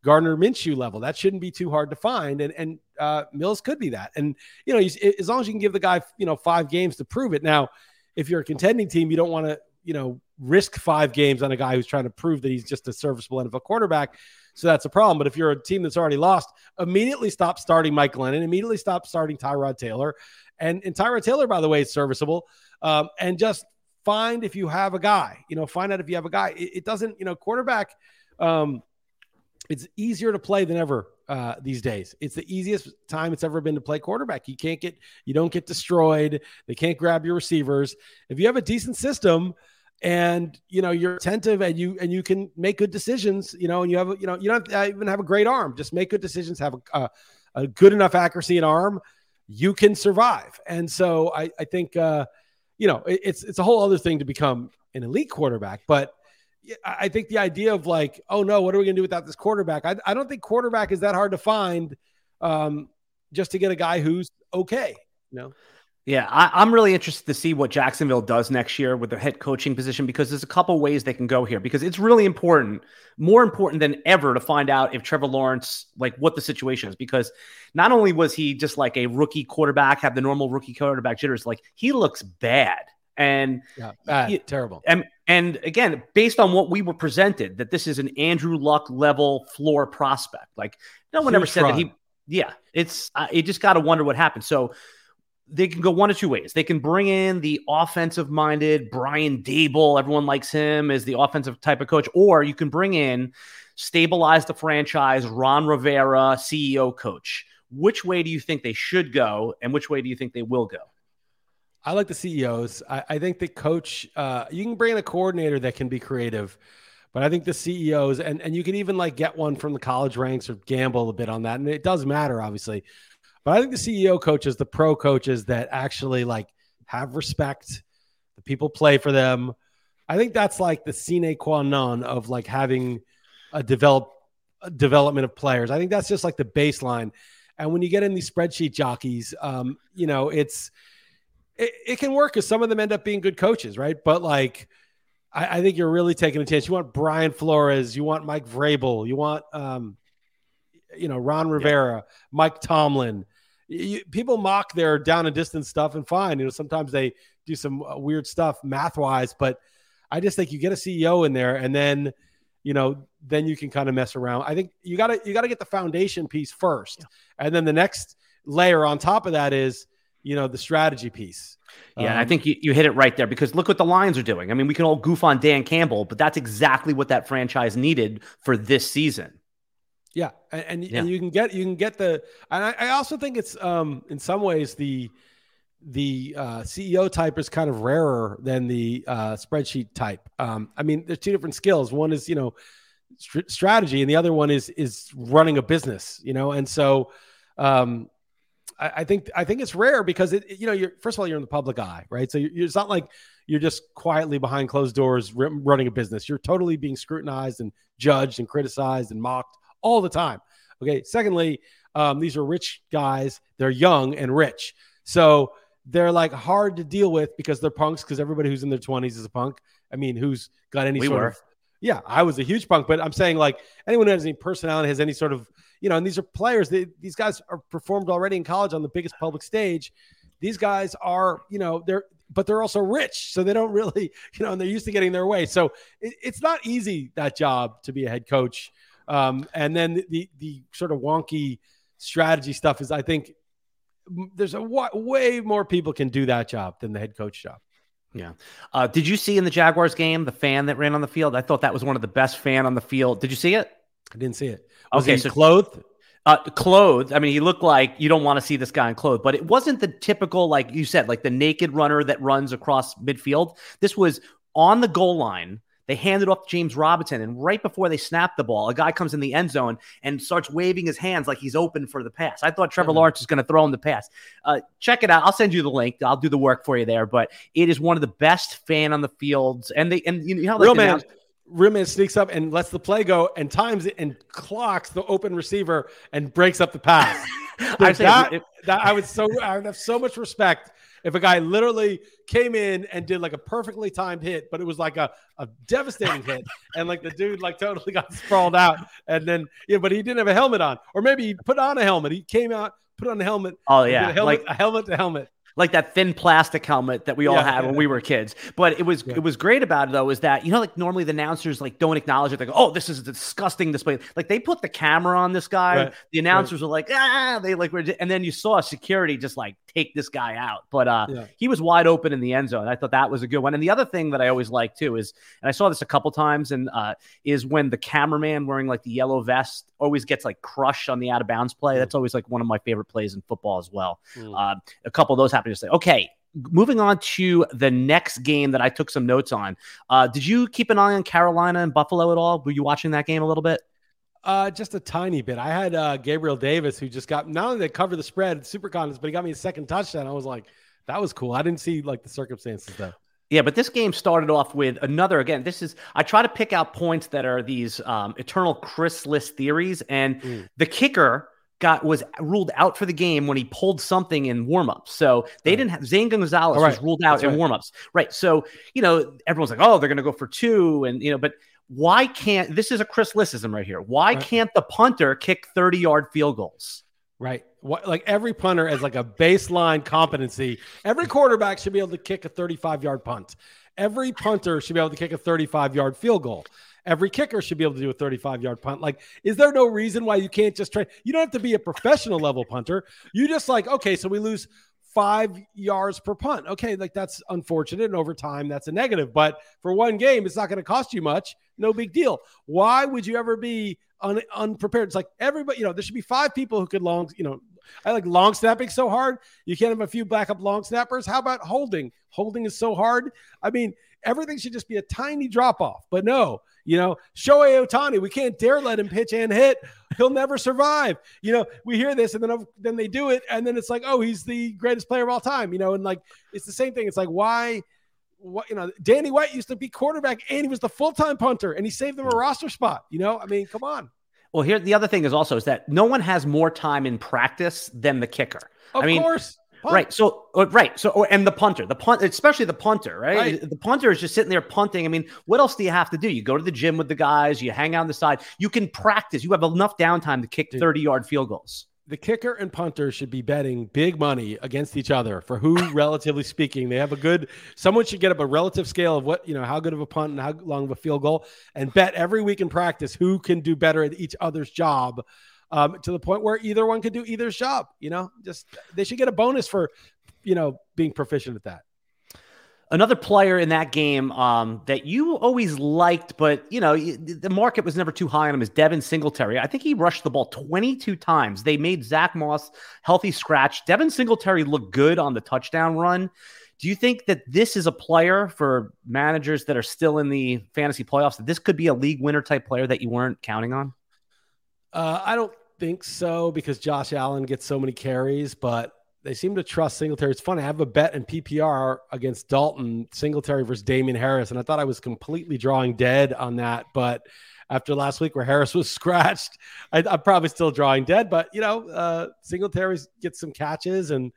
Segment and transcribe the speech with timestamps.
[0.04, 1.00] Gardner Minshew level.
[1.00, 4.12] That shouldn't be too hard to find, and and uh, Mills could be that.
[4.14, 4.36] And
[4.66, 7.04] you know, as long as you can give the guy, you know, five games to
[7.04, 7.42] prove it.
[7.42, 7.70] Now,
[8.14, 11.52] if you're a contending team, you don't want to, you know, risk five games on
[11.52, 14.16] a guy who's trying to prove that he's just a serviceable NFL quarterback.
[14.54, 15.18] So that's a problem.
[15.18, 16.48] But if you're a team that's already lost,
[16.78, 20.14] immediately stop starting Mike Glennon, immediately stop starting Tyrod Taylor.
[20.58, 22.46] And, and Tyrod Taylor, by the way, is serviceable.
[22.82, 23.64] Um, and just
[24.04, 26.50] find if you have a guy, you know, find out if you have a guy.
[26.50, 27.90] It, it doesn't, you know, quarterback,
[28.38, 28.82] um,
[29.70, 32.14] it's easier to play than ever uh, these days.
[32.20, 34.46] It's the easiest time it's ever been to play quarterback.
[34.48, 36.42] You can't get, you don't get destroyed.
[36.66, 37.96] They can't grab your receivers.
[38.28, 39.54] If you have a decent system,
[40.02, 43.82] and you know you're attentive and you and you can make good decisions you know
[43.82, 46.20] and you have you know you don't even have a great arm just make good
[46.20, 47.10] decisions have a, a,
[47.54, 49.00] a good enough accuracy and arm
[49.46, 52.26] you can survive and so i i think uh
[52.76, 56.12] you know it, it's it's a whole other thing to become an elite quarterback but
[56.84, 59.26] I think the idea of like, oh no, what are we going to do without
[59.26, 59.84] this quarterback?
[59.84, 61.96] I, I don't think quarterback is that hard to find,
[62.40, 62.88] um,
[63.32, 64.94] just to get a guy who's okay.
[65.30, 65.52] You know?
[66.06, 69.38] Yeah, I, am really interested to see what Jacksonville does next year with the head
[69.38, 72.82] coaching position because there's a couple ways they can go here because it's really important,
[73.16, 76.96] more important than ever to find out if Trevor Lawrence, like what the situation is.
[76.96, 77.32] Because
[77.72, 81.46] not only was he just like a rookie quarterback, have the normal rookie quarterback jitters,
[81.46, 82.84] like he looks bad.
[83.16, 84.82] And yeah, bad, he, terrible.
[84.86, 88.88] And and again, based on what we were presented, that this is an Andrew Luck
[88.90, 90.48] level floor prospect.
[90.56, 90.78] Like
[91.12, 91.74] no one Huge ever said fraud.
[91.74, 91.92] that he.
[92.26, 94.44] Yeah, it's uh, you just got to wonder what happened.
[94.44, 94.74] So
[95.48, 96.52] they can go one of two ways.
[96.52, 101.60] They can bring in the offensive minded Brian Daboll, everyone likes him as the offensive
[101.60, 103.32] type of coach, or you can bring in
[103.76, 107.46] stabilize the franchise Ron Rivera, CEO coach.
[107.70, 110.42] Which way do you think they should go, and which way do you think they
[110.42, 110.78] will go?
[111.84, 112.82] I like the CEOs.
[112.88, 116.00] I, I think the coach, uh, you can bring in a coordinator that can be
[116.00, 116.56] creative,
[117.12, 119.78] but I think the CEOs, and, and you can even like get one from the
[119.78, 121.60] college ranks or gamble a bit on that.
[121.60, 122.84] And it does matter, obviously.
[123.44, 126.48] But I think the CEO coaches, the pro coaches that actually like
[126.86, 127.82] have respect,
[128.36, 129.52] the people play for them.
[130.08, 133.02] I think that's like the sine qua non of like having
[133.52, 134.10] a develop
[134.62, 135.70] a development of players.
[135.70, 137.12] I think that's just like the baseline.
[137.58, 140.70] And when you get in these spreadsheet jockeys, um, you know, it's
[141.56, 143.96] it, it can work because some of them end up being good coaches, right?
[144.04, 144.68] But like,
[145.32, 146.66] I, I, think you're really taking a chance.
[146.66, 149.96] You want Brian Flores, you want Mike Vrabel, you want, um,
[150.96, 152.14] you know, Ron Rivera, yeah.
[152.32, 153.24] Mike Tomlin.
[153.68, 156.38] You, people mock their down and distance stuff and fine.
[156.38, 157.14] You know, sometimes they
[157.46, 159.58] do some uh, weird stuff math wise, but
[160.10, 162.12] I just think you get a CEO in there and then,
[162.62, 164.42] you know, then you can kind of mess around.
[164.42, 167.46] I think you got to you got to get the foundation piece first, yeah.
[167.46, 169.86] and then the next layer on top of that is
[170.24, 171.56] you know the strategy piece.
[171.96, 174.18] Yeah, um, I think you, you hit it right there because look what the Lions
[174.18, 174.50] are doing.
[174.50, 177.76] I mean, we can all goof on Dan Campbell, but that's exactly what that franchise
[177.76, 179.38] needed for this season.
[180.14, 181.00] Yeah, and and, yeah.
[181.00, 184.02] and you can get you can get the, and I, I also think it's um
[184.08, 185.10] in some ways the
[185.86, 190.28] the uh, CEO type is kind of rarer than the uh, spreadsheet type.
[190.38, 191.92] Um, I mean, there's two different skills.
[191.92, 192.54] One is you know
[193.18, 196.20] st- strategy, and the other one is is running a business.
[196.24, 197.12] You know, and so
[197.58, 198.08] um,
[198.78, 201.28] I, I, think I think it's rare because it, you know you're first of all
[201.28, 202.30] you're in the public eye, right?
[202.30, 203.06] So you're, it's not like
[203.46, 206.28] you're just quietly behind closed doors running a business.
[206.28, 210.40] You're totally being scrutinized and judged and criticized and mocked all the time.
[210.82, 211.02] Okay.
[211.04, 211.60] Secondly,
[211.94, 213.40] um, these are rich guys.
[213.58, 215.52] They're young and rich, so
[215.86, 218.02] they're like hard to deal with because they're punks.
[218.02, 219.58] Because everybody who's in their 20s is a punk.
[219.92, 221.26] I mean, who's got any we sort were.
[221.28, 221.36] of
[221.84, 224.88] yeah, I was a huge punk, but I'm saying like anyone who has any personality,
[224.88, 225.46] has any sort of,
[225.80, 228.82] you know, and these are players, they, these guys are performed already in college on
[228.82, 229.92] the biggest public stage.
[230.40, 233.32] These guys are, you know, they're, but they're also rich.
[233.32, 235.46] So they don't really, you know, and they're used to getting their way.
[235.46, 238.72] So it, it's not easy, that job to be a head coach.
[239.06, 241.58] Um, and then the, the, the sort of wonky
[241.98, 243.32] strategy stuff is, I think,
[244.34, 247.58] there's a way more people can do that job than the head coach job.
[248.12, 248.32] Yeah.
[248.72, 251.34] Uh, did you see in the Jaguars game the fan that ran on the field?
[251.34, 253.20] I thought that was one of the best fan on the field.
[253.20, 253.70] Did you see it?
[254.12, 254.68] I didn't see it.
[254.92, 255.82] Was okay, so clothed.
[256.26, 257.12] Uh, clothed.
[257.12, 259.34] I mean, he looked like you don't want to see this guy in clothes, but
[259.34, 263.56] it wasn't the typical, like you said, like the naked runner that runs across midfield.
[263.80, 264.20] This was
[264.54, 268.36] on the goal line they handed off to James Robinson, and right before they snap
[268.36, 271.38] the ball, a guy comes in the end zone and starts waving his hands like
[271.38, 272.42] he's open for the pass.
[272.42, 272.98] I thought Trevor mm-hmm.
[272.98, 274.08] Lawrence was going to throw him the pass.
[274.44, 275.24] Uh, check it out.
[275.24, 275.96] I'll send you the link.
[276.02, 277.04] I'll do the work for you there.
[277.04, 280.36] But it is one of the best fan on the fields, and they and you
[280.36, 281.02] know how real man.
[281.52, 285.34] Rimman sneaks up and lets the play go and times it and clocks the open
[285.34, 287.26] receiver and breaks up the pass.
[287.58, 290.72] I that, that I would so I would have so much respect
[291.04, 294.64] if a guy literally came in and did like a perfectly timed hit, but it
[294.64, 296.44] was like a, a devastating hit,
[296.76, 300.18] and like the dude like totally got sprawled out, and then yeah, but he didn't
[300.18, 302.10] have a helmet on, or maybe he put on a helmet.
[302.10, 303.54] He came out, put on a helmet.
[303.68, 305.28] Oh yeah, a helmet, like a helmet to helmet.
[305.56, 307.78] Like that thin plastic helmet that we all Yeah, had when yeah.
[307.78, 308.34] we were kids.
[308.56, 311.04] But it was it was great about it though is that you know like normally
[311.04, 312.38] the announcers like don't acknowledge it.
[312.38, 315.46] They go, "Oh, this is a disgusting display." Like they put the camera on this
[315.48, 315.76] guy.
[315.84, 319.36] Right, The announcers were like, "Ah," they like were, and then you saw security just
[319.36, 320.64] like take this guy out.
[320.70, 321.26] But uh, Yeah.
[321.36, 322.68] he was wide open in the end zone.
[322.68, 323.54] I thought that was a good one.
[323.54, 325.12] And the other thing that I always like too is,
[325.42, 326.94] and I saw this a couple times, and uh,
[327.24, 331.10] is when the cameraman wearing like the yellow vest always gets like crushed on the
[331.10, 331.78] out of bounds play.
[331.78, 334.00] That's always like one of my favorite plays in football as well.
[334.16, 334.34] Mm.
[334.38, 336.10] Uh, a couple of those happen to say, okay,
[336.50, 339.56] moving on to the next game that I took some notes on.
[339.88, 342.40] Uh, did you keep an eye on Carolina and Buffalo at all?
[342.40, 343.60] Were you watching that game a little bit?
[344.24, 345.38] Uh, just a tiny bit.
[345.38, 348.68] I had uh, Gabriel Davis who just got not only they cover the spread super
[348.68, 350.06] confidence, but he got me a second touchdown.
[350.06, 350.44] I was like,
[350.86, 351.32] that was cool.
[351.32, 352.92] I didn't see like the circumstances though.
[353.30, 355.18] Yeah, but this game started off with another.
[355.20, 359.06] Again, this is I try to pick out points that are these um, eternal Chris
[359.06, 360.48] Liss theories, and Mm.
[360.56, 364.88] the kicker got was ruled out for the game when he pulled something in warmups.
[364.88, 365.56] So they Right.
[365.56, 367.50] didn't have Zane Gonzalez Oh, was ruled out That's in right.
[367.50, 367.72] warmups.
[367.94, 368.12] Right.
[368.12, 368.44] So
[368.74, 371.32] you know everyone's like, oh, they're going to go for two, and you know, but
[371.68, 373.80] why can't this is a Chris Listism right here?
[373.80, 374.20] Why Right.
[374.20, 376.82] can't the punter kick thirty yard field goals?
[377.18, 377.44] Right.
[377.60, 380.58] What like every punter as like a baseline competency.
[380.84, 383.36] Every quarterback should be able to kick a 35 yard punt.
[383.78, 386.44] Every punter should be able to kick a 35 yard field goal.
[386.86, 388.82] Every kicker should be able to do a 35 yard punt.
[388.82, 390.86] Like, is there no reason why you can't just train?
[391.04, 392.84] You don't have to be a professional level punter.
[393.14, 394.46] You just like, okay, so we lose
[394.94, 396.46] five yards per punt.
[396.46, 397.86] Okay, like that's unfortunate.
[397.86, 399.12] And over time, that's a negative.
[399.12, 401.36] But for one game, it's not going to cost you much.
[401.58, 402.20] No big deal.
[402.46, 404.88] Why would you ever be un- unprepared?
[404.88, 407.40] It's like everybody, you know, there should be five people who could long, you know,
[407.84, 409.18] I like long snapping so hard.
[409.46, 411.06] You can't have a few backup long snappers.
[411.06, 411.92] How about holding?
[412.10, 413.10] Holding is so hard.
[413.42, 413.74] I mean,
[414.04, 415.84] everything should just be a tiny drop off.
[415.90, 419.58] But no, you know, Shohei Ohtani, we can't dare let him pitch and hit.
[419.96, 420.96] He'll never survive.
[421.22, 423.82] You know, we hear this and then then they do it, and then it's like,
[423.86, 425.52] oh, he's the greatest player of all time.
[425.52, 426.00] You know, and like
[426.32, 426.88] it's the same thing.
[426.88, 427.62] It's like why.
[428.18, 431.18] What you know, Danny White used to be quarterback and he was the full time
[431.18, 432.86] punter and he saved them a roster spot.
[432.88, 433.90] You know, I mean, come on.
[434.32, 436.96] Well, here the other thing is also is that no one has more time in
[436.96, 438.40] practice than the kicker.
[438.74, 439.36] Of I mean, course.
[439.64, 439.74] Punt.
[439.74, 439.92] Right.
[439.92, 440.78] So uh, right.
[440.78, 443.16] So and the punter, the punt, especially the punter, right?
[443.16, 443.50] Right.
[443.50, 444.84] The punter is just sitting there punting.
[444.84, 446.08] I mean, what else do you have to do?
[446.08, 448.48] You go to the gym with the guys, you hang out on the side, you
[448.50, 449.24] can practice.
[449.24, 451.66] You have enough downtime to kick 30 yard field goals.
[451.86, 456.22] the kicker and punter should be betting big money against each other for who, relatively
[456.22, 457.28] speaking, they have a good.
[457.56, 459.86] Someone should get up a relative scale of what you know, how good of a
[459.86, 463.18] punt and how long of a field goal, and bet every week in practice who
[463.18, 465.02] can do better at each other's job,
[465.54, 467.68] um, to the point where either one could do either's job.
[467.78, 469.70] You know, just they should get a bonus for,
[470.24, 471.60] you know, being proficient at that.
[472.72, 477.64] Another player in that game um, that you always liked, but you know the market
[477.64, 479.38] was never too high on him is Devin Singletary.
[479.38, 481.44] I think he rushed the ball 22 times.
[481.44, 482.50] They made Zach Moss
[482.82, 483.64] healthy scratch.
[483.64, 486.10] Devin Singletary looked good on the touchdown run.
[486.58, 490.42] Do you think that this is a player for managers that are still in the
[490.52, 491.18] fantasy playoffs?
[491.18, 493.72] That this could be a league winner type player that you weren't counting on?
[494.72, 498.72] Uh, I don't think so because Josh Allen gets so many carries, but
[499.04, 500.12] they seem to trust Singletary.
[500.12, 500.42] It's funny.
[500.42, 504.60] I have a bet in PPR against Dalton Singletary versus Damien Harris, and I thought
[504.60, 506.66] I was completely drawing dead on that.
[506.72, 507.02] But
[507.50, 509.38] after last week where Harris was scratched,
[509.70, 511.10] I, I'm probably still drawing dead.
[511.10, 514.10] But you know, uh, Singletary gets some catches, and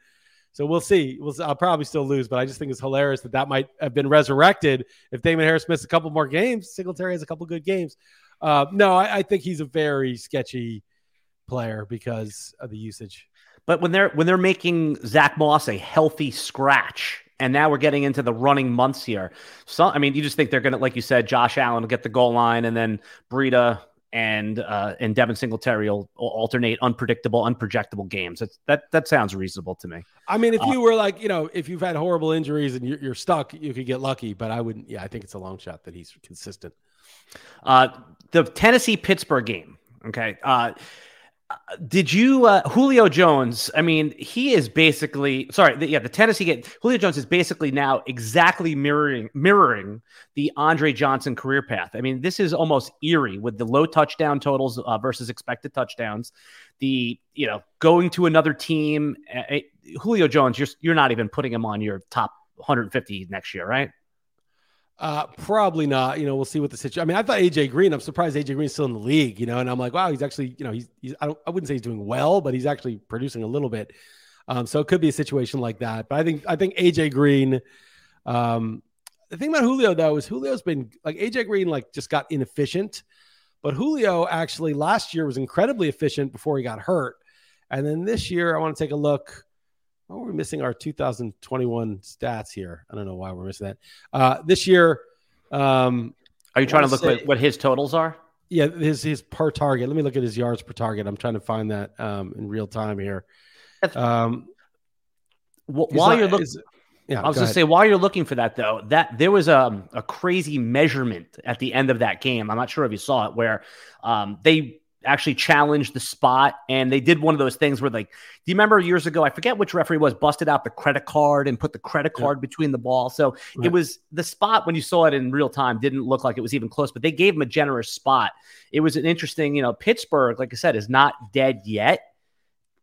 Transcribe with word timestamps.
so 0.53 0.65
we'll 0.65 0.81
see. 0.81 1.17
We'll, 1.19 1.35
I'll 1.43 1.55
probably 1.55 1.85
still 1.85 2.07
lose, 2.07 2.29
but 2.29 2.39
I 2.39 2.45
just 2.45 2.57
think 2.57 2.71
it's 2.71 2.79
hilarious 2.79 3.21
that 3.21 3.33
that 3.33 3.49
might 3.49 3.67
have 3.81 3.93
been 3.93 4.07
resurrected 4.07 4.85
if 5.11 5.21
Damien 5.21 5.47
Harris 5.47 5.67
missed 5.67 5.83
a 5.83 5.89
couple 5.89 6.09
more 6.11 6.27
games. 6.27 6.73
Singletary 6.73 7.13
has 7.13 7.21
a 7.21 7.25
couple 7.25 7.45
good 7.45 7.65
games. 7.65 7.97
Uh, 8.39 8.67
no, 8.71 8.95
I, 8.95 9.17
I 9.17 9.21
think 9.23 9.43
he's 9.43 9.59
a 9.59 9.65
very 9.65 10.15
sketchy 10.15 10.83
player 11.47 11.85
because 11.89 12.53
of 12.59 12.69
the 12.69 12.77
usage. 12.77 13.27
But 13.65 13.81
when 13.81 13.91
they're 13.91 14.09
when 14.09 14.27
they're 14.27 14.37
making 14.37 14.95
Zach 15.05 15.37
Moss 15.37 15.67
a 15.67 15.77
healthy 15.77 16.31
scratch, 16.31 17.23
and 17.39 17.51
now 17.51 17.69
we're 17.69 17.77
getting 17.77 18.03
into 18.03 18.21
the 18.21 18.33
running 18.33 18.71
months 18.71 19.03
here. 19.03 19.31
So 19.65 19.85
I 19.85 19.97
mean, 19.97 20.13
you 20.13 20.21
just 20.21 20.35
think 20.35 20.51
they're 20.51 20.61
gonna, 20.61 20.77
like 20.77 20.95
you 20.95 21.01
said, 21.01 21.27
Josh 21.27 21.57
Allen 21.57 21.83
will 21.83 21.89
get 21.89 22.03
the 22.03 22.09
goal 22.09 22.33
line, 22.33 22.65
and 22.65 22.75
then 22.75 22.99
Breida 23.29 23.81
and 24.13 24.59
uh, 24.59 24.95
and 24.99 25.15
Devin 25.15 25.35
Singletary 25.35 25.89
will, 25.89 26.09
will 26.17 26.29
alternate 26.29 26.79
unpredictable, 26.81 27.43
unprojectable 27.43 28.07
games. 28.07 28.39
That's, 28.39 28.59
that 28.67 28.91
that 28.91 29.07
sounds 29.07 29.35
reasonable 29.35 29.75
to 29.75 29.87
me. 29.87 30.03
I 30.27 30.37
mean, 30.37 30.53
if 30.53 30.61
you 30.65 30.81
were 30.81 30.95
like, 30.95 31.21
you 31.21 31.27
know, 31.27 31.49
if 31.53 31.67
you've 31.67 31.81
had 31.81 31.95
horrible 31.95 32.31
injuries 32.31 32.75
and 32.75 32.87
you're, 32.87 32.99
you're 32.99 33.15
stuck, 33.15 33.53
you 33.53 33.73
could 33.73 33.85
get 33.85 33.99
lucky. 33.99 34.33
But 34.33 34.51
I 34.51 34.61
wouldn't. 34.61 34.89
Yeah, 34.89 35.03
I 35.03 35.07
think 35.07 35.23
it's 35.23 35.33
a 35.33 35.39
long 35.39 35.57
shot 35.57 35.83
that 35.83 35.93
he's 35.93 36.15
consistent. 36.23 36.73
Uh, 37.63 37.89
the 38.31 38.43
Tennessee 38.43 38.95
Pittsburgh 38.95 39.45
game. 39.45 39.77
Okay. 40.05 40.37
Uh, 40.41 40.73
did 41.87 42.11
you 42.11 42.45
uh, 42.45 42.67
Julio 42.69 43.07
Jones? 43.07 43.71
I 43.75 43.81
mean, 43.81 44.13
he 44.17 44.53
is 44.53 44.67
basically 44.67 45.47
sorry. 45.51 45.75
The, 45.75 45.87
yeah, 45.87 45.99
the 45.99 46.09
Tennessee 46.09 46.45
game. 46.45 46.63
Julio 46.81 46.97
Jones 46.97 47.17
is 47.17 47.25
basically 47.25 47.71
now 47.71 48.03
exactly 48.07 48.75
mirroring 48.75 49.29
mirroring 49.33 50.01
the 50.35 50.51
Andre 50.57 50.91
Johnson 50.91 51.35
career 51.35 51.61
path. 51.61 51.91
I 51.93 52.01
mean, 52.01 52.21
this 52.21 52.39
is 52.39 52.53
almost 52.53 52.91
eerie 53.01 53.37
with 53.37 53.57
the 53.57 53.65
low 53.65 53.85
touchdown 53.85 54.39
totals 54.39 54.77
uh, 54.77 54.97
versus 54.97 55.29
expected 55.29 55.73
touchdowns. 55.73 56.33
The 56.79 57.19
you 57.33 57.47
know 57.47 57.61
going 57.79 58.09
to 58.11 58.25
another 58.25 58.53
team. 58.53 59.15
Uh, 59.33 59.59
Julio 60.01 60.27
Jones, 60.27 60.59
you're 60.59 60.67
you're 60.81 60.95
not 60.95 61.11
even 61.11 61.29
putting 61.29 61.53
him 61.53 61.65
on 61.65 61.79
your 61.79 62.01
top 62.09 62.33
150 62.55 63.27
next 63.29 63.53
year, 63.53 63.65
right? 63.65 63.89
Uh, 64.99 65.27
probably 65.27 65.85
not. 65.85 66.19
You 66.19 66.25
know, 66.25 66.35
we'll 66.35 66.45
see 66.45 66.59
what 66.59 66.71
the 66.71 66.77
situation. 66.77 67.01
I 67.01 67.05
mean, 67.05 67.17
I 67.17 67.21
thought 67.21 67.39
AJ 67.39 67.69
Green. 67.69 67.93
I'm 67.93 67.99
surprised 67.99 68.35
AJ 68.35 68.55
Green's 68.55 68.73
still 68.73 68.85
in 68.85 68.93
the 68.93 68.99
league. 68.99 69.39
You 69.39 69.45
know, 69.45 69.59
and 69.59 69.69
I'm 69.69 69.77
like, 69.77 69.93
wow, 69.93 70.09
he's 70.09 70.23
actually, 70.23 70.55
you 70.57 70.65
know, 70.65 70.71
he's, 70.71 70.89
he's 71.01 71.13
I, 71.21 71.27
don't, 71.27 71.37
I 71.45 71.51
wouldn't 71.51 71.67
say 71.67 71.75
he's 71.75 71.81
doing 71.81 72.05
well, 72.05 72.41
but 72.41 72.53
he's 72.53 72.65
actually 72.65 72.97
producing 72.97 73.43
a 73.43 73.47
little 73.47 73.69
bit. 73.69 73.93
Um, 74.47 74.65
so 74.65 74.79
it 74.79 74.87
could 74.87 75.01
be 75.01 75.09
a 75.09 75.13
situation 75.13 75.59
like 75.59 75.79
that. 75.79 76.09
But 76.09 76.19
I 76.19 76.23
think 76.23 76.43
I 76.47 76.55
think 76.55 76.75
AJ 76.75 77.13
Green. 77.13 77.61
Um, 78.25 78.81
the 79.29 79.37
thing 79.37 79.49
about 79.49 79.63
Julio 79.63 79.93
though 79.93 80.15
is 80.17 80.27
Julio's 80.27 80.61
been 80.61 80.89
like 81.03 81.17
AJ 81.17 81.47
Green 81.47 81.67
like 81.67 81.93
just 81.93 82.09
got 82.09 82.31
inefficient, 82.31 83.03
but 83.61 83.73
Julio 83.73 84.25
actually 84.25 84.73
last 84.73 85.13
year 85.13 85.25
was 85.25 85.37
incredibly 85.37 85.89
efficient 85.89 86.31
before 86.31 86.57
he 86.57 86.63
got 86.63 86.79
hurt, 86.79 87.17
and 87.69 87.85
then 87.85 88.03
this 88.05 88.31
year 88.31 88.55
I 88.55 88.59
want 88.59 88.75
to 88.75 88.83
take 88.83 88.91
a 88.91 88.95
look. 88.95 89.43
Oh, 90.09 90.19
we're 90.19 90.31
missing 90.33 90.61
our 90.61 90.73
2021 90.73 91.97
stats 91.97 92.51
here. 92.53 92.85
I 92.89 92.95
don't 92.95 93.05
know 93.05 93.15
why 93.15 93.31
we're 93.33 93.45
missing 93.45 93.67
that. 93.67 93.77
Uh, 94.13 94.37
this 94.45 94.65
year, 94.67 95.01
um, 95.51 96.13
Are 96.55 96.61
you 96.61 96.67
trying 96.67 96.83
to 96.83 96.89
look 96.89 97.01
say- 97.01 97.19
at 97.19 97.27
what 97.27 97.39
his 97.39 97.57
totals 97.57 97.93
are? 97.93 98.17
yeah, 98.49 98.67
his 98.67 99.03
his 99.03 99.21
per 99.21 99.51
target. 99.51 99.89
Let 99.89 99.97
me 99.97 100.01
look 100.03 100.15
at 100.15 100.23
his 100.23 100.37
yards 100.37 100.61
per 100.61 100.71
target. 100.71 101.05
I'm 101.07 101.17
trying 101.17 101.33
to 101.33 101.41
find 101.41 101.71
that 101.71 101.99
um, 101.99 102.33
in 102.37 102.47
real 102.47 102.67
time 102.67 102.97
here. 102.99 103.25
Um, 103.93 104.47
he's 105.67 105.75
While 105.75 106.09
not- 106.09 106.17
you're 106.19 106.27
looking, 106.29 106.47
yeah, 107.07 107.21
I 107.21 107.27
was 107.27 107.35
go 107.35 107.41
going 107.41 107.47
to 107.49 107.53
say 107.53 107.63
while 107.65 107.85
you're 107.85 107.97
looking 107.97 108.23
for 108.23 108.35
that 108.35 108.55
though, 108.55 108.81
that 108.87 109.17
there 109.17 109.31
was 109.31 109.49
a 109.49 109.83
a 109.91 110.01
crazy 110.01 110.57
measurement 110.57 111.37
at 111.43 111.59
the 111.59 111.73
end 111.73 111.89
of 111.89 111.99
that 111.99 112.21
game. 112.21 112.49
I'm 112.49 112.55
not 112.57 112.69
sure 112.69 112.85
if 112.85 112.91
you 112.93 112.97
saw 112.97 113.27
it, 113.27 113.35
where 113.35 113.63
um, 114.03 114.39
they 114.43 114.79
actually 115.07 115.35
challenged 115.35 115.93
the 115.93 115.99
spot 115.99 116.55
and 116.69 116.91
they 116.91 116.99
did 116.99 117.19
one 117.19 117.33
of 117.33 117.39
those 117.39 117.55
things 117.55 117.81
where 117.81 117.89
like, 117.89 118.09
do 118.09 118.15
you 118.51 118.53
remember 118.53 118.79
years 118.79 119.07
ago? 119.07 119.23
I 119.23 119.29
forget 119.29 119.57
which 119.57 119.73
referee 119.73 119.97
was 119.97 120.13
busted 120.13 120.47
out 120.47 120.63
the 120.63 120.69
credit 120.69 121.05
card 121.05 121.47
and 121.47 121.59
put 121.59 121.73
the 121.73 121.79
credit 121.79 122.13
Yeah. 122.17 122.23
card 122.23 122.41
between 122.41 122.71
the 122.71 122.77
ball. 122.77 123.09
So 123.09 123.35
Right. 123.55 123.65
it 123.65 123.71
was 123.71 123.99
the 124.11 124.23
spot 124.23 124.65
when 124.65 124.75
you 124.75 124.81
saw 124.81 125.05
it 125.05 125.13
in 125.13 125.31
real 125.31 125.49
time 125.49 125.79
didn't 125.79 126.03
look 126.03 126.23
like 126.23 126.37
it 126.37 126.41
was 126.41 126.53
even 126.53 126.69
close, 126.69 126.91
but 126.91 127.01
they 127.01 127.11
gave 127.11 127.33
him 127.33 127.41
a 127.41 127.45
generous 127.47 127.89
spot. 127.89 128.31
It 128.71 128.81
was 128.81 128.95
an 128.97 129.05
interesting, 129.05 129.55
you 129.55 129.61
know, 129.61 129.73
Pittsburgh, 129.73 130.37
like 130.39 130.53
I 130.53 130.55
said, 130.55 130.75
is 130.75 130.89
not 130.89 131.13
dead 131.33 131.61
yet 131.65 132.01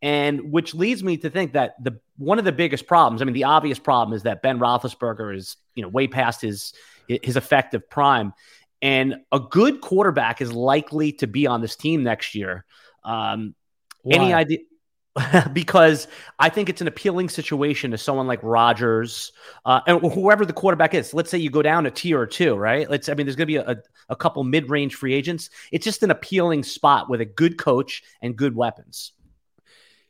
and 0.02 0.52
which 0.52 0.74
leads 0.74 1.02
me 1.02 1.16
to 1.16 1.30
think 1.30 1.54
that 1.54 1.82
the 1.82 1.98
one 2.18 2.38
of 2.38 2.44
the 2.44 2.52
biggest 2.52 2.86
problems, 2.86 3.22
I 3.22 3.24
mean, 3.24 3.32
the 3.34 3.44
obvious 3.44 3.78
problem 3.78 4.14
is 4.14 4.22
that 4.24 4.42
Ben 4.42 4.58
Roethlisberger 4.58 5.34
is 5.34 5.56
you 5.74 5.82
know 5.82 5.88
way 5.88 6.06
past 6.06 6.42
his 6.42 6.74
his 7.08 7.36
effective 7.36 7.88
prime, 7.88 8.32
and 8.84 9.16
a 9.32 9.40
good 9.40 9.80
quarterback 9.80 10.42
is 10.42 10.52
likely 10.52 11.10
to 11.12 11.26
be 11.26 11.46
on 11.46 11.62
this 11.62 11.74
team 11.74 12.02
next 12.02 12.34
year. 12.34 12.66
Um, 13.02 13.54
any 14.08 14.34
idea? 14.34 14.58
because 15.54 16.06
I 16.38 16.50
think 16.50 16.68
it's 16.68 16.82
an 16.82 16.88
appealing 16.88 17.30
situation 17.30 17.92
to 17.92 17.98
someone 17.98 18.26
like 18.26 18.40
Rodgers 18.42 19.32
uh, 19.64 19.80
and 19.86 20.00
whoever 20.12 20.44
the 20.44 20.52
quarterback 20.52 20.92
is. 20.92 21.14
Let's 21.14 21.30
say 21.30 21.38
you 21.38 21.48
go 21.48 21.62
down 21.62 21.86
a 21.86 21.90
tier 21.90 22.20
or 22.20 22.26
two, 22.26 22.56
right? 22.56 22.88
Let's. 22.90 23.08
I 23.08 23.14
mean, 23.14 23.24
there's 23.24 23.36
going 23.36 23.46
to 23.48 23.52
be 23.52 23.56
a, 23.56 23.82
a 24.10 24.16
couple 24.16 24.44
mid-range 24.44 24.96
free 24.96 25.14
agents. 25.14 25.48
It's 25.72 25.84
just 25.84 26.02
an 26.02 26.10
appealing 26.10 26.62
spot 26.62 27.08
with 27.08 27.22
a 27.22 27.24
good 27.24 27.56
coach 27.56 28.02
and 28.20 28.36
good 28.36 28.54
weapons. 28.54 29.12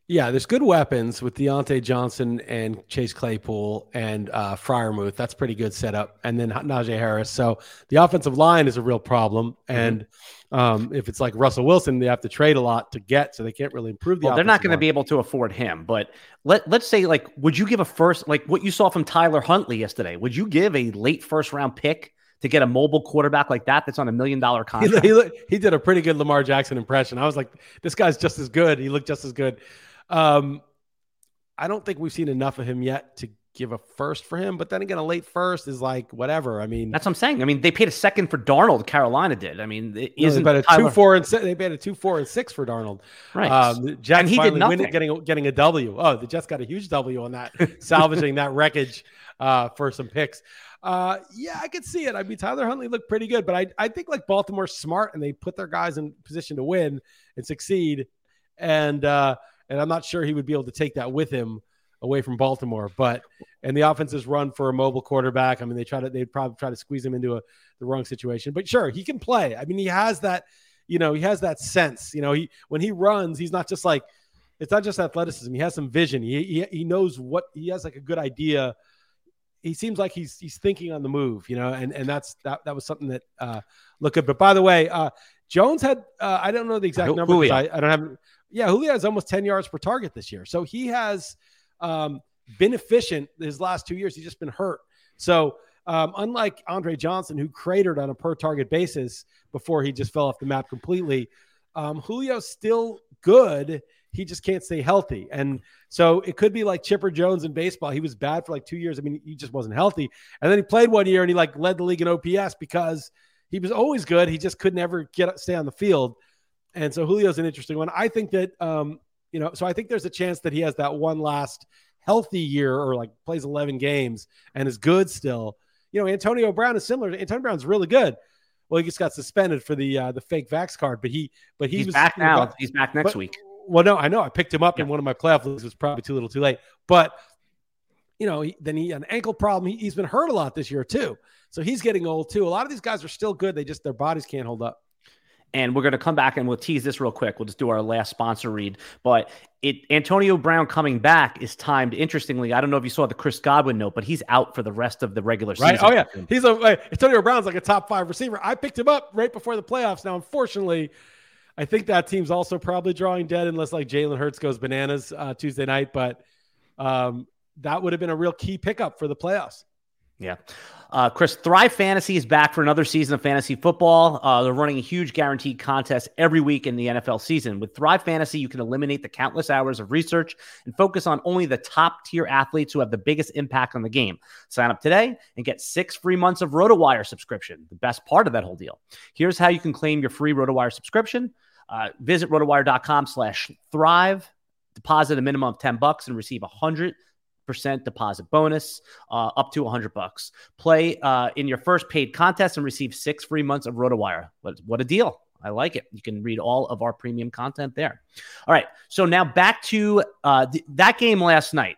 Yeah, 0.07 0.31
there's 0.31 0.45
good 0.45 0.63
weapons 0.63 1.23
with 1.23 1.35
Diontae 1.35 1.83
Johnson 1.83 2.41
and 2.43 2.87
Chase 2.89 3.15
Claypool 3.15 3.89
and 3.95 4.29
uh, 4.31 4.55
Freiermuth. 4.55 5.17
That's 5.17 5.33
pretty 5.33 5.55
good 5.55 5.73
setup. 5.73 6.19
And 6.25 6.39
then 6.39 6.51
Najee 6.51 6.99
Harris. 6.99 7.31
So 7.31 7.59
the 7.89 7.97
offensive 7.97 8.37
line 8.37 8.69
is 8.69 8.77
a 8.77 8.83
real 8.83 8.99
problem. 8.99 9.57
Mm-hmm. 9.67 9.73
And 9.75 10.07
um, 10.53 10.93
if 10.93 11.09
it's 11.09 11.21
like 11.21 11.35
Russell 11.35 11.65
Wilson, 11.65 12.01
they 12.01 12.07
have 12.07 12.21
to 12.21 12.29
trade 12.29 12.57
a 12.57 12.61
lot 12.61 12.93
to 12.93 13.01
get, 13.01 13.35
so 13.35 13.43
they 13.43 13.53
can't 13.53 13.73
really 13.73 13.91
improve 13.91 14.21
the. 14.21 14.27
Well, 14.27 14.37
they're 14.37 14.45
not 14.45 14.63
going 14.63 14.73
to 14.73 14.79
be 14.79 14.89
able 14.89 15.05
to 15.05 15.21
afford 15.21 15.53
him. 15.53 15.85
But 15.85 16.11
let 16.45 16.69
let's 16.69 16.87
say, 16.87 17.07
like, 17.07 17.27
would 17.39 17.57
you 17.57 17.67
give 17.67 17.81
a 17.81 17.85
first, 17.85 18.29
like 18.29 18.45
what 18.45 18.63
you 18.63 18.71
saw 18.71 18.91
from 18.91 19.05
Tyler 19.05 19.41
Huntley 19.41 19.79
yesterday? 19.79 20.17
Would 20.17 20.37
you 20.37 20.47
give 20.47 20.77
a 20.77 20.91
late 20.91 21.25
first 21.25 21.55
round 21.55 21.77
pick 21.77 22.13
to 22.43 22.49
get 22.49 22.63
a 22.63 22.67
mobile 22.67 23.01
quarterback 23.01 23.49
like 23.49 23.65
that 23.65 23.87
that's 23.87 23.99
on 23.99 24.09
a 24.09 24.13
million 24.13 24.39
dollar 24.39 24.65
contract? 24.65 25.05
he, 25.05 25.15
look- 25.15 25.33
he 25.49 25.57
did 25.59 25.73
a 25.73 25.79
pretty 25.79 26.03
good 26.03 26.19
Lamar 26.19 26.43
Jackson 26.43 26.77
impression. 26.77 27.17
I 27.17 27.25
was 27.25 27.37
like, 27.37 27.51
this 27.81 27.95
guy's 27.95 28.19
just 28.19 28.39
as 28.39 28.51
good. 28.51 28.79
He 28.79 28.91
looked 28.91 29.09
just 29.09 29.25
as 29.25 29.33
good. 29.33 29.61
Um, 30.11 30.61
I 31.57 31.69
don't 31.69 31.85
think 31.85 31.99
we've 31.99 32.13
seen 32.13 32.29
enough 32.29 32.59
of 32.59 32.67
him 32.67 32.83
yet 32.83 33.17
to 33.19 33.29
give 33.55 33.71
a 33.71 33.79
first 33.97 34.25
for 34.25 34.37
him. 34.37 34.57
But 34.57 34.69
then 34.69 34.83
again, 34.83 34.99
a 34.99 35.05
late 35.05 35.25
first 35.25 35.69
is 35.69 35.81
like 35.81 36.13
whatever. 36.13 36.61
I 36.61 36.67
mean, 36.67 36.91
That's 36.91 37.05
what 37.07 37.11
I'm 37.11 37.15
saying. 37.15 37.41
I 37.41 37.45
mean, 37.45 37.61
they 37.61 37.71
paid 37.71 37.87
a 37.87 37.93
second 37.93 38.29
for 38.29 38.37
Darnold. 38.37 38.85
Carolina 38.87 39.37
did. 39.37 39.61
I 39.61 39.67
mean, 39.67 39.97
it 39.97 40.01
you 40.01 40.03
know, 40.03 40.13
they 40.17 40.25
isn't 40.27 40.43
bet 40.43 40.57
a 40.57 40.63
Tyler- 40.63 40.83
two 40.85 40.91
four 40.91 41.15
and 41.15 41.25
six, 41.25 41.45
they 41.45 41.55
bet 41.55 41.71
a 41.71 41.77
two 41.77 41.95
four 41.95 42.19
and 42.19 42.27
six 42.27 42.53
for 42.53 42.67
Darnold. 42.67 43.01
right? 43.33 43.49
Um, 43.51 43.97
Jets 44.03 44.21
And 44.21 44.29
he 44.29 44.35
did 44.35 44.43
finally 44.43 44.61
winning, 44.61 44.79
nothing. 44.79 44.93
getting 44.93 45.25
getting 45.25 45.47
a 45.47 45.53
W. 45.53 45.95
Oh, 45.99 46.17
the 46.17 46.27
Jets 46.27 46.47
got 46.49 46.61
a 46.61 46.65
huge 46.65 46.89
W 46.89 47.23
on 47.23 47.33
that, 47.33 47.53
salvaging 47.83 48.35
that 48.35 48.51
wreckage 48.51 49.05
uh, 49.39 49.69
for 49.71 49.93
some 49.93 50.09
picks. 50.09 50.43
Uh, 50.83 51.19
yeah, 51.35 51.59
I 51.63 51.69
could 51.69 51.85
see 51.85 52.05
it. 52.07 52.15
I 52.17 52.25
mean, 52.25 52.37
Tyler 52.37 52.67
Huntley 52.67 52.89
looked 52.89 53.09
pretty 53.09 53.29
good, 53.29 53.47
but 53.47 53.55
I 53.55 53.69
I 53.79 53.87
think 53.87 54.09
like 54.09 54.27
Baltimore's 54.27 54.75
smart 54.75 55.15
and 55.15 55.23
they 55.23 55.33
put 55.33 55.55
their 55.57 55.69
guys 55.69 55.97
in 55.97 56.13
position 56.25 56.57
to 56.57 56.65
win 56.65 57.01
and 57.37 57.47
succeed, 57.47 58.09
and 58.59 59.03
uh, 59.05 59.37
and 59.69 59.81
I'm 59.81 59.89
not 59.89 60.05
sure 60.05 60.25
he 60.25 60.35
would 60.35 60.47
be 60.47 60.53
able 60.53 60.65
to 60.65 60.73
take 60.73 60.95
that 60.95 61.13
with 61.13 61.31
him 61.31 61.61
away 62.03 62.23
from 62.23 62.37
Baltimore. 62.37 62.91
But 62.97 63.23
and 63.63 63.77
the 63.77 63.83
offense 63.83 64.13
is 64.13 64.27
run 64.27 64.53
for 64.53 64.69
a 64.69 64.73
mobile 64.73 65.03
quarterback. 65.03 65.63
I 65.63 65.65
mean, 65.65 65.77
they 65.77 65.85
try 65.85 66.01
to 66.01 66.11
they'd 66.11 66.33
probably 66.33 66.57
try 66.59 66.71
to 66.71 66.77
squeeze 66.77 67.05
him 67.05 67.15
into 67.15 67.37
a 67.37 67.43
the 67.81 67.87
wrong 67.87 68.05
situation, 68.05 68.53
but 68.53 68.69
sure, 68.69 68.91
he 68.91 69.05
can 69.05 69.19
play. 69.19 69.57
I 69.57 69.65
mean, 69.65 69.79
he 69.79 69.87
has 69.87 70.21
that 70.21 70.45
you 70.87 70.99
know, 70.99 71.15
he 71.15 71.23
has 71.23 71.41
that 71.41 71.59
sense. 71.59 72.15
You 72.15 72.23
know, 72.23 72.33
he 72.33 72.51
when 72.69 72.81
he 72.81 72.91
runs, 72.91 73.39
he's 73.39 73.53
not 73.53 73.69
just 73.69 73.85
like 73.85 74.03
it's 74.61 74.71
not 74.71 74.85
just 74.85 74.99
athleticism. 74.99 75.53
He 75.53 75.61
has 75.61 75.75
some 75.75 75.91
vision. 75.91 76.23
He 76.23 76.43
he, 76.43 76.67
he 76.71 76.85
knows 76.85 77.19
what 77.19 77.45
he 77.55 77.69
has 77.69 77.85
like 77.85 77.97
a 77.97 78.01
good 78.01 78.19
idea. 78.19 78.75
He 79.63 79.75
seems 79.75 79.99
like 79.99 80.13
he's 80.13 80.39
he's 80.39 80.59
thinking 80.59 80.93
on 80.93 81.03
the 81.03 81.09
move, 81.09 81.49
you 81.49 81.57
know, 81.57 81.73
and 81.73 81.93
and 81.93 82.07
that's 82.07 82.37
that 82.45 82.61
that 82.67 82.75
was 82.75 82.85
something 82.85 83.09
that 83.09 83.23
uh 83.39 83.61
looked 84.01 84.15
good. 84.15 84.27
But 84.27 84.39
by 84.39 84.55
the 84.55 84.63
way, 84.63 84.89
uh 84.89 85.11
Jones 85.49 85.83
had 85.83 86.05
uh, 86.21 86.39
I 86.43 86.51
don't 86.51 86.69
know 86.69 86.79
the 86.79 86.89
exact 86.89 87.15
number. 87.15 87.35
I, 87.35 87.69
I 87.73 87.81
don't 87.81 87.91
have 87.91 88.17
yeah, 88.51 88.69
Julio 88.69 88.93
has 88.93 89.05
almost 89.05 89.29
10 89.29 89.45
yards 89.45 89.69
per 89.69 89.79
target 89.79 90.15
this 90.15 90.31
year. 90.33 90.45
So 90.45 90.63
he 90.63 90.89
has 90.89 91.37
um 91.81 92.21
been 92.59 92.75
efficient 92.75 93.29
his 93.41 93.61
last 93.61 93.87
two 93.87 93.97
years. 93.97 94.15
He's 94.15 94.25
just 94.25 94.41
been 94.41 94.49
hurt. 94.49 94.81
So 95.17 95.57
um, 95.87 96.13
unlike 96.17 96.63
Andre 96.67 96.97
Johnson, 96.97 97.37
who 97.37 97.49
cratered 97.49 97.99
on 97.99 98.11
a 98.11 98.15
per 98.15 98.35
target 98.35 98.71
basis 98.71 99.25
before 99.53 99.83
he 99.83 99.93
just 99.93 100.13
fell 100.13 100.27
off 100.27 100.39
the 100.39 100.47
map 100.47 100.69
completely, 100.69 101.29
um, 101.75 102.03
Julio's 102.07 102.49
still 102.49 103.01
good. 103.23 103.83
He 104.13 104.25
just 104.25 104.45
can't 104.45 104.63
stay 104.63 104.81
healthy. 104.81 105.27
And 105.33 105.61
so 105.89 106.21
it 106.21 106.37
could 106.37 106.53
be 106.53 106.65
like 106.65 106.83
Chipper 106.83 107.11
Jones 107.11 107.45
in 107.45 107.53
baseball. 107.53 107.91
He 107.91 108.01
was 108.01 108.15
bad 108.15 108.47
for 108.47 108.53
like 108.53 108.65
two 108.65 108.77
years. 108.77 108.99
I 108.99 109.03
mean, 109.03 109.21
he 109.25 109.35
just 109.35 109.53
wasn't 109.53 109.75
healthy. 109.75 110.09
And 110.41 110.51
then 110.51 110.59
he 110.59 110.63
played 110.63 110.91
one 110.91 111.07
year 111.07 111.23
and 111.23 111.29
he 111.29 111.35
like 111.35 111.57
led 111.59 111.79
the 111.79 111.85
league 111.85 112.01
in 112.01 112.09
OPS 112.09 112.55
because 112.61 113.11
he 113.51 113.59
was 113.59 113.73
always 113.73 114.05
good. 114.05 114.29
He 114.29 114.39
just 114.39 114.59
could 114.59 114.75
never 114.75 115.11
get 115.13 115.39
stay 115.41 115.55
on 115.55 115.67
the 115.67 115.73
field. 115.73 116.15
And 116.75 116.93
so 116.93 117.07
Julio's 117.07 117.39
an 117.39 117.47
interesting 117.47 117.79
one. 117.79 117.89
I 117.95 118.09
think 118.09 118.31
that 118.33 118.53
um, 118.61 118.99
you 119.33 119.41
know, 119.41 119.51
so 119.55 119.67
I 119.67 119.73
think 119.73 119.89
there's 119.89 120.05
a 120.05 120.11
chance 120.11 120.41
that 120.41 120.53
he 120.53 120.61
has 120.61 120.75
that 120.77 120.95
one 120.95 121.19
last 121.19 121.67
healthy 122.01 122.41
year 122.41 122.77
or 122.77 122.95
like 122.95 123.11
plays 123.25 123.45
11 123.45 123.79
games 123.79 124.29
and 124.55 124.69
is 124.69 124.79
good 124.79 125.11
still. 125.11 125.57
You 125.91 126.01
know, 126.01 126.09
Antonio 126.09 126.53
Brown 126.53 126.77
is 126.77 126.85
similar. 126.85 127.13
Antonio 127.13 127.43
Brown's 127.43 127.65
really 127.67 127.87
good. 127.87 128.17
Well, 128.69 128.79
he 128.79 128.85
just 128.85 128.99
got 128.99 129.13
suspended 129.13 129.63
for 129.63 129.75
the 129.75 129.99
uh, 129.99 130.13
the 130.13 130.21
fake 130.21 130.49
vax 130.49 130.77
card, 130.79 131.01
but 131.01 131.11
he 131.11 131.31
but 131.59 131.71
he 131.71 131.79
he's 131.79 131.87
was 131.87 131.95
back 131.95 132.19
now. 132.19 132.51
He's 132.59 132.71
back 132.71 132.95
next 132.95 133.13
but- 133.13 133.17
week. 133.17 133.37
well, 133.67 133.85
no, 133.85 133.97
I 133.97 134.09
know. 134.09 134.21
I 134.21 134.29
picked 134.29 134.53
him 134.53 134.63
up 134.63 134.81
in 134.81 134.89
one 134.89 134.99
of 134.99 135.05
my 135.05 135.15
playoff 135.15 135.45
leagues. 135.45 135.63
It 135.63 135.67
was 135.67 135.75
probably 135.75 136.03
too 136.03 136.15
little, 136.15 136.29
too 136.29 136.41
late. 136.41 136.59
But 136.89 137.13
you 138.19 138.27
know, 138.27 138.41
he, 138.43 138.57
then 138.61 138.77
he 138.77 138.91
had 138.91 139.03
an 139.03 139.09
ankle 139.11 139.35
problem. 139.35 139.71
He, 139.71 139.79
he's 139.79 139.95
been 139.95 140.05
hurt 140.05 140.31
a 140.31 140.33
lot 140.33 140.55
this 140.55 140.71
year 140.71 140.85
too, 140.85 141.19
so 141.51 141.63
he's 141.63 141.83
getting 141.83 142.07
old 142.07 142.31
too. 142.31 142.47
A 142.47 142.49
lot 142.49 142.65
of 142.65 142.71
these 142.71 142.81
guys 142.81 143.05
are 143.05 143.09
still 143.09 143.35
good. 143.35 143.55
They 143.55 143.65
just 143.65 143.83
their 143.83 143.93
bodies 143.93 144.27
can't 144.27 144.47
hold 144.47 144.63
up. 144.63 144.81
And 145.55 145.75
we're 145.75 145.83
going 145.83 145.93
to 145.93 145.99
come 145.99 146.17
back 146.17 146.37
and 146.37 146.47
we'll 146.47 146.57
tease 146.57 146.85
this 146.85 147.01
real 147.01 147.13
quick. 147.13 147.39
We'll 147.39 147.47
just 147.47 147.59
do 147.59 147.71
our 147.71 147.81
last 147.81 148.11
sponsor 148.11 148.51
read. 148.51 148.77
But 149.05 149.31
it 149.63 149.77
Antonio 149.89 150.37
Brown 150.37 150.67
coming 150.67 150.99
back 150.99 151.41
is 151.41 151.57
timed 151.57 151.95
interestingly. 151.95 152.53
I 152.53 152.61
don't 152.61 152.71
know 152.71 152.77
if 152.77 152.85
you 152.85 152.91
saw 152.91 153.07
the 153.07 153.15
Chris 153.15 153.39
Godwin 153.39 153.79
note, 153.79 153.95
but 153.95 154.05
he's 154.05 154.23
out 154.29 154.55
for 154.55 154.63
the 154.63 154.73
rest 154.73 155.03
of 155.03 155.15
the 155.15 155.23
regular 155.23 155.55
season. 155.55 155.67
Right? 155.67 155.81
season. 155.81 155.93
Oh 155.93 156.21
yeah, 156.21 156.25
he's 156.29 156.45
a 156.45 156.53
like, 156.53 156.83
Antonio 156.93 157.23
Brown's 157.23 157.47
like 157.47 157.55
a 157.55 157.61
top 157.61 157.89
five 157.89 158.09
receiver. 158.09 158.39
I 158.43 158.57
picked 158.57 158.79
him 158.79 158.89
up 158.89 159.11
right 159.15 159.33
before 159.33 159.57
the 159.57 159.63
playoffs. 159.63 160.05
Now, 160.05 160.17
unfortunately, 160.17 160.91
I 161.57 161.65
think 161.65 161.87
that 161.87 162.09
team's 162.09 162.31
also 162.31 162.59
probably 162.59 162.93
drawing 162.93 163.27
dead 163.27 163.47
unless 163.47 163.73
like 163.73 163.89
Jalen 163.89 164.19
Hurts 164.19 164.39
goes 164.39 164.59
bananas 164.59 165.13
uh, 165.17 165.35
Tuesday 165.35 165.65
night. 165.65 165.93
But 165.93 166.21
um, 166.79 167.27
that 167.61 167.83
would 167.83 167.93
have 167.93 168.01
been 168.01 168.11
a 168.11 168.17
real 168.17 168.33
key 168.33 168.59
pickup 168.59 168.99
for 168.99 169.09
the 169.09 169.17
playoffs. 169.17 169.65
Yeah. 170.19 170.37
Uh, 170.95 171.11
Chris, 171.11 171.35
Thrive 171.35 171.73
Fantasy 171.73 172.17
is 172.17 172.25
back 172.25 172.55
for 172.55 172.63
another 172.63 172.85
season 172.85 173.15
of 173.15 173.21
fantasy 173.21 173.57
football. 173.57 174.21
Uh, 174.23 174.45
they're 174.45 174.53
running 174.53 174.79
a 174.79 174.81
huge 174.81 175.13
guaranteed 175.13 175.59
contest 175.59 176.09
every 176.19 176.41
week 176.41 176.69
in 176.69 176.77
the 176.77 176.87
NFL 176.87 177.21
season. 177.21 177.59
With 177.59 177.75
Thrive 177.75 178.05
Fantasy, 178.05 178.39
you 178.39 178.49
can 178.49 178.61
eliminate 178.61 179.03
the 179.03 179.09
countless 179.09 179.51
hours 179.51 179.81
of 179.81 179.91
research 179.91 180.37
and 180.67 180.77
focus 180.77 181.09
on 181.09 181.21
only 181.25 181.47
the 181.47 181.57
top 181.57 182.05
tier 182.05 182.27
athletes 182.27 182.73
who 182.73 182.79
have 182.79 182.93
the 182.93 182.99
biggest 182.99 183.33
impact 183.35 183.75
on 183.75 183.83
the 183.83 183.89
game. 183.89 184.19
Sign 184.51 184.71
up 184.71 184.81
today 184.81 185.17
and 185.37 185.45
get 185.45 185.61
six 185.61 185.97
free 185.97 186.15
months 186.15 186.43
of 186.43 186.53
RotoWire 186.53 187.05
subscription, 187.05 187.67
the 187.71 187.77
best 187.77 188.07
part 188.07 188.29
of 188.29 188.33
that 188.35 188.45
whole 188.45 188.55
deal. 188.55 188.79
Here's 189.15 189.37
how 189.37 189.49
you 189.49 189.59
can 189.59 189.73
claim 189.73 190.01
your 190.01 190.11
free 190.11 190.33
RotoWire 190.33 190.73
subscription. 190.73 191.35
Uh, 191.69 191.89
visit 191.99 192.31
rotowire.com 192.31 193.07
slash 193.07 193.51
thrive, 193.73 194.31
deposit 194.77 195.19
a 195.19 195.23
minimum 195.23 195.55
of 195.55 195.59
10 195.59 195.79
bucks 195.79 196.07
and 196.07 196.17
receive 196.17 196.45
a 196.45 196.47
100 196.47 196.95
percent 197.47 197.85
deposit 197.85 198.31
bonus, 198.31 198.81
uh, 199.11 199.31
up 199.37 199.53
to 199.53 199.63
100 199.63 199.93
bucks. 199.95 200.33
Play 200.59 200.99
uh, 201.01 201.31
in 201.37 201.49
your 201.49 201.59
first 201.59 201.89
paid 201.89 202.13
contest 202.13 202.57
and 202.57 202.65
receive 202.65 202.95
six 202.95 203.25
free 203.25 203.43
months 203.43 203.67
of 203.67 203.75
RotoWire. 203.75 204.29
What, 204.43 204.61
what 204.67 204.81
a 204.81 204.85
deal! 204.85 205.21
I 205.43 205.51
like 205.51 205.77
it. 205.77 205.85
You 205.93 206.01
can 206.01 206.23
read 206.23 206.39
all 206.39 206.67
of 206.69 206.81
our 206.81 206.93
premium 206.93 207.31
content 207.31 207.75
there. 207.75 208.01
All 208.47 208.55
right, 208.55 208.67
so 208.89 209.05
now 209.05 209.25
back 209.25 209.63
to 209.65 210.03
uh, 210.25 210.47
th- 210.47 210.65
that 210.71 210.99
game 210.99 211.23
last 211.23 211.53
night, 211.53 211.77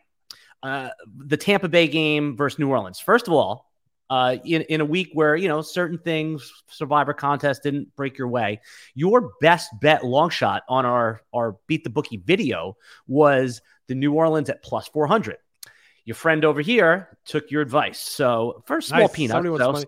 uh, 0.62 0.90
the 1.16 1.36
Tampa 1.36 1.68
Bay 1.68 1.88
game 1.88 2.36
versus 2.36 2.58
New 2.58 2.68
Orleans. 2.68 3.00
First 3.00 3.26
of 3.26 3.34
all, 3.34 3.66
uh, 4.08 4.36
in, 4.44 4.62
in 4.62 4.80
a 4.80 4.84
week 4.84 5.10
where 5.14 5.36
you 5.36 5.48
know 5.48 5.62
certain 5.62 5.98
things 5.98 6.52
survivor 6.68 7.12
contest 7.12 7.62
didn't 7.62 7.94
break 7.96 8.16
your 8.16 8.28
way 8.28 8.60
your 8.94 9.32
best 9.40 9.68
bet 9.80 10.04
long 10.04 10.30
shot 10.30 10.62
on 10.68 10.86
our 10.86 11.22
our 11.32 11.56
beat 11.66 11.82
the 11.82 11.90
bookie 11.90 12.18
video 12.18 12.76
was 13.08 13.60
the 13.88 13.94
new 13.94 14.12
orleans 14.12 14.48
at 14.48 14.62
plus 14.62 14.86
400 14.88 15.38
your 16.06 16.14
friend 16.14 16.44
over 16.44 16.62
here 16.62 17.18
took 17.26 17.50
your 17.50 17.60
advice 17.60 17.98
so 17.98 18.62
first 18.66 18.88
small 18.88 19.00
Nice. 19.00 19.12
peanut 19.12 19.44
so- 19.58 19.84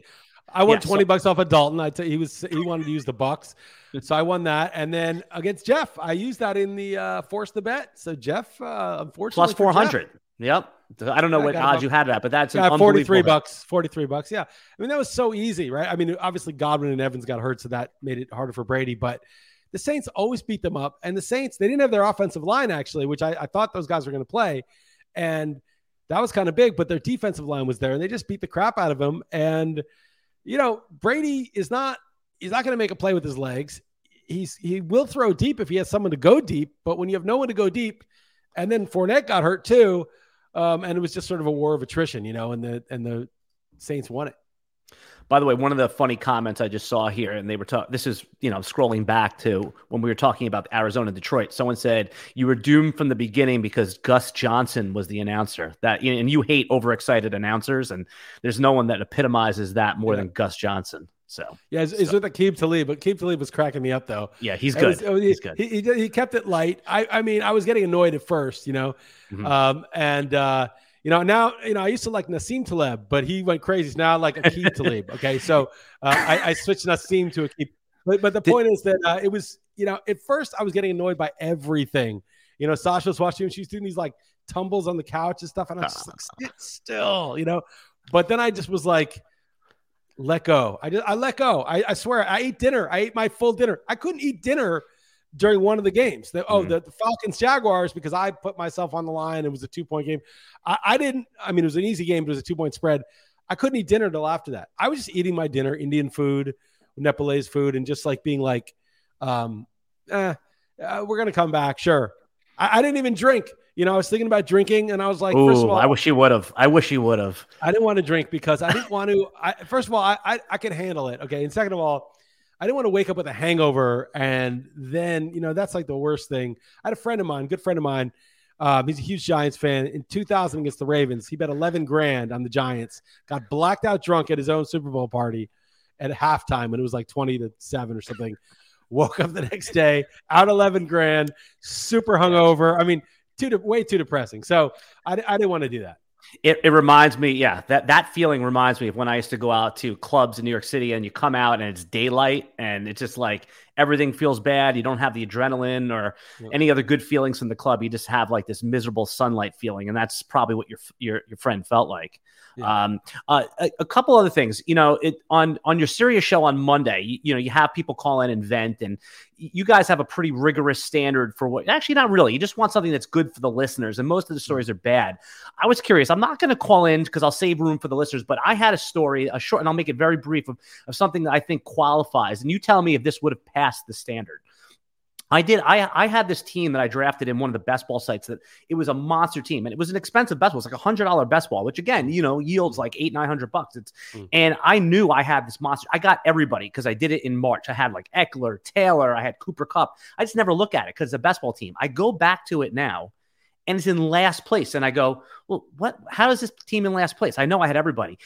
I 0.52 0.64
won 0.64 0.76
Yeah, 0.76 0.80
so- 0.80 0.88
twenty 0.88 1.04
bucks 1.04 1.26
off 1.26 1.38
of 1.38 1.48
Dalton. 1.48 1.78
I 1.80 1.90
he 1.90 2.16
was 2.16 2.44
he 2.50 2.60
wanted 2.60 2.84
to 2.84 2.90
use 2.90 3.04
the 3.04 3.12
Bucks, 3.12 3.54
so 4.00 4.14
I 4.16 4.22
won 4.22 4.44
that. 4.44 4.72
And 4.74 4.92
then 4.92 5.22
against 5.30 5.66
Jeff, 5.66 5.98
I 5.98 6.12
used 6.12 6.40
that 6.40 6.56
in 6.56 6.74
the 6.74 6.96
uh, 6.96 7.22
force 7.22 7.50
the 7.50 7.60
bet. 7.60 7.98
So 7.98 8.14
Jeff, 8.14 8.58
uh, 8.60 8.98
unfortunately, 9.00 9.34
plus 9.34 9.52
for 9.52 9.72
400 9.72 10.08
yep 10.38 10.72
i 11.02 11.20
don't 11.20 11.30
know 11.32 11.40
I 11.40 11.44
what 11.44 11.56
odds 11.56 11.82
you 11.82 11.88
had 11.88 12.08
at 12.08 12.22
but 12.22 12.30
that's 12.30 12.54
an 12.54 12.62
got 12.62 12.78
forty 12.78 13.04
three 13.04 13.22
bucks. 13.22 13.62
Forty 13.64 13.88
three 13.88 14.06
bucks. 14.06 14.30
Yeah, 14.30 14.42
I 14.42 14.46
mean 14.82 14.88
that 14.88 14.96
was 14.96 15.10
so 15.10 15.34
easy, 15.34 15.70
right? 15.70 15.86
I 15.86 15.96
mean, 15.96 16.16
obviously 16.18 16.54
Godwin 16.54 16.92
and 16.92 17.00
Evans 17.00 17.26
got 17.26 17.40
hurt, 17.40 17.60
so 17.60 17.68
that 17.68 17.92
made 18.00 18.18
it 18.18 18.32
harder 18.32 18.52
for 18.54 18.64
Brady. 18.64 18.94
But 18.94 19.22
the 19.72 19.78
Saints 19.78 20.08
always 20.08 20.40
beat 20.42 20.62
them 20.62 20.76
up, 20.78 20.96
and 21.02 21.14
the 21.14 21.22
Saints 21.22 21.58
they 21.58 21.66
didn't 21.66 21.82
have 21.82 21.90
their 21.90 22.04
offensive 22.04 22.42
line 22.42 22.70
actually, 22.70 23.04
which 23.04 23.20
I, 23.20 23.32
I 23.32 23.46
thought 23.46 23.74
those 23.74 23.86
guys 23.86 24.06
were 24.06 24.12
going 24.12 24.24
to 24.24 24.30
play, 24.30 24.62
and 25.14 25.60
that 26.08 26.20
was 26.20 26.32
kind 26.32 26.48
of 26.48 26.54
big. 26.54 26.76
But 26.76 26.88
their 26.88 26.98
defensive 26.98 27.46
line 27.46 27.66
was 27.66 27.78
there, 27.78 27.92
and 27.92 28.02
they 28.02 28.08
just 28.08 28.28
beat 28.28 28.40
the 28.40 28.46
crap 28.46 28.78
out 28.78 28.90
of 28.90 28.98
them. 28.98 29.22
And 29.32 29.82
you 30.44 30.58
know, 30.58 30.82
Brady 30.90 31.50
is 31.54 31.70
not 31.70 31.98
he's 32.40 32.50
not 32.50 32.64
going 32.64 32.72
to 32.72 32.78
make 32.78 32.90
a 32.90 32.96
play 32.96 33.14
with 33.14 33.24
his 33.24 33.38
legs. 33.38 33.80
He's 34.26 34.56
he 34.56 34.80
will 34.80 35.06
throw 35.06 35.32
deep 35.32 35.60
if 35.60 35.68
he 35.68 35.76
has 35.76 35.88
someone 35.88 36.10
to 36.10 36.16
go 36.16 36.40
deep, 36.40 36.74
but 36.84 36.98
when 36.98 37.08
you 37.08 37.16
have 37.16 37.24
no 37.24 37.36
one 37.36 37.48
to 37.48 37.54
go 37.54 37.68
deep, 37.68 38.04
and 38.56 38.70
then 38.70 38.86
Fournette 38.86 39.26
got 39.26 39.42
hurt 39.42 39.64
too, 39.64 40.06
um, 40.54 40.84
and 40.84 40.96
it 40.96 41.00
was 41.00 41.14
just 41.14 41.28
sort 41.28 41.40
of 41.40 41.46
a 41.46 41.50
war 41.50 41.74
of 41.74 41.82
attrition, 41.82 42.24
you 42.24 42.32
know, 42.32 42.52
and 42.52 42.62
the 42.62 42.84
and 42.90 43.04
the 43.04 43.28
Saints 43.78 44.10
won 44.10 44.28
it. 44.28 44.34
By 45.28 45.40
the 45.40 45.46
way, 45.46 45.52
one 45.54 45.72
of 45.72 45.78
the 45.78 45.88
funny 45.90 46.16
comments 46.16 46.60
I 46.60 46.68
just 46.68 46.88
saw 46.88 47.08
here, 47.08 47.32
and 47.32 47.50
they 47.50 47.56
were 47.56 47.64
talking. 47.66 47.92
This 47.92 48.06
is 48.06 48.24
you 48.40 48.48
know 48.50 48.58
scrolling 48.58 49.04
back 49.04 49.36
to 49.38 49.72
when 49.88 50.00
we 50.00 50.08
were 50.08 50.14
talking 50.14 50.46
about 50.46 50.66
Arizona 50.72 51.12
Detroit. 51.12 51.52
Someone 51.52 51.76
said 51.76 52.12
you 52.34 52.46
were 52.46 52.54
doomed 52.54 52.96
from 52.96 53.08
the 53.10 53.14
beginning 53.14 53.60
because 53.60 53.98
Gus 53.98 54.32
Johnson 54.32 54.94
was 54.94 55.06
the 55.06 55.20
announcer. 55.20 55.74
That 55.82 56.02
and 56.02 56.30
you 56.30 56.40
hate 56.42 56.66
overexcited 56.70 57.34
announcers, 57.34 57.90
and 57.90 58.06
there's 58.42 58.58
no 58.58 58.72
one 58.72 58.86
that 58.86 59.00
epitomizes 59.02 59.74
that 59.74 59.98
more 59.98 60.14
Yeah. 60.14 60.20
than 60.20 60.28
Gus 60.30 60.56
Johnson. 60.56 61.08
So 61.30 61.44
Yeah, 61.68 61.82
it's, 61.82 61.92
it's 61.92 62.10
with 62.10 62.22
Aqib 62.22 62.56
Talib, 62.56 62.86
but 62.86 63.00
Aqib 63.00 63.18
Talib 63.18 63.38
was 63.38 63.50
cracking 63.50 63.82
me 63.82 63.92
up 63.92 64.06
though. 64.06 64.30
yeah, 64.40 64.56
he's 64.56 64.74
good. 64.74 64.86
was- 64.86 65.02
was- 65.02 65.20
he's 65.20 65.40
good. 65.40 65.58
He, 65.58 65.82
he, 65.82 65.94
he 65.94 66.08
kept 66.08 66.34
it 66.34 66.46
light. 66.48 66.80
I, 66.86 67.06
I 67.10 67.20
mean, 67.20 67.42
I 67.42 67.50
was 67.50 67.66
getting 67.66 67.84
annoyed 67.84 68.14
at 68.14 68.26
first, 68.26 68.66
you 68.66 68.72
know, 68.72 68.96
Mhm. 69.30 69.44
um, 69.46 69.84
and 69.94 70.32
uh, 70.32 70.68
you 71.08 71.10
know 71.10 71.22
now 71.22 71.54
you 71.64 71.72
know 71.72 71.80
I 71.80 71.88
used 71.88 72.04
to 72.04 72.10
like 72.10 72.26
Nassim 72.26 72.66
Taleb, 72.66 73.08
but 73.08 73.24
he 73.24 73.42
went 73.42 73.62
crazy. 73.62 73.88
So 73.88 73.96
now 73.96 74.12
I 74.12 74.16
like 74.16 74.36
Aqib 74.36 74.74
Talib. 74.74 75.08
Okay, 75.12 75.38
so 75.38 75.70
uh, 76.02 76.14
I, 76.14 76.50
I 76.50 76.52
switched 76.52 76.84
Nassim 76.84 77.32
to 77.32 77.48
Aqib. 77.48 77.70
But 78.04 78.20
but 78.20 78.34
the 78.34 78.42
Did- 78.42 78.52
point 78.52 78.68
is 78.68 78.82
that 78.82 79.00
uh, 79.06 79.18
it 79.22 79.28
was 79.28 79.58
you 79.76 79.86
know 79.86 79.98
at 80.06 80.20
first 80.20 80.52
I 80.60 80.64
was 80.64 80.74
getting 80.74 80.90
annoyed 80.90 81.16
by 81.16 81.30
everything. 81.40 82.22
You 82.58 82.66
know, 82.66 82.74
Sasha 82.74 83.08
was 83.08 83.18
watching 83.18 83.44
and 83.44 83.52
she's 83.54 83.68
doing 83.68 83.84
these 83.84 83.96
like 83.96 84.12
tumbles 84.48 84.86
on 84.86 84.98
the 84.98 85.02
couch 85.02 85.40
and 85.40 85.48
stuff, 85.48 85.70
and 85.70 85.80
I'm 85.80 85.84
just 85.84 86.06
like, 86.06 86.20
sit 86.42 86.52
still, 86.58 87.38
you 87.38 87.46
know. 87.46 87.62
But 88.12 88.28
then 88.28 88.38
I 88.38 88.50
just 88.50 88.68
was 88.68 88.84
like, 88.84 89.18
let 90.18 90.44
go. 90.44 90.78
I 90.82 90.90
just 90.90 91.08
I 91.08 91.14
let 91.14 91.38
go. 91.38 91.62
I, 91.62 91.84
I 91.88 91.94
swear 91.94 92.28
I 92.28 92.40
ate 92.40 92.58
dinner. 92.58 92.86
I 92.90 92.98
ate 92.98 93.14
my 93.14 93.30
full 93.30 93.54
dinner. 93.54 93.80
I 93.88 93.94
couldn't 93.94 94.20
eat 94.20 94.42
dinner 94.42 94.82
during 95.36 95.60
one 95.60 95.78
of 95.78 95.84
the 95.84 95.90
games. 95.90 96.30
The, 96.30 96.46
Oh, 96.46 96.62
Mhm. 96.62 96.68
the, 96.68 96.80
the 96.80 96.90
Falcons 96.90 97.38
Jaguars 97.38 97.92
because 97.92 98.12
I 98.12 98.30
put 98.30 98.56
myself 98.56 98.94
on 98.94 99.04
the 99.04 99.12
line. 99.12 99.44
It 99.44 99.50
was 99.50 99.62
a 99.62 99.68
two 99.68 99.84
point 99.84 100.06
game. 100.06 100.20
I, 100.64 100.78
I 100.84 100.96
didn't. 100.96 101.26
I 101.38 101.52
mean, 101.52 101.64
it 101.64 101.66
was 101.66 101.76
an 101.76 101.84
easy 101.84 102.04
game. 102.04 102.24
But 102.24 102.30
it 102.30 102.36
was 102.36 102.38
a 102.40 102.42
two 102.42 102.56
point 102.56 102.74
spread. 102.74 103.02
I 103.48 103.54
couldn't 103.54 103.76
eat 103.76 103.86
dinner 103.88 104.10
till 104.10 104.26
after 104.26 104.52
that. 104.52 104.68
I 104.78 104.88
was 104.88 104.98
just 105.00 105.16
eating 105.16 105.34
my 105.34 105.48
dinner, 105.48 105.74
Indian 105.74 106.10
food, 106.10 106.54
Nepalese 106.96 107.48
food, 107.48 107.76
and 107.76 107.86
just 107.86 108.04
like 108.04 108.22
being 108.22 108.40
like, 108.40 108.74
um, 109.20 109.66
eh, 110.10 110.34
uh, 110.82 111.04
we're 111.06 111.18
gonna 111.18 111.32
come 111.32 111.50
back. 111.50 111.78
Sure. 111.78 112.12
I, 112.58 112.78
I 112.78 112.82
didn't 112.82 112.98
even 112.98 113.14
drink. 113.14 113.48
You 113.74 113.84
know, 113.84 113.94
I 113.94 113.96
was 113.96 114.08
thinking 114.08 114.26
about 114.26 114.46
drinking, 114.46 114.90
and 114.90 115.00
I 115.00 115.06
was 115.06 115.22
like, 115.22 115.34
first 115.36 115.62
of 115.62 115.68
Ooh, 115.68 115.70
all, 115.70 115.76
I 115.76 115.86
wish 115.86 116.02
he 116.02 116.10
would 116.10 116.32
have. 116.32 116.52
I 116.56 116.66
wish 116.66 116.88
he 116.88 116.98
would 116.98 117.20
have. 117.20 117.46
I 117.62 117.70
didn't 117.70 117.84
want 117.84 117.96
to 117.96 118.02
drink 118.02 118.28
because 118.28 118.60
I 118.60 118.72
didn't 118.72 118.90
want 118.90 119.10
to. 119.10 119.28
I, 119.40 119.52
first 119.64 119.86
of 119.86 119.94
all, 119.94 120.02
I, 120.02 120.18
I 120.24 120.40
I 120.50 120.58
could 120.58 120.72
handle 120.72 121.08
it. 121.08 121.20
Okay, 121.20 121.44
and 121.44 121.52
second 121.52 121.72
of 121.72 121.78
all, 121.78 122.12
I 122.60 122.66
didn't 122.66 122.76
want 122.76 122.86
to 122.86 122.90
wake 122.90 123.08
up 123.08 123.16
with 123.16 123.26
a 123.26 123.32
hangover, 123.32 124.10
and 124.14 124.68
then 124.74 125.32
you 125.32 125.40
know 125.40 125.52
that's 125.52 125.74
like 125.74 125.86
the 125.86 125.96
worst 125.96 126.28
thing. 126.28 126.56
I 126.84 126.88
had 126.88 126.92
a 126.92 127.00
friend 127.00 127.20
of 127.20 127.26
mine, 127.26 127.46
good 127.46 127.60
friend 127.60 127.78
of 127.78 127.82
mine. 127.82 128.12
Um, 128.60 128.88
he's 128.88 128.98
a 128.98 129.02
huge 129.02 129.24
Giants 129.24 129.56
fan. 129.56 129.86
In 129.86 130.02
2000 130.08 130.60
against 130.60 130.80
the 130.80 130.86
Ravens, 130.86 131.28
he 131.28 131.36
bet 131.36 131.48
11 131.48 131.84
grand 131.84 132.32
on 132.32 132.42
the 132.42 132.48
Giants. 132.48 133.02
Got 133.28 133.48
blacked 133.48 133.84
out 133.84 134.02
drunk 134.02 134.30
at 134.30 134.38
his 134.38 134.48
own 134.48 134.64
Super 134.64 134.90
Bowl 134.90 135.06
party 135.06 135.48
at 136.00 136.10
halftime 136.10 136.70
when 136.70 136.80
it 136.80 136.82
was 136.82 136.92
like 136.92 137.06
20 137.06 137.38
to 137.38 137.52
seven 137.58 137.96
or 137.96 138.00
something. 138.00 138.36
Woke 138.90 139.20
up 139.20 139.32
the 139.32 139.42
next 139.42 139.72
day 139.72 140.04
out 140.30 140.48
11 140.48 140.86
grand, 140.86 141.32
super 141.60 142.14
hungover. 142.14 142.80
I 142.80 142.84
mean, 142.84 143.02
too 143.38 143.50
de- 143.50 143.58
way 143.58 143.84
too 143.84 143.98
depressing. 143.98 144.42
So 144.42 144.72
I, 145.06 145.12
I 145.12 145.36
didn't 145.36 145.50
want 145.50 145.62
to 145.62 145.68
do 145.68 145.82
that. 145.82 145.98
It, 146.42 146.60
it 146.62 146.70
reminds 146.70 147.18
me, 147.18 147.32
yeah, 147.32 147.62
that 147.68 147.86
that 147.88 148.12
feeling 148.12 148.42
reminds 148.42 148.80
me 148.80 148.88
of 148.88 148.96
when 148.96 149.08
I 149.08 149.16
used 149.16 149.30
to 149.30 149.36
go 149.36 149.50
out 149.50 149.76
to 149.78 149.96
clubs 149.96 150.38
in 150.38 150.44
New 150.44 150.50
York 150.50 150.64
City 150.64 150.92
and 150.92 151.04
you 151.04 151.10
come 151.10 151.34
out 151.34 151.60
and 151.60 151.70
it's 151.70 151.84
daylight 151.84 152.52
and 152.58 152.86
it's 152.86 152.98
just 152.98 153.18
like 153.18 153.46
everything 153.78 154.12
feels 154.12 154.40
bad. 154.40 154.76
You 154.76 154.82
don't 154.82 154.98
have 154.98 155.14
the 155.14 155.24
adrenaline 155.24 155.90
or 155.90 156.16
Yeah. 156.40 156.48
any 156.52 156.70
other 156.70 156.82
good 156.82 157.02
feelings 157.02 157.38
from 157.38 157.48
the 157.48 157.56
club. 157.56 157.82
You 157.82 157.88
just 157.88 158.08
have 158.08 158.30
like 158.30 158.46
this 158.46 158.62
miserable 158.62 159.06
sunlight 159.06 159.54
feeling, 159.54 159.88
and 159.88 159.96
that's 159.96 160.22
probably 160.22 160.56
what 160.56 160.68
your 160.68 160.78
your 160.98 161.22
your 161.28 161.38
friend 161.38 161.66
felt 161.66 161.88
like. 161.88 162.20
Yeah. 162.56 162.84
Um, 162.84 163.00
uh, 163.28 163.44
a, 163.60 163.70
a 163.78 163.84
couple 163.84 164.16
other 164.16 164.30
things, 164.30 164.60
you 164.66 164.74
know, 164.74 164.98
it 165.00 165.18
on 165.30 165.60
on 165.64 165.78
your 165.78 165.86
serious 165.86 166.24
show 166.24 166.42
on 166.42 166.58
Monday, 166.58 167.02
you, 167.02 167.18
you 167.22 167.32
know, 167.34 167.38
you 167.38 167.50
have 167.50 167.72
people 167.72 167.94
call 167.94 168.20
in 168.22 168.30
and 168.30 168.44
vent, 168.44 168.82
and 168.82 168.98
you 169.36 169.64
guys 169.64 169.86
have 169.86 170.00
a 170.00 170.04
pretty 170.04 170.32
rigorous 170.32 170.82
standard 170.82 171.36
for 171.36 171.48
what. 171.48 171.68
Actually, 171.68 171.94
not 171.94 172.10
really. 172.10 172.32
You 172.32 172.40
just 172.40 172.56
want 172.58 172.72
something 172.72 172.90
that's 172.90 173.06
good 173.06 173.32
for 173.32 173.38
the 173.38 173.50
listeners, 173.50 174.00
and 174.00 174.08
most 174.08 174.28
of 174.28 174.34
the 174.34 174.40
stories 174.40 174.68
are 174.68 174.74
bad. 174.74 175.18
I 175.62 175.68
was 175.68 175.80
curious. 175.80 176.10
I'm 176.10 176.18
not 176.18 176.40
going 176.40 176.48
to 176.50 176.56
call 176.56 176.86
in 176.86 177.04
because 177.04 177.22
I'll 177.22 177.30
save 177.30 177.60
room 177.60 177.78
for 177.78 177.86
the 177.86 177.94
listeners, 177.94 178.24
but 178.24 178.40
I 178.44 178.54
had 178.54 178.74
a 178.74 178.78
story, 178.78 179.28
a 179.32 179.38
short, 179.38 179.60
and 179.60 179.68
I'll 179.68 179.74
make 179.74 179.88
it 179.88 179.94
very 179.94 180.16
brief 180.16 180.48
of, 180.48 180.58
of 180.88 180.96
something 180.96 181.22
that 181.22 181.32
I 181.32 181.38
think 181.38 181.62
qualifies. 181.62 182.42
And 182.42 182.50
you 182.50 182.58
tell 182.58 182.82
me 182.82 182.96
if 182.96 183.04
this 183.04 183.22
would 183.22 183.32
have 183.32 183.44
passed 183.46 183.67
the 183.86 183.94
standard. 183.94 184.40
I 185.30 185.42
did. 185.42 185.60
I 185.60 185.90
I 185.92 186.06
had 186.06 186.26
this 186.26 186.40
team 186.40 186.72
that 186.72 186.80
I 186.80 186.88
drafted 186.88 187.28
in 187.28 187.38
one 187.38 187.50
of 187.50 187.52
the 187.52 187.58
best 187.58 187.86
ball 187.86 188.00
sites 188.00 188.28
that 188.28 188.38
it 188.70 188.74
was 188.76 188.88
a 188.88 188.94
monster 188.94 189.42
team 189.42 189.66
and 189.66 189.74
it 189.74 189.78
was 189.78 189.90
an 189.90 189.96
expensive 189.96 190.38
best 190.38 190.52
ball. 190.54 190.58
It's 190.58 190.66
like 190.66 190.72
a 190.72 190.78
hundred 190.78 191.04
dollar 191.04 191.26
best 191.26 191.50
ball, 191.50 191.66
which 191.66 191.78
again, 191.78 192.08
you 192.08 192.22
know, 192.22 192.38
yields 192.38 192.78
like 192.78 192.96
eight, 192.98 193.12
nine 193.12 193.28
hundred 193.28 193.52
bucks. 193.52 193.76
It's 193.76 193.92
Mm. 194.14 194.28
and 194.32 194.56
I 194.64 194.78
knew 194.78 195.10
I 195.10 195.22
had 195.22 195.46
this 195.46 195.60
monster. 195.60 195.86
I 195.92 195.98
got 195.98 196.20
everybody 196.24 196.66
because 196.66 196.86
I 196.86 196.94
did 196.94 197.10
it 197.12 197.24
in 197.26 197.36
March. 197.36 197.68
I 197.68 197.74
had 197.74 197.92
like 197.92 198.08
Ekeler, 198.16 198.62
Taylor, 198.64 199.14
I 199.14 199.20
had 199.22 199.38
Cooper 199.38 199.66
Kupp. 199.66 199.98
I 200.16 200.24
just 200.24 200.34
never 200.36 200.54
look 200.54 200.74
at 200.74 200.88
it 200.88 200.94
because 200.94 201.08
it's 201.08 201.14
a 201.14 201.18
best 201.18 201.42
ball 201.42 201.52
team. 201.52 201.74
I 201.78 201.88
go 201.88 202.10
back 202.10 202.46
to 202.46 202.62
it 202.62 202.72
now 202.72 203.12
and 203.66 203.76
it's 203.76 203.86
in 203.86 203.98
last 203.98 204.46
place. 204.46 204.74
And 204.74 204.82
I 204.82 204.90
go, 204.90 205.24
well, 205.46 205.66
what? 205.76 205.98
How 206.08 206.30
is 206.30 206.40
this 206.40 206.52
team 206.66 206.86
in 206.86 206.94
last 206.94 207.18
place? 207.18 207.38
I 207.38 207.44
know 207.44 207.60
I 207.60 207.66
had 207.66 207.76
everybody. 207.76 208.18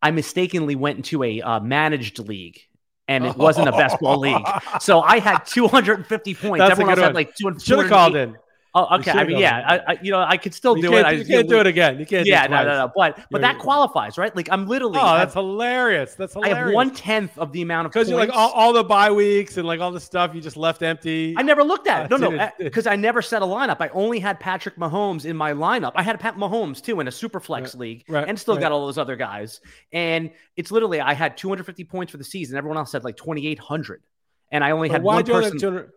I 0.00 0.12
mistakenly 0.12 0.76
went 0.76 0.96
into 0.96 1.22
a 1.24 1.42
uh, 1.42 1.60
managed 1.60 2.20
league, 2.20 2.60
and 3.08 3.26
it 3.26 3.36
wasn't 3.36 3.68
a 3.68 3.72
best 3.72 3.98
ball 4.00 4.18
league. 4.18 4.46
So 4.80 5.00
I 5.00 5.18
had 5.18 5.38
250 5.40 6.34
points. 6.34 6.58
That's 6.60 6.72
Everyone 6.72 6.92
else 6.92 7.00
had 7.00 7.14
like 7.14 7.34
200. 7.34 7.62
Should 7.62 7.78
have 7.80 7.88
called 7.88 8.16
in. 8.16 8.36
Oh, 8.78 8.96
okay. 8.96 9.10
I 9.10 9.24
mean, 9.24 9.38
yeah. 9.38 9.64
I, 9.66 9.92
I, 9.92 9.98
you 10.00 10.12
know, 10.12 10.20
I 10.20 10.36
could 10.36 10.54
still 10.54 10.76
You 10.76 10.82
do 10.82 10.94
it. 10.94 11.04
I 11.04 11.12
you 11.12 11.24
can't 11.24 11.48
do 11.48 11.58
it 11.58 11.66
again. 11.66 11.98
You 11.98 12.06
can't. 12.06 12.26
Yeah, 12.26 12.46
do 12.46 12.52
it 12.52 12.56
no, 12.56 12.64
no, 12.64 12.78
no. 12.86 12.92
But 12.94 13.26
but 13.30 13.40
that 13.40 13.58
qualifies, 13.58 14.18
right? 14.18 14.34
Like 14.34 14.48
I'm 14.52 14.66
literally. 14.66 14.98
Oh, 15.00 15.16
that's 15.16 15.34
hilarious. 15.34 16.14
That's 16.14 16.34
hilarious. 16.34 16.56
I 16.56 16.60
have 16.60 16.72
one 16.72 16.92
tenth 16.92 17.36
of 17.38 17.52
the 17.52 17.62
amount 17.62 17.86
of 17.86 17.92
because 17.92 18.08
you're 18.08 18.18
like 18.18 18.30
all, 18.32 18.50
all 18.50 18.72
the 18.72 18.84
bye 18.84 19.10
weeks 19.10 19.56
and 19.56 19.66
like 19.66 19.80
all 19.80 19.90
the 19.90 20.00
stuff 20.00 20.34
you 20.34 20.40
just 20.40 20.56
left 20.56 20.82
empty. 20.82 21.34
I 21.36 21.42
never 21.42 21.64
looked 21.64 21.88
at 21.88 22.04
it. 22.12 22.18
No, 22.18 22.28
no, 22.28 22.50
because 22.58 22.86
eh, 22.86 22.92
I 22.92 22.96
never 22.96 23.20
set 23.22 23.42
a 23.42 23.46
lineup. 23.46 23.78
I 23.80 23.88
only 23.88 24.20
had 24.20 24.38
Patrick 24.38 24.76
Mahomes 24.76 25.24
in 25.24 25.36
my 25.36 25.52
lineup. 25.52 25.92
I 25.94 26.02
had 26.02 26.20
Pat 26.20 26.36
Mahomes 26.36 26.82
too 26.82 27.00
in 27.00 27.08
a 27.08 27.12
super 27.12 27.40
flex 27.40 27.74
league, 27.74 28.04
right, 28.08 28.28
and 28.28 28.38
still 28.38 28.54
right. 28.54 28.60
got 28.60 28.72
all 28.72 28.86
those 28.86 28.98
other 28.98 29.16
guys. 29.16 29.60
And 29.92 30.30
it's 30.56 30.70
literally 30.70 31.00
I 31.00 31.14
had 31.14 31.36
250 31.36 31.84
points 31.84 32.12
for 32.12 32.18
the 32.18 32.24
season. 32.24 32.56
Everyone 32.56 32.76
else 32.76 32.92
had 32.92 33.04
like 33.04 33.16
2,800, 33.16 34.02
and 34.52 34.62
I 34.62 34.70
only 34.70 34.88
But 34.88 34.94
had 34.94 35.02
one 35.02 35.24
do 35.24 35.32
you 35.32 35.36
only 35.36 35.44
have 35.46 35.52
person 35.54 35.60
200? 35.60 35.92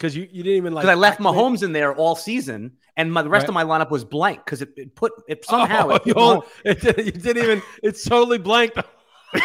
Because 0.00 0.16
you, 0.16 0.26
you 0.32 0.42
didn't 0.42 0.56
even 0.56 0.72
like. 0.72 0.84
because 0.84 0.96
I 0.96 0.98
left 0.98 1.20
activate- 1.20 1.34
Mahomes 1.34 1.62
in 1.62 1.72
there 1.72 1.92
all 1.94 2.16
season, 2.16 2.72
and 2.96 3.12
my, 3.12 3.20
the 3.20 3.28
rest 3.28 3.42
Right. 3.44 3.48
of 3.50 3.54
my 3.54 3.64
lineup 3.64 3.90
was 3.90 4.02
blank 4.02 4.42
because 4.42 4.62
it, 4.62 4.70
it 4.78 4.94
put 4.94 5.12
it 5.28 5.44
somehow. 5.44 5.88
Oh, 5.90 5.94
it 5.96 6.04
put 6.04 6.16
only- 6.22 6.46
it, 6.64 6.80
did- 6.80 7.04
you 7.04 7.12
didn't 7.12 7.42
even. 7.44 7.62
It's 7.82 8.02
totally 8.02 8.38
blank. 8.38 8.72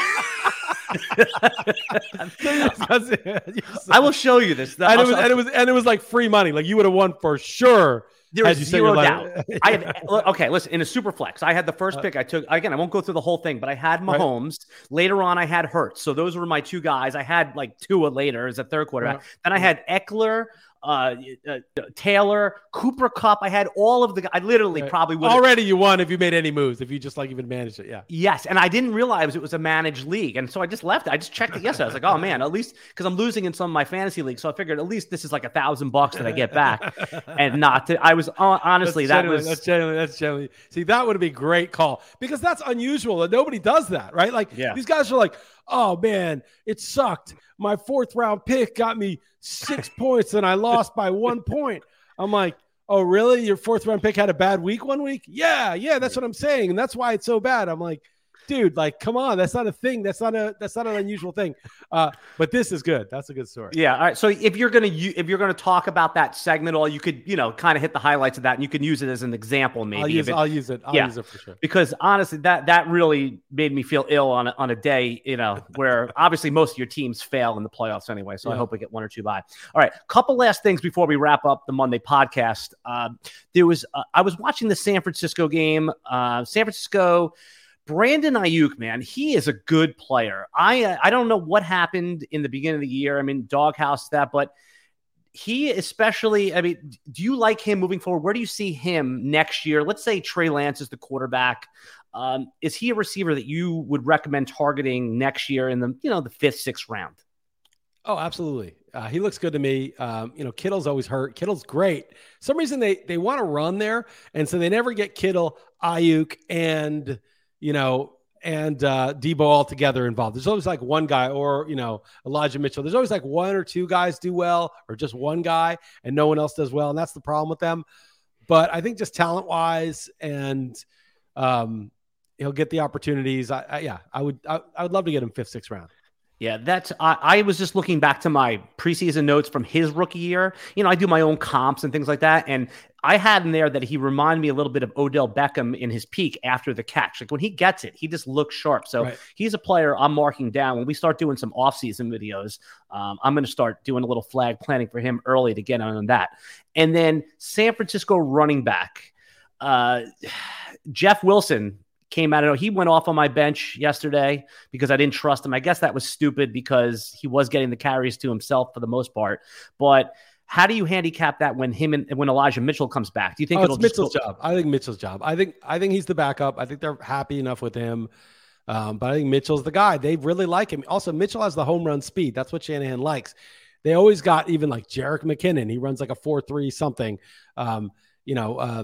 I 3.89 3.99
will 3.99 4.11
show 4.11 4.37
you 4.39 4.55
this. 4.55 4.75
and 4.79 4.99
it 5.01 5.07
was 5.07 5.17
and 5.17 5.31
it 5.31 5.35
was 5.35 5.47
and 5.47 5.69
it 5.69 5.73
was 5.73 5.85
like 5.85 6.01
free 6.01 6.27
money. 6.27 6.51
Like 6.51 6.65
you 6.65 6.75
would 6.77 6.85
have 6.85 6.93
won 6.93 7.13
for 7.21 7.37
sure 7.37 8.05
There 8.35 8.47
is 8.47 8.57
zero 8.59 8.93
doubt. 8.95 9.45
I 9.63 9.71
had 9.71 9.95
okay. 10.09 10.49
Listen, 10.49 10.71
in 10.73 10.81
a 10.81 10.85
super 10.85 11.11
flex, 11.11 11.41
I 11.41 11.53
had 11.53 11.65
the 11.65 11.71
first 11.73 11.97
Uh, 11.97 12.01
pick. 12.01 12.15
I 12.15 12.23
took 12.23 12.45
again. 12.49 12.73
I 12.73 12.75
won't 12.75 12.91
go 12.91 13.01
through 13.01 13.13
the 13.15 13.21
whole 13.21 13.37
thing, 13.39 13.59
but 13.59 13.69
I 13.69 13.75
had 13.75 14.05
Right. 14.05 14.19
Mahomes. 14.19 14.65
Later 14.89 15.23
on, 15.23 15.37
I 15.37 15.45
had 15.45 15.65
Hurts. 15.65 16.01
So 16.01 16.13
those 16.13 16.35
were 16.37 16.45
my 16.45 16.61
two 16.61 16.81
guys. 16.81 17.15
I 17.15 17.23
had 17.23 17.55
like 17.55 17.79
Tua 17.79 18.09
later 18.09 18.47
as 18.47 18.59
a 18.59 18.63
third 18.63 18.87
quarterback. 18.87 19.23
Then 19.43 19.53
I 19.53 19.59
had 19.59 19.83
Ekeler, 19.87 20.45
uh, 20.85 21.15
uh, 21.47 21.59
Taylor, 21.95 22.55
Cooper 22.71 23.09
Kupp. 23.09 23.39
I 23.41 23.49
had 23.49 23.67
all 23.75 24.03
of 24.03 24.15
the. 24.15 24.29
I 24.33 24.39
literally 24.39 24.81
Right. 24.81 24.89
probably 24.89 25.15
would. 25.15 25.29
Already 25.29 25.63
you 25.63 25.77
won 25.77 25.99
if 25.99 26.09
you 26.09 26.17
made 26.17 26.33
any 26.33 26.51
moves, 26.51 26.81
if 26.81 26.91
you 26.91 26.99
just 26.99 27.17
like 27.17 27.29
even 27.31 27.47
managed 27.47 27.79
it. 27.79 27.87
Yeah. 27.87 28.01
Yes, 28.07 28.45
and 28.45 28.59
I 28.59 28.67
didn't 28.67 28.93
realize 28.93 29.35
it 29.35 29.41
was 29.41 29.53
a 29.53 29.59
managed 29.59 30.05
league, 30.07 30.37
and 30.37 30.49
so 30.49 30.61
I 30.61 30.65
just 30.67 30.83
left 30.83 31.07
it. 31.07 31.13
I 31.13 31.17
just 31.17 31.33
checked 31.33 31.55
it 31.55 31.61
yesterday. 31.63 31.85
I 31.85 31.87
was 31.87 31.93
like, 31.93 32.03
"Oh 32.03 32.17
man, 32.17 32.41
at 32.41 32.51
least 32.51 32.75
because 32.89 33.05
I'm 33.05 33.15
losing 33.15 33.45
in 33.45 33.53
some 33.53 33.69
of 33.69 33.73
my 33.73 33.85
fantasy 33.85 34.21
leagues, 34.21 34.41
so 34.41 34.49
I 34.49 34.53
figured 34.53 34.79
at 34.79 34.87
least 34.87 35.09
this 35.09 35.25
is 35.25 35.31
like 35.31 35.43
a 35.45 35.49
thousand 35.49 35.89
bucks 35.89 36.15
that 36.17 36.25
I 36.27 36.31
get 36.31 36.53
back, 36.53 36.95
and 37.27 37.59
not 37.59 37.87
to." 37.87 37.97
I 38.05 38.13
was 38.13 38.29
honestly 38.37 39.05
That's 39.05 39.09
that 39.17 39.21
genuinely- 39.23 39.37
was 39.37 39.45
that's 39.47 39.65
genuinely 39.65 39.97
that's 39.97 40.17
genuinely 40.17 40.49
see 40.69 40.83
that 40.83 41.07
would 41.07 41.19
be 41.19 41.29
great 41.29 41.71
call 41.71 42.01
because 42.19 42.41
that's 42.41 42.61
unusual 42.65 43.19
that 43.19 43.31
nobody 43.31 43.59
does 43.59 43.87
that 43.89 44.13
right 44.13 44.31
like 44.33 44.49
Yeah. 44.55 44.73
these 44.73 44.85
guys 44.85 45.11
are 45.11 45.17
like 45.17 45.35
oh 45.67 45.97
man 45.97 46.41
it 46.65 46.79
sucked. 46.79 47.35
My 47.57 47.75
fourth 47.75 48.15
round 48.15 48.45
pick 48.45 48.75
got 48.75 48.97
me 48.97 49.19
six 49.39 49.89
points 49.97 50.33
and 50.33 50.45
I 50.45 50.55
lost 50.55 50.95
by 50.95 51.09
one 51.09 51.41
point. 51.41 51.83
I'm 52.17 52.31
like 52.31 52.55
oh 52.87 53.01
really? 53.01 53.45
Your 53.45 53.57
fourth 53.57 53.85
round 53.85 54.03
pick 54.03 54.15
had 54.15 54.29
a 54.29 54.33
bad 54.33 54.61
week 54.61 54.85
one 54.85 55.01
week? 55.03 55.23
Yeah 55.27 55.73
yeah 55.73 55.99
that's 55.99 56.15
what 56.15 56.25
I'm 56.25 56.33
saying 56.33 56.69
and 56.69 56.79
that's 56.79 56.95
why 56.95 57.13
it's 57.13 57.25
so 57.25 57.39
bad. 57.39 57.69
I'm 57.69 57.79
like 57.79 58.01
dude 58.47 58.75
like 58.77 58.99
come 58.99 59.17
on 59.17 59.37
that's 59.37 59.53
not 59.53 59.67
a 59.67 59.71
thing 59.71 60.03
that's 60.03 60.21
not 60.21 60.35
a 60.35 60.55
that's 60.59 60.75
not 60.75 60.87
an 60.87 60.95
unusual 60.95 61.31
thing 61.31 61.53
uh 61.91 62.11
but 62.37 62.51
this 62.51 62.71
is 62.71 62.81
good 62.83 63.07
that's 63.09 63.29
a 63.29 63.33
good 63.33 63.47
story 63.47 63.71
Yeah. 63.73 63.95
All 63.95 64.01
right. 64.01 64.17
So 64.17 64.27
if 64.27 64.55
you're 64.57 64.69
gonna 64.69 64.87
if 64.87 65.27
you're 65.27 65.37
gonna 65.37 65.53
talk 65.53 65.87
about 65.87 66.15
that 66.15 66.35
segment, 66.35 66.75
or 66.75 66.87
you 66.89 66.99
could 66.99 67.23
you 67.25 67.35
know 67.35 67.51
kind 67.51 67.75
of 67.77 67.81
hit 67.81 67.93
the 67.93 67.99
highlights 67.99 68.37
of 68.37 68.43
that, 68.43 68.55
and 68.55 68.63
you 68.63 68.69
can 68.69 68.83
use 68.83 69.01
it 69.01 69.09
as 69.09 69.23
an 69.23 69.33
example, 69.33 69.85
maybe. 69.85 70.01
I'll 70.01 70.07
use 70.09 70.27
it- 70.27 70.33
I'll 70.33 70.47
use 70.47 70.69
it 70.69 70.81
I'll 70.85 70.95
yeah. 70.95 71.05
use 71.05 71.17
it 71.17 71.25
for 71.25 71.37
sure 71.37 71.55
because 71.61 71.93
honestly, 71.99 72.37
that 72.39 72.65
that 72.67 72.87
really 72.87 73.39
made 73.51 73.73
me 73.73 73.83
feel 73.83 74.05
ill 74.09 74.31
on 74.31 74.47
a, 74.47 74.55
on 74.57 74.71
a 74.71 74.75
day, 74.75 75.21
you 75.25 75.37
know, 75.37 75.63
where 75.75 76.09
obviously 76.17 76.49
most 76.49 76.71
of 76.73 76.77
your 76.77 76.87
teams 76.87 77.21
fail 77.21 77.57
in 77.57 77.63
the 77.63 77.69
playoffs 77.69 78.09
anyway. 78.09 78.37
So 78.37 78.51
I 78.51 78.55
hope 78.57 78.71
we 78.71 78.77
get 78.77 78.91
one 78.91 79.03
or 79.03 79.09
two 79.09 79.23
by. 79.23 79.37
All 79.73 79.81
right, 79.81 79.91
couple 80.07 80.35
last 80.35 80.63
things 80.63 80.81
before 80.81 81.07
we 81.07 81.15
wrap 81.15 81.45
up 81.45 81.65
the 81.65 81.73
Monday 81.73 81.99
podcast. 81.99 82.73
Um, 82.85 83.19
there 83.53 83.65
was 83.65 83.85
uh, 83.93 84.03
I 84.13 84.21
was 84.21 84.37
watching 84.37 84.67
the 84.67 84.75
San 84.75 85.01
Francisco 85.01 85.47
game. 85.47 85.91
Uh, 86.09 86.43
San 86.45 86.65
Francisco. 86.65 87.33
Brandon 87.85 88.33
Aiyuk, 88.33 88.79
man, 88.79 89.01
he 89.01 89.35
is 89.35 89.47
a 89.47 89.53
good 89.53 89.97
player. 89.97 90.47
I 90.55 90.83
uh, 90.83 90.97
I 91.03 91.09
don't 91.09 91.27
know 91.27 91.37
what 91.37 91.63
happened 91.63 92.25
in 92.31 92.41
the 92.41 92.49
beginning 92.49 92.75
of 92.75 92.81
the 92.81 92.87
year. 92.87 93.19
I 93.19 93.21
mean, 93.21 93.45
doghouse 93.47 94.09
that, 94.09 94.31
but 94.31 94.53
he 95.33 95.71
especially. 95.71 96.55
I 96.55 96.61
mean, 96.61 96.91
do 97.11 97.21
you 97.21 97.35
like 97.35 97.61
him 97.61 97.79
moving 97.79 97.99
forward? 97.99 98.23
Where 98.23 98.33
do 98.33 98.39
you 98.39 98.47
see 98.47 98.73
him 98.73 99.29
next 99.29 99.65
year? 99.65 99.83
Let's 99.83 100.03
say 100.03 100.19
Trey 100.19 100.49
Lance 100.49 100.81
is 100.81 100.89
the 100.89 100.97
quarterback. 100.97 101.67
Um, 102.13 102.47
is 102.61 102.73
he 102.75 102.89
a 102.91 102.95
receiver 102.95 103.35
that 103.35 103.45
you 103.45 103.73
would 103.73 104.05
recommend 104.07 104.47
targeting 104.47 105.17
next 105.17 105.49
year 105.49 105.69
in 105.69 105.79
the 105.79 105.95
you 106.01 106.09
know 106.09 106.21
the 106.21 106.29
fifth, 106.29 106.59
sixth 106.59 106.89
round? 106.89 107.15
Oh, 108.05 108.17
absolutely. 108.17 108.75
Uh, 108.93 109.09
he 109.09 109.19
looks 109.19 109.37
good 109.37 109.53
to 109.53 109.59
me. 109.59 109.93
Um, 109.99 110.31
you 110.35 110.43
know, 110.43 110.51
Kittle's 110.51 110.87
always 110.87 111.07
hurt. 111.07 111.35
Kittle's 111.35 111.63
great. 111.63 112.05
some 112.39 112.57
reason 112.57 112.79
they 112.79 113.03
they 113.07 113.17
want 113.17 113.39
to 113.39 113.43
run 113.43 113.77
there, 113.77 114.05
and 114.33 114.47
so 114.47 114.57
they 114.57 114.69
never 114.69 114.93
get 114.93 115.13
Kittle, 115.13 115.57
Aiyuk, 115.83 116.35
and 116.49 117.19
you 117.59 117.73
know, 117.73 118.13
and 118.43 118.83
uh, 118.83 119.13
Deebo 119.17 119.41
all 119.41 119.65
together 119.65 120.05
involved. 120.05 120.35
There's 120.35 120.47
always 120.47 120.67
like 120.67 120.81
one 120.81 121.07
guy, 121.07 121.29
or 121.29 121.65
you 121.67 121.75
know, 121.75 122.03
Elijah 122.25 122.59
Mitchell. 122.59 122.83
There's 122.83 122.95
always 122.95 123.11
like 123.11 123.23
one 123.23 123.55
or 123.55 123.63
two 123.63 123.87
guys 123.87 124.19
do 124.19 124.33
well, 124.33 124.73
or 124.87 124.95
just 124.95 125.13
one 125.13 125.41
guy, 125.41 125.77
and 126.03 126.15
no 126.15 126.27
one 126.27 126.37
else 126.37 126.53
does 126.53 126.71
well, 126.71 126.89
and 126.89 126.97
that's 126.97 127.13
the 127.13 127.21
problem 127.21 127.49
with 127.49 127.59
them. 127.59 127.83
But 128.47 128.73
I 128.73 128.81
think 128.81 128.97
just 128.97 129.15
talent 129.15 129.47
wise, 129.47 130.09
and 130.19 130.75
um, 131.35 131.91
he'll 132.37 132.51
get 132.51 132.69
the 132.69 132.81
opportunities. 132.81 133.51
I, 133.51 133.65
I 133.67 133.79
yeah, 133.79 133.97
I 134.13 134.21
would 134.21 134.39
I, 134.47 134.61
I 134.77 134.83
would 134.83 134.91
love 134.91 135.05
to 135.05 135.11
get 135.11 135.23
him 135.23 135.31
fifth, 135.31 135.49
sixth 135.49 135.71
round. 135.71 135.89
Yeah, 136.37 136.57
that's 136.57 136.91
I, 136.99 137.17
I 137.21 137.41
was 137.43 137.57
just 137.57 137.75
looking 137.75 137.99
back 137.99 138.21
to 138.21 138.29
my 138.29 138.61
preseason 138.77 139.23
notes 139.23 139.47
from 139.47 139.63
his 139.63 139.89
rookie 139.91 140.19
year. 140.19 140.53
You 140.75 140.83
know, 140.83 140.89
I 140.89 140.95
do 140.95 141.07
my 141.07 141.21
own 141.21 141.37
comps 141.37 141.83
and 141.83 141.93
things 141.93 142.07
like 142.07 142.19
that, 142.19 142.45
and 142.47 142.67
I 143.05 143.17
had 143.17 143.45
in 143.45 143.51
there 143.51 143.69
that 143.69 143.83
he 143.83 143.97
reminded 143.97 144.41
me 144.41 144.47
a 144.47 144.53
little 144.55 144.71
bit 144.71 144.81
of 144.81 144.91
Odell 144.97 145.29
Beckham 145.29 145.77
in 145.77 145.91
his 145.91 146.07
peak 146.07 146.39
after 146.43 146.73
the 146.73 146.81
catch. 146.81 147.21
Like 147.21 147.29
when 147.29 147.39
he 147.39 147.51
gets 147.51 147.83
it, 147.83 147.93
he 147.95 148.07
just 148.07 148.25
looks 148.25 148.55
sharp. 148.55 148.87
So 148.87 149.03
Right. 149.03 149.17
he's 149.35 149.53
a 149.53 149.59
player 149.59 149.95
I'm 149.95 150.11
marking 150.11 150.49
down. 150.49 150.77
When 150.77 150.87
we 150.87 150.95
start 150.95 151.19
doing 151.19 151.37
some 151.37 151.51
offseason 151.51 152.07
videos, 152.09 152.57
um, 152.89 153.19
I'm 153.21 153.35
going 153.35 153.45
to 153.45 153.51
start 153.51 153.83
doing 153.83 154.03
a 154.03 154.07
little 154.07 154.23
flag 154.23 154.59
planning 154.59 154.87
for 154.87 154.99
him 154.99 155.21
early 155.25 155.53
to 155.53 155.61
get 155.61 155.81
on 155.81 156.07
that. 156.07 156.29
And 156.75 156.95
then 156.95 157.23
San 157.37 157.75
Francisco 157.75 158.17
running 158.17 158.63
back, 158.63 159.13
uh, 159.61 160.01
Jeff 160.91 161.23
Wilson 161.23 161.79
came 162.09 162.33
out 162.33 162.43
of 162.43 162.57
he 162.59 162.69
went 162.69 162.89
off 162.89 163.07
on 163.07 163.15
my 163.15 163.27
bench 163.27 163.77
yesterday 163.77 164.45
because 164.71 164.89
I 164.89 164.97
didn't 164.97 165.13
trust 165.13 165.45
him. 165.45 165.53
I 165.53 165.59
guess 165.59 165.79
that 165.79 165.93
was 165.93 166.07
stupid 166.07 166.53
because 166.53 167.15
he 167.19 167.27
was 167.27 167.49
getting 167.49 167.69
the 167.69 167.75
carries 167.75 168.17
to 168.17 168.29
himself 168.29 168.73
for 168.73 168.79
the 168.79 168.87
most 168.87 169.13
part. 169.13 169.41
But 169.77 170.13
how 170.47 170.67
do 170.67 170.73
you 170.75 170.85
handicap 170.85 171.39
that 171.39 171.55
when 171.55 171.71
him 171.73 171.93
and 171.93 172.07
when 172.15 172.29
Elijah 172.29 172.61
Mitchell 172.61 172.87
comes 172.87 173.09
back? 173.09 173.35
Do 173.35 173.43
you 173.43 173.47
think 173.47 173.61
Oh, 173.61 173.63
it'll 173.65 173.75
it's 173.77 173.83
Mitchell's 173.83 174.13
go- 174.13 174.19
job. 174.19 174.37
I 174.41 174.53
think 174.53 174.67
Mitchell's 174.67 174.97
job. 174.97 175.21
I 175.23 175.35
think 175.35 175.55
I 175.63 175.79
think 175.79 175.93
he's 175.93 176.05
the 176.05 176.15
backup. 176.15 176.55
I 176.59 176.65
think 176.65 176.81
they're 176.81 176.97
happy 177.01 177.39
enough 177.39 177.61
with 177.61 177.73
him. 177.75 178.09
Um, 178.67 178.97
but 178.97 179.11
I 179.11 179.15
think 179.15 179.29
Mitchell's 179.29 179.63
the 179.63 179.71
guy. 179.71 179.97
They 179.97 180.15
really 180.15 180.45
like 180.47 180.71
him. 180.71 180.83
Also, 180.87 181.11
Mitchell 181.11 181.41
has 181.43 181.53
the 181.55 181.65
home 181.65 181.83
run 181.83 182.01
speed. 182.01 182.33
That's 182.35 182.51
what 182.51 182.63
Shanahan 182.63 182.99
likes. 182.99 183.35
They 183.83 183.93
always 183.93 184.21
got 184.21 184.49
even 184.49 184.69
like 184.69 184.87
Jerick 184.87 185.21
McKinnon. 185.23 185.69
He 185.69 185.77
runs 185.77 185.99
like 185.99 186.09
a 186.09 186.15
four 186.15 186.41
three 186.41 186.71
something. 186.71 187.19
Um, 187.57 187.91
you 188.23 188.33
know, 188.33 188.57
uh, 188.57 188.83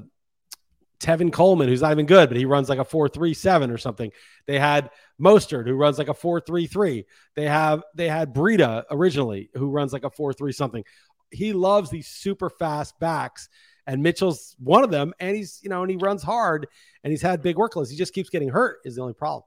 Tevin 0.99 1.33
Coleman, 1.33 1.67
who's 1.67 1.81
not 1.81 1.91
even 1.93 2.05
good, 2.05 2.29
but 2.29 2.37
he 2.37 2.45
runs 2.45 2.69
like 2.69 2.77
a 2.77 2.85
four 2.85 3.09
three 3.09 3.33
seven 3.33 3.71
or 3.71 3.79
something. 3.79 4.11
They 4.45 4.59
had 4.59 4.91
Mostert, 5.19 5.65
who 5.65 5.73
runs 5.73 5.97
like 5.97 6.09
a 6.09 6.13
four 6.13 6.39
three 6.39 6.67
three. 6.67 7.05
They 7.35 7.45
have 7.47 7.81
they 7.95 8.07
had 8.07 8.35
Breida 8.35 8.83
originally, 8.91 9.49
who 9.55 9.71
runs 9.71 9.93
like 9.93 10.03
a 10.03 10.11
four 10.11 10.31
three 10.33 10.51
something. 10.51 10.83
He 11.31 11.53
loves 11.53 11.89
these 11.89 12.07
super 12.07 12.49
fast 12.49 12.99
backs, 12.99 13.49
and 13.87 14.03
Mitchell's 14.03 14.55
one 14.59 14.83
of 14.83 14.91
them. 14.91 15.13
And 15.19 15.35
he's 15.35 15.59
you 15.63 15.69
know, 15.69 15.81
and 15.81 15.89
he 15.89 15.97
runs 15.97 16.23
hard, 16.23 16.67
and 17.03 17.11
he's 17.11 17.21
had 17.21 17.41
big 17.41 17.55
workloads. 17.55 17.89
He 17.89 17.97
just 17.97 18.13
keeps 18.13 18.29
getting 18.29 18.49
hurt. 18.49 18.79
Is 18.85 18.95
the 18.95 19.01
only 19.01 19.13
problem. 19.13 19.43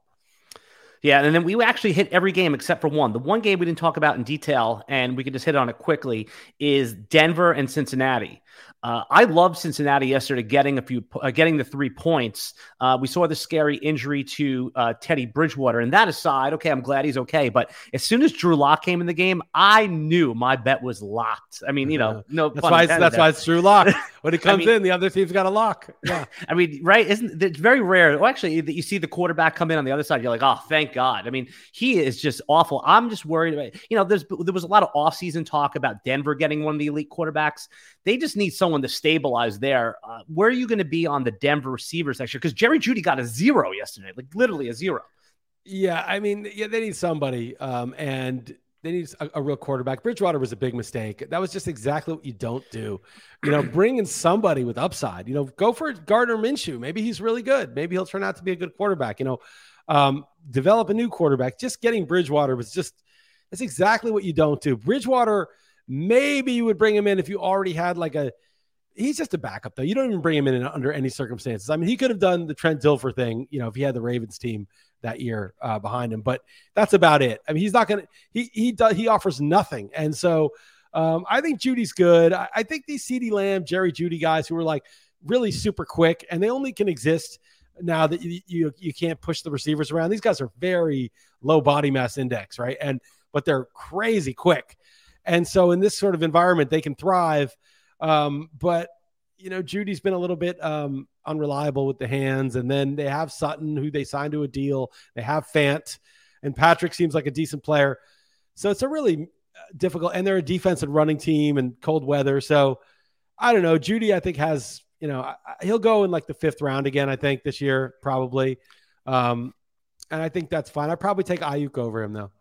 Yeah, 1.01 1.21
and 1.21 1.35
then 1.35 1.43
we 1.43 1.61
actually 1.61 1.93
hit 1.93 2.11
every 2.11 2.31
game 2.31 2.55
except 2.55 2.81
for 2.81 2.87
one. 2.87 3.13
The 3.13 3.19
one 3.19 3.41
game 3.41 3.59
we 3.59 3.67
didn't 3.67 3.77
talk 3.77 3.95
about 3.95 4.15
in 4.15 4.23
detail, 4.23 4.81
and 4.87 5.15
we 5.15 5.23
can 5.23 5.33
just 5.33 5.45
hit 5.45 5.55
on 5.55 5.69
it 5.69 5.77
quickly, 5.77 6.27
is 6.59 6.95
Denver 6.95 7.51
and 7.51 7.69
Cincinnati. 7.69 8.41
Uh, 8.85 9.03
I 9.09 9.23
love 9.23 9.57
Cincinnati 9.57 10.05
yesterday 10.05 10.43
getting 10.43 10.77
a 10.77 10.81
few, 10.83 11.03
uh, 11.19 11.31
getting 11.31 11.57
the 11.57 11.63
three 11.63 11.89
points. 11.89 12.53
Uh, 12.79 12.95
we 13.01 13.07
saw 13.07 13.25
the 13.25 13.35
scary 13.35 13.77
injury 13.77 14.23
to 14.23 14.71
uh, 14.75 14.93
Teddy 15.01 15.25
Bridgewater, 15.25 15.79
and 15.79 15.91
that 15.91 16.07
aside, 16.07 16.53
okay, 16.53 16.69
I'm 16.69 16.81
glad 16.81 17.03
he's 17.03 17.17
okay. 17.17 17.49
But 17.49 17.71
as 17.95 18.03
soon 18.03 18.21
as 18.21 18.31
Drew 18.31 18.55
Lock 18.55 18.85
came 18.85 19.01
in 19.01 19.07
the 19.07 19.13
game, 19.13 19.41
I 19.55 19.87
knew 19.87 20.35
my 20.35 20.55
bet 20.55 20.83
was 20.83 21.01
locked. 21.01 21.63
I 21.67 21.71
mean, 21.71 21.89
you 21.89 21.97
know, 21.97 22.23
no, 22.29 22.49
That's 22.49 22.61
why. 22.61 22.83
It's, 22.83 22.95
that's 22.95 23.17
why 23.17 23.29
it's 23.29 23.43
Drew 23.43 23.59
Lock. 23.59 23.87
When 24.25 24.33
he 24.33 24.39
comes 24.39 24.65
mean- 24.65 24.77
in, 24.77 24.81
the 24.81 24.89
other 24.89 25.11
team's 25.11 25.31
got 25.31 25.45
a 25.45 25.51
lock. 25.51 25.87
Yeah. 26.03 26.25
I 26.49 26.55
mean, 26.55 26.79
right? 26.81 27.05
Isn't 27.05 27.43
it's 27.43 27.59
very 27.59 27.79
rare? 27.79 28.17
Well, 28.17 28.27
actually, 28.27 28.59
that 28.59 28.73
you 28.73 28.81
see 28.81 28.97
the 28.97 29.07
quarterback 29.07 29.55
come 29.55 29.69
in 29.69 29.77
on 29.77 29.85
the 29.85 29.91
other 29.91 30.01
side. 30.01 30.23
You're 30.23 30.31
like, 30.31 30.41
oh, 30.41 30.59
thank 30.67 30.93
God. 30.93 31.27
I 31.27 31.29
mean, 31.29 31.47
he 31.71 31.99
is 31.99 32.19
just 32.19 32.41
awful. 32.47 32.81
I'm 32.87 33.11
just 33.11 33.23
worried 33.23 33.53
about. 33.53 33.79
You 33.87 33.97
know, 33.97 34.03
there's 34.03 34.25
there 34.27 34.51
was 34.51 34.63
a 34.63 34.67
lot 34.67 34.81
of 34.81 34.89
offseason 34.95 35.45
talk 35.45 35.75
about 35.75 36.03
Denver 36.03 36.33
getting 36.33 36.63
one 36.63 36.73
of 36.73 36.79
the 36.79 36.87
elite 36.87 37.11
quarterbacks. 37.11 37.67
They 38.03 38.17
just 38.17 38.35
need 38.35 38.49
someone 38.49 38.74
to 38.81 38.87
stabilize 38.87 39.59
there. 39.59 39.97
Uh, 40.03 40.21
where 40.27 40.49
are 40.49 40.53
you 40.53 40.67
going 40.67 40.79
to 40.79 40.85
be 40.85 41.07
on 41.07 41.23
the 41.23 41.31
Denver 41.31 41.71
receivers 41.71 42.19
next 42.19 42.33
year? 42.33 42.39
Because 42.39 42.53
Jerry 42.53 42.79
Jeudy 42.79 43.03
got 43.03 43.19
a 43.19 43.25
zero 43.25 43.71
yesterday, 43.71 44.11
like 44.15 44.27
literally 44.33 44.69
a 44.69 44.73
zero. 44.73 45.01
Yeah, 45.65 46.03
I 46.07 46.19
mean, 46.19 46.47
yeah, 46.53 46.67
they 46.67 46.79
need 46.79 46.95
somebody, 46.95 47.57
um, 47.57 47.95
and 47.97 48.55
they 48.83 48.91
need 48.91 49.09
a, 49.19 49.29
a 49.33 49.41
real 49.41 49.57
quarterback. 49.57 50.03
Bridgewater 50.03 50.37
was 50.37 50.51
a 50.51 50.55
big 50.55 50.75
mistake. 50.75 51.27
That 51.31 51.41
was 51.41 51.51
just 51.51 51.67
exactly 51.67 52.13
what 52.13 52.23
you 52.23 52.33
don't 52.33 52.63
do. 52.69 53.01
You 53.43 53.51
know, 53.51 53.63
bring 53.73 53.97
in 53.97 54.05
somebody 54.05 54.63
with 54.63 54.77
upside. 54.77 55.27
You 55.27 55.33
know, 55.33 55.45
go 55.45 55.73
for 55.73 55.91
Gardner 55.91 56.37
Minshew. 56.37 56.79
Maybe 56.79 57.01
he's 57.01 57.19
really 57.19 57.41
good. 57.41 57.73
Maybe 57.73 57.95
he'll 57.95 58.05
turn 58.05 58.23
out 58.23 58.35
to 58.37 58.43
be 58.43 58.51
a 58.51 58.55
good 58.55 58.77
quarterback. 58.77 59.19
You 59.19 59.25
know, 59.25 59.39
um, 59.87 60.25
develop 60.51 60.89
a 60.89 60.93
new 60.93 61.09
quarterback. 61.09 61.59
Just 61.59 61.81
getting 61.81 62.05
Bridgewater 62.05 62.55
was 62.55 62.71
just 62.71 62.93
that's 63.49 63.61
exactly 63.61 64.11
what 64.11 64.23
you 64.23 64.33
don't 64.33 64.61
do. 64.61 64.77
Bridgewater, 64.77 65.47
maybe 65.87 66.51
you 66.51 66.65
would 66.65 66.77
bring 66.77 66.95
him 66.95 67.07
in 67.07 67.17
if 67.17 67.27
you 67.27 67.39
already 67.39 67.73
had 67.73 67.97
like 67.97 68.13
a. 68.15 68.31
He's 68.95 69.17
just 69.17 69.33
a 69.33 69.37
backup 69.37 69.75
though. 69.75 69.83
You 69.83 69.93
don't 69.93 70.07
even 70.07 70.21
bring 70.21 70.37
him 70.37 70.47
in 70.47 70.63
under 70.63 70.91
any 70.91 71.09
circumstances. 71.09 71.69
I 71.69 71.75
mean, 71.75 71.89
he 71.89 71.97
could 71.97 72.09
have 72.09 72.19
done 72.19 72.47
the 72.47 72.53
Trent 72.53 72.81
Dilfer 72.81 73.13
thing. 73.13 73.47
You 73.49 73.59
know, 73.59 73.67
if 73.67 73.75
he 73.75 73.81
had 73.81 73.93
the 73.93 74.01
Ravens 74.01 74.37
team 74.37 74.67
that 75.05 75.21
year 75.21 75.53
uh, 75.61 75.79
behind 75.79 76.11
him. 76.11 76.21
But 76.21 76.41
that's 76.73 76.93
about 76.93 77.21
it. 77.21 77.41
I 77.47 77.53
mean, 77.53 77.61
he's 77.61 77.73
not 77.73 77.87
going 77.87 78.01
to. 78.01 78.07
He 78.31 78.49
he 78.53 78.71
does 78.71 78.95
he 78.95 79.07
offers 79.07 79.39
nothing, 79.39 79.89
and 79.95 80.15
so 80.15 80.51
um, 80.93 81.25
I 81.29 81.41
think 81.41 81.61
Jeudy's 81.61 81.93
good. 81.93 82.33
I, 82.33 82.49
I 82.55 82.63
think 82.63 82.85
these 82.85 83.05
CeeDee 83.05 83.31
Lamb, 83.31 83.65
Jerry 83.65 83.91
Jeudy 83.91 84.19
guys 84.19 84.47
who 84.47 84.55
are 84.57 84.63
like 84.63 84.85
really 85.25 85.51
super 85.51 85.85
quick, 85.85 86.25
and 86.29 86.41
they 86.41 86.49
only 86.49 86.73
can 86.73 86.89
exist 86.89 87.39
now 87.81 88.07
that 88.07 88.21
you, 88.21 88.41
you 88.47 88.73
you 88.77 88.93
can't 88.93 89.19
push 89.21 89.41
the 89.41 89.51
receivers 89.51 89.91
around. 89.91 90.09
These 90.09 90.21
guys 90.21 90.41
are 90.41 90.49
very 90.59 91.11
low 91.41 91.61
body 91.61 91.91
mass 91.91 92.17
index, 92.17 92.59
right? 92.59 92.77
And 92.81 93.01
but 93.31 93.45
they're 93.45 93.65
crazy 93.65 94.33
quick, 94.33 94.77
and 95.23 95.47
so 95.47 95.71
in 95.71 95.79
this 95.79 95.97
sort 95.97 96.15
of 96.15 96.23
environment, 96.23 96.69
they 96.69 96.81
can 96.81 96.95
thrive. 96.95 97.55
Um, 97.99 98.49
but 98.59 98.89
you 99.37 99.49
know, 99.49 99.61
Jeudy's 99.61 99.99
been 99.99 100.13
a 100.13 100.17
little 100.17 100.35
bit 100.35 100.63
um, 100.63 101.07
unreliable 101.25 101.85
with 101.85 101.99
the 101.99 102.07
hands, 102.07 102.55
and 102.55 102.69
then 102.69 102.95
they 102.95 103.07
have 103.07 103.31
Sutton, 103.31 103.75
who 103.75 103.91
they 103.91 104.03
signed 104.03 104.31
to 104.33 104.43
a 104.43 104.47
deal. 104.47 104.91
They 105.15 105.21
have 105.21 105.47
Fant, 105.53 105.99
and 106.41 106.55
Patrick 106.55 106.93
seems 106.93 107.13
like 107.13 107.27
a 107.27 107.31
decent 107.31 107.63
player. 107.63 107.99
So 108.55 108.69
it's 108.69 108.81
a 108.81 108.87
really 108.87 109.23
uh, 109.23 109.59
difficult, 109.75 110.13
and 110.15 110.25
they're 110.25 110.37
a 110.37 110.41
defense 110.41 110.83
and 110.83 110.93
running 110.93 111.17
team 111.17 111.57
and 111.57 111.79
cold 111.81 112.05
weather. 112.05 112.39
So 112.41 112.79
I 113.37 113.53
don't 113.53 113.63
know. 113.63 113.77
Jeudy, 113.77 114.13
I 114.13 114.19
think 114.19 114.37
has 114.37 114.81
you 114.99 115.07
know 115.07 115.33
he'll 115.61 115.79
go 115.79 116.03
in 116.05 116.11
like 116.11 116.27
the 116.27 116.33
fifth 116.33 116.61
round 116.61 116.87
again. 116.87 117.09
I 117.09 117.15
think 117.15 117.43
this 117.43 117.61
year 117.61 117.95
probably, 118.01 118.59
um, 119.05 119.53
and 120.09 120.21
I 120.21 120.29
think 120.29 120.49
that's 120.49 120.69
fine. 120.69 120.89
I 120.89 120.95
probably 120.95 121.25
take 121.25 121.41
Aiyuk 121.41 121.77
over 121.77 122.01
him 122.01 122.13
though. 122.13 122.31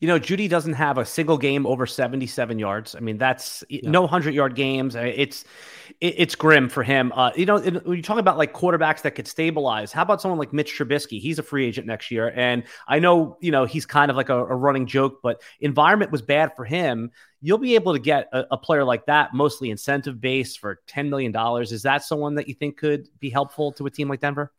You 0.00 0.06
know, 0.06 0.18
Jeudy 0.18 0.48
doesn't 0.48 0.74
have 0.74 0.96
a 0.96 1.04
single 1.04 1.38
game 1.38 1.66
over 1.66 1.84
77 1.84 2.58
yards. 2.58 2.94
I 2.94 3.00
mean, 3.00 3.18
that's 3.18 3.64
yeah. 3.68 3.80
no 3.90 4.02
100 4.02 4.32
yard 4.32 4.54
games. 4.54 4.94
It's 4.94 5.44
it's 6.00 6.36
grim 6.36 6.68
for 6.68 6.84
him. 6.84 7.12
Uh, 7.14 7.32
you 7.34 7.46
know, 7.46 7.58
when 7.58 7.96
you 7.96 8.02
talk 8.02 8.18
about 8.18 8.38
like 8.38 8.52
quarterbacks 8.52 9.02
that 9.02 9.16
could 9.16 9.26
stabilize, 9.26 9.90
how 9.90 10.02
about 10.02 10.20
someone 10.20 10.38
like 10.38 10.52
Mitch 10.52 10.78
Trubisky? 10.78 11.20
He's 11.20 11.40
a 11.40 11.42
free 11.42 11.66
agent 11.66 11.86
next 11.86 12.10
year. 12.10 12.32
And 12.36 12.62
I 12.86 13.00
know, 13.00 13.36
you 13.40 13.50
know, 13.50 13.64
he's 13.64 13.86
kind 13.86 14.10
of 14.10 14.16
like 14.16 14.28
a, 14.28 14.38
a 14.38 14.54
running 14.54 14.86
joke, 14.86 15.20
but 15.22 15.42
environment 15.60 16.12
was 16.12 16.22
bad 16.22 16.54
for 16.54 16.64
him. 16.64 17.10
You'll 17.40 17.58
be 17.58 17.74
able 17.74 17.92
to 17.92 17.98
get 17.98 18.28
a, 18.32 18.44
a 18.52 18.56
player 18.58 18.84
like 18.84 19.06
that, 19.06 19.34
mostly 19.34 19.70
incentive 19.70 20.20
based 20.20 20.60
for 20.60 20.80
$10 20.88 21.08
million. 21.08 21.34
Is 21.62 21.82
that 21.82 22.04
someone 22.04 22.36
that 22.36 22.46
you 22.46 22.54
think 22.54 22.76
could 22.76 23.08
be 23.18 23.30
helpful 23.30 23.72
to 23.72 23.86
a 23.86 23.90
team 23.90 24.08
like 24.08 24.20
Denver? 24.20 24.52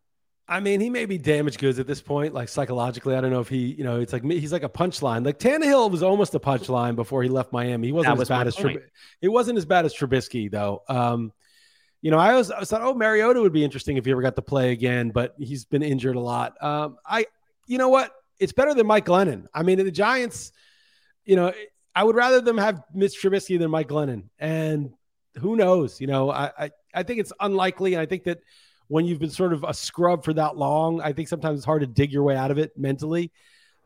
I 0.49 0.59
mean, 0.59 0.81
he 0.81 0.89
may 0.89 1.05
be 1.05 1.19
damaged 1.19 1.59
goods 1.59 1.77
at 1.77 1.85
this 1.85 2.01
point, 2.01 2.33
like 2.33 2.49
psychologically. 2.49 3.15
I 3.15 3.21
don't 3.21 3.31
know 3.31 3.39
if 3.39 3.47
he, 3.47 3.67
you 3.67 3.83
know, 3.83 3.99
it's 3.99 4.11
like 4.11 4.23
he's 4.23 4.51
like 4.51 4.63
a 4.63 4.69
punchline. 4.69 5.23
Like 5.23 5.37
Tannehill 5.37 5.91
was 5.91 6.01
almost 6.01 6.33
a 6.33 6.39
punchline 6.39 6.95
before 6.95 7.21
he 7.21 7.29
left 7.29 7.53
Miami. 7.53 7.87
He 7.87 7.93
wasn't 7.93 8.17
was 8.17 8.23
as 8.23 8.29
bad 8.29 8.47
as 8.47 8.55
Trub- 8.55 8.81
he 9.21 9.27
wasn't 9.27 9.59
as 9.59 9.65
bad 9.65 9.85
as 9.85 9.93
Trubisky 9.93 10.49
though. 10.49 10.81
Um, 10.89 11.31
you 12.01 12.09
know, 12.09 12.17
I 12.17 12.31
always, 12.31 12.49
I 12.49 12.61
thought, 12.61 12.81
oh, 12.81 12.95
Mariota 12.95 13.41
would 13.41 13.53
be 13.53 13.63
interesting 13.63 13.97
if 13.97 14.05
he 14.05 14.11
ever 14.11 14.21
got 14.21 14.35
to 14.37 14.41
play 14.41 14.71
again, 14.71 15.11
but 15.11 15.35
he's 15.37 15.65
been 15.65 15.83
injured 15.83 16.15
a 16.15 16.19
lot. 16.19 16.55
Um, 16.63 16.97
I, 17.05 17.25
you 17.67 17.77
know 17.77 17.89
what? 17.89 18.11
It's 18.39 18.53
better 18.53 18.73
than 18.73 18.87
Mike 18.87 19.05
Glennon. 19.05 19.45
I 19.53 19.63
mean, 19.63 19.77
the 19.77 19.91
Giants, 19.91 20.51
you 21.25 21.35
know, 21.35 21.53
I 21.93 22.03
would 22.03 22.15
rather 22.15 22.39
them 22.41 22.57
have 22.57 22.81
Mitch 22.93 23.21
Trubisky 23.21 23.59
than 23.59 23.69
Mike 23.69 23.89
Glennon. 23.89 24.29
And 24.39 24.93
who 25.37 25.57
knows? 25.57 25.99
You 25.99 26.07
know, 26.07 26.31
I, 26.31 26.51
I, 26.57 26.71
I 26.93 27.03
think 27.03 27.19
it's 27.19 27.33
unlikely. 27.39 27.93
And 27.95 28.01
I 28.01 28.05
think 28.05 28.23
that 28.23 28.39
when 28.89 29.05
you've 29.05 29.19
been 29.19 29.29
sort 29.29 29.53
of 29.53 29.63
a 29.63 29.73
scrub 29.73 30.25
for 30.25 30.33
that 30.33 30.57
long. 30.57 30.99
I 30.99 31.13
think 31.13 31.29
sometimes 31.29 31.59
it's 31.59 31.65
hard 31.65 31.81
to 31.81 31.87
dig 31.87 32.11
your 32.11 32.23
way 32.23 32.35
out 32.35 32.51
of 32.51 32.57
it 32.57 32.77
mentally. 32.77 33.31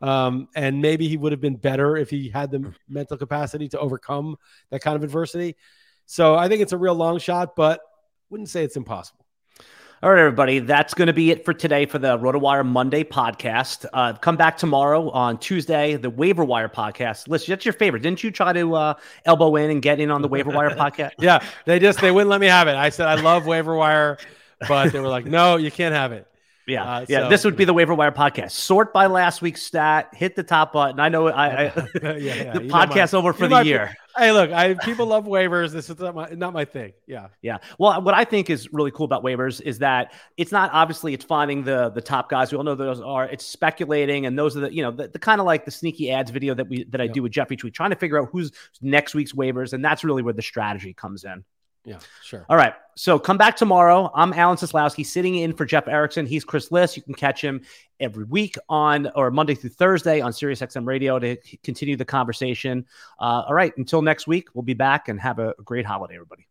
Um, 0.02 0.48
and 0.56 0.82
maybe 0.82 1.08
he 1.08 1.16
would 1.16 1.32
have 1.32 1.40
been 1.40 1.56
better 1.56 1.96
if 1.96 2.10
he 2.10 2.28
had 2.28 2.50
the 2.50 2.74
mental 2.88 3.16
capacity 3.16 3.68
to 3.68 3.78
overcome 3.78 4.36
that 4.70 4.80
kind 4.80 4.96
of 4.96 5.04
adversity. 5.04 5.56
So 6.06 6.34
I 6.34 6.48
think 6.48 6.62
it's 6.62 6.72
a 6.72 6.78
real 6.78 6.94
long 6.94 7.18
shot, 7.18 7.54
but 7.54 7.80
wouldn't 8.28 8.48
say 8.48 8.64
it's 8.64 8.76
impossible. 8.76 9.24
All 10.02 10.10
right, 10.10 10.18
everybody. 10.18 10.58
That's 10.58 10.92
going 10.92 11.06
to 11.06 11.14
be 11.14 11.30
it 11.30 11.46
for 11.46 11.54
today 11.54 11.86
for 11.86 11.98
the 11.98 12.18
RotoWire 12.18 12.66
Monday 12.66 13.04
podcast. 13.04 13.86
Uh, 13.90 14.12
come 14.12 14.36
back 14.36 14.58
tomorrow 14.58 15.08
on 15.10 15.38
Tuesday, 15.38 15.96
the 15.96 16.10
Waiver 16.10 16.44
Wire 16.44 16.68
podcast. 16.68 17.26
Listen, 17.28 17.52
that's 17.52 17.64
your 17.64 17.72
favorite. 17.72 18.02
Didn't 18.02 18.22
you 18.22 18.30
try 18.30 18.52
to 18.52 18.74
uh, 18.74 18.94
elbow 19.24 19.56
in 19.56 19.70
and 19.70 19.80
get 19.80 20.00
in 20.00 20.10
on 20.10 20.20
the 20.20 20.28
Waiver 20.28 20.50
Wire 20.50 20.70
podcast? 20.76 21.12
yeah, 21.18 21.42
they 21.64 21.78
just 21.78 22.02
they 22.02 22.10
wouldn't 22.10 22.28
let 22.28 22.40
me 22.40 22.48
have 22.48 22.68
it. 22.68 22.74
I 22.74 22.90
said 22.90 23.06
I 23.06 23.14
love 23.14 23.46
Waiver 23.46 23.74
Wire 23.74 24.18
but 24.68 24.92
they 24.92 25.00
were 25.00 25.08
like, 25.08 25.26
no, 25.26 25.56
you 25.56 25.70
can't 25.70 25.94
have 25.94 26.12
it. 26.12 26.26
Yeah, 26.66 26.84
uh, 26.84 27.06
yeah. 27.08 27.24
So, 27.24 27.28
this 27.28 27.44
would 27.44 27.56
be 27.56 27.66
the 27.66 27.74
waiver 27.74 27.94
wire 27.94 28.10
podcast. 28.10 28.52
Sort 28.52 28.94
by 28.94 29.06
last 29.06 29.42
week's 29.42 29.60
stat. 29.60 30.08
Hit 30.14 30.34
the 30.34 30.42
top 30.42 30.72
button. 30.72 30.98
I 30.98 31.10
know. 31.10 31.28
I, 31.28 31.46
I 31.46 31.62
yeah, 32.02 32.12
yeah. 32.16 32.52
the 32.54 32.60
podcast 32.60 33.12
over 33.12 33.34
for 33.34 33.48
the 33.48 33.60
year. 33.62 33.94
Hey, 34.16 34.32
look, 34.32 34.50
I 34.50 34.72
people 34.72 35.04
love 35.04 35.26
waivers. 35.26 35.72
This 35.72 35.90
is 35.90 35.98
not 35.98 36.14
my, 36.14 36.28
not 36.30 36.54
my 36.54 36.64
thing. 36.64 36.94
Yeah, 37.06 37.28
yeah. 37.42 37.58
Well, 37.78 38.00
what 38.00 38.14
I 38.14 38.24
think 38.24 38.48
is 38.48 38.72
really 38.72 38.90
cool 38.90 39.04
about 39.04 39.22
waivers 39.22 39.60
is 39.60 39.80
that 39.80 40.14
it's 40.38 40.52
not 40.52 40.70
obviously 40.72 41.12
it's 41.12 41.24
finding 41.24 41.64
the 41.64 41.90
the 41.90 42.00
top 42.00 42.30
guys. 42.30 42.50
We 42.50 42.56
all 42.56 42.64
know 42.64 42.74
those 42.74 43.00
are. 43.00 43.26
It's 43.26 43.44
speculating, 43.44 44.24
and 44.24 44.38
those 44.38 44.56
are 44.56 44.60
the 44.60 44.74
you 44.74 44.80
know 44.80 44.90
the, 44.90 45.08
the 45.08 45.18
kind 45.18 45.42
of 45.42 45.46
like 45.46 45.66
the 45.66 45.70
sneaky 45.70 46.10
adds 46.10 46.30
video 46.30 46.54
that 46.54 46.66
we 46.66 46.84
that 46.84 47.00
I 47.00 47.08
do 47.08 47.22
with 47.22 47.32
Jeff 47.32 47.52
each 47.52 47.62
week, 47.62 47.74
trying 47.74 47.90
to 47.90 47.96
figure 47.96 48.18
out 48.18 48.30
who's 48.32 48.52
next 48.80 49.14
week's 49.14 49.34
waivers, 49.34 49.74
and 49.74 49.84
that's 49.84 50.02
really 50.02 50.22
where 50.22 50.32
the 50.32 50.42
strategy 50.42 50.94
comes 50.94 51.24
in. 51.24 51.44
Yeah, 51.84 51.98
sure. 52.22 52.46
All 52.48 52.56
right. 52.56 52.72
So 52.96 53.18
come 53.18 53.36
back 53.36 53.56
tomorrow. 53.56 54.10
I'm 54.14 54.32
Alan 54.32 54.56
Seslowsky 54.56 55.04
sitting 55.04 55.34
in 55.34 55.52
for 55.52 55.66
Jeff 55.66 55.86
Erickson. 55.86 56.24
He's 56.24 56.44
Chris 56.44 56.72
Liss. 56.72 56.96
You 56.96 57.02
can 57.02 57.14
catch 57.14 57.42
him 57.42 57.60
every 58.00 58.24
week 58.24 58.56
on 58.70 59.10
or 59.14 59.30
Monday 59.30 59.54
through 59.54 59.70
Thursday 59.70 60.20
on 60.20 60.32
SiriusXM 60.32 60.86
Radio 60.86 61.18
to 61.18 61.36
continue 61.62 61.96
the 61.96 62.04
conversation. 62.04 62.86
Uh, 63.20 63.44
all 63.46 63.54
right. 63.54 63.76
Until 63.76 64.00
next 64.00 64.26
week, 64.26 64.48
we'll 64.54 64.62
be 64.62 64.74
back 64.74 65.08
and 65.08 65.20
have 65.20 65.38
a 65.38 65.54
great 65.62 65.84
holiday, 65.84 66.14
everybody. 66.14 66.46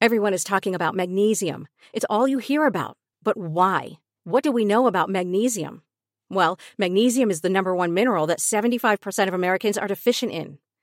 Everyone 0.00 0.34
is 0.34 0.44
talking 0.44 0.74
about 0.74 0.94
magnesium. 0.94 1.66
It's 1.92 2.06
all 2.08 2.28
you 2.28 2.38
hear 2.38 2.66
about. 2.66 2.96
But 3.22 3.36
why? 3.36 3.98
What 4.24 4.44
do 4.44 4.52
we 4.52 4.64
know 4.64 4.86
about 4.86 5.10
magnesium? 5.10 5.82
Well, 6.28 6.58
magnesium 6.78 7.30
is 7.30 7.40
the 7.40 7.50
number 7.50 7.74
one 7.74 7.92
mineral 7.92 8.26
that 8.28 8.38
75% 8.38 9.28
of 9.28 9.34
Americans 9.34 9.78
are 9.78 9.88
deficient 9.88 10.32
in. 10.32 10.58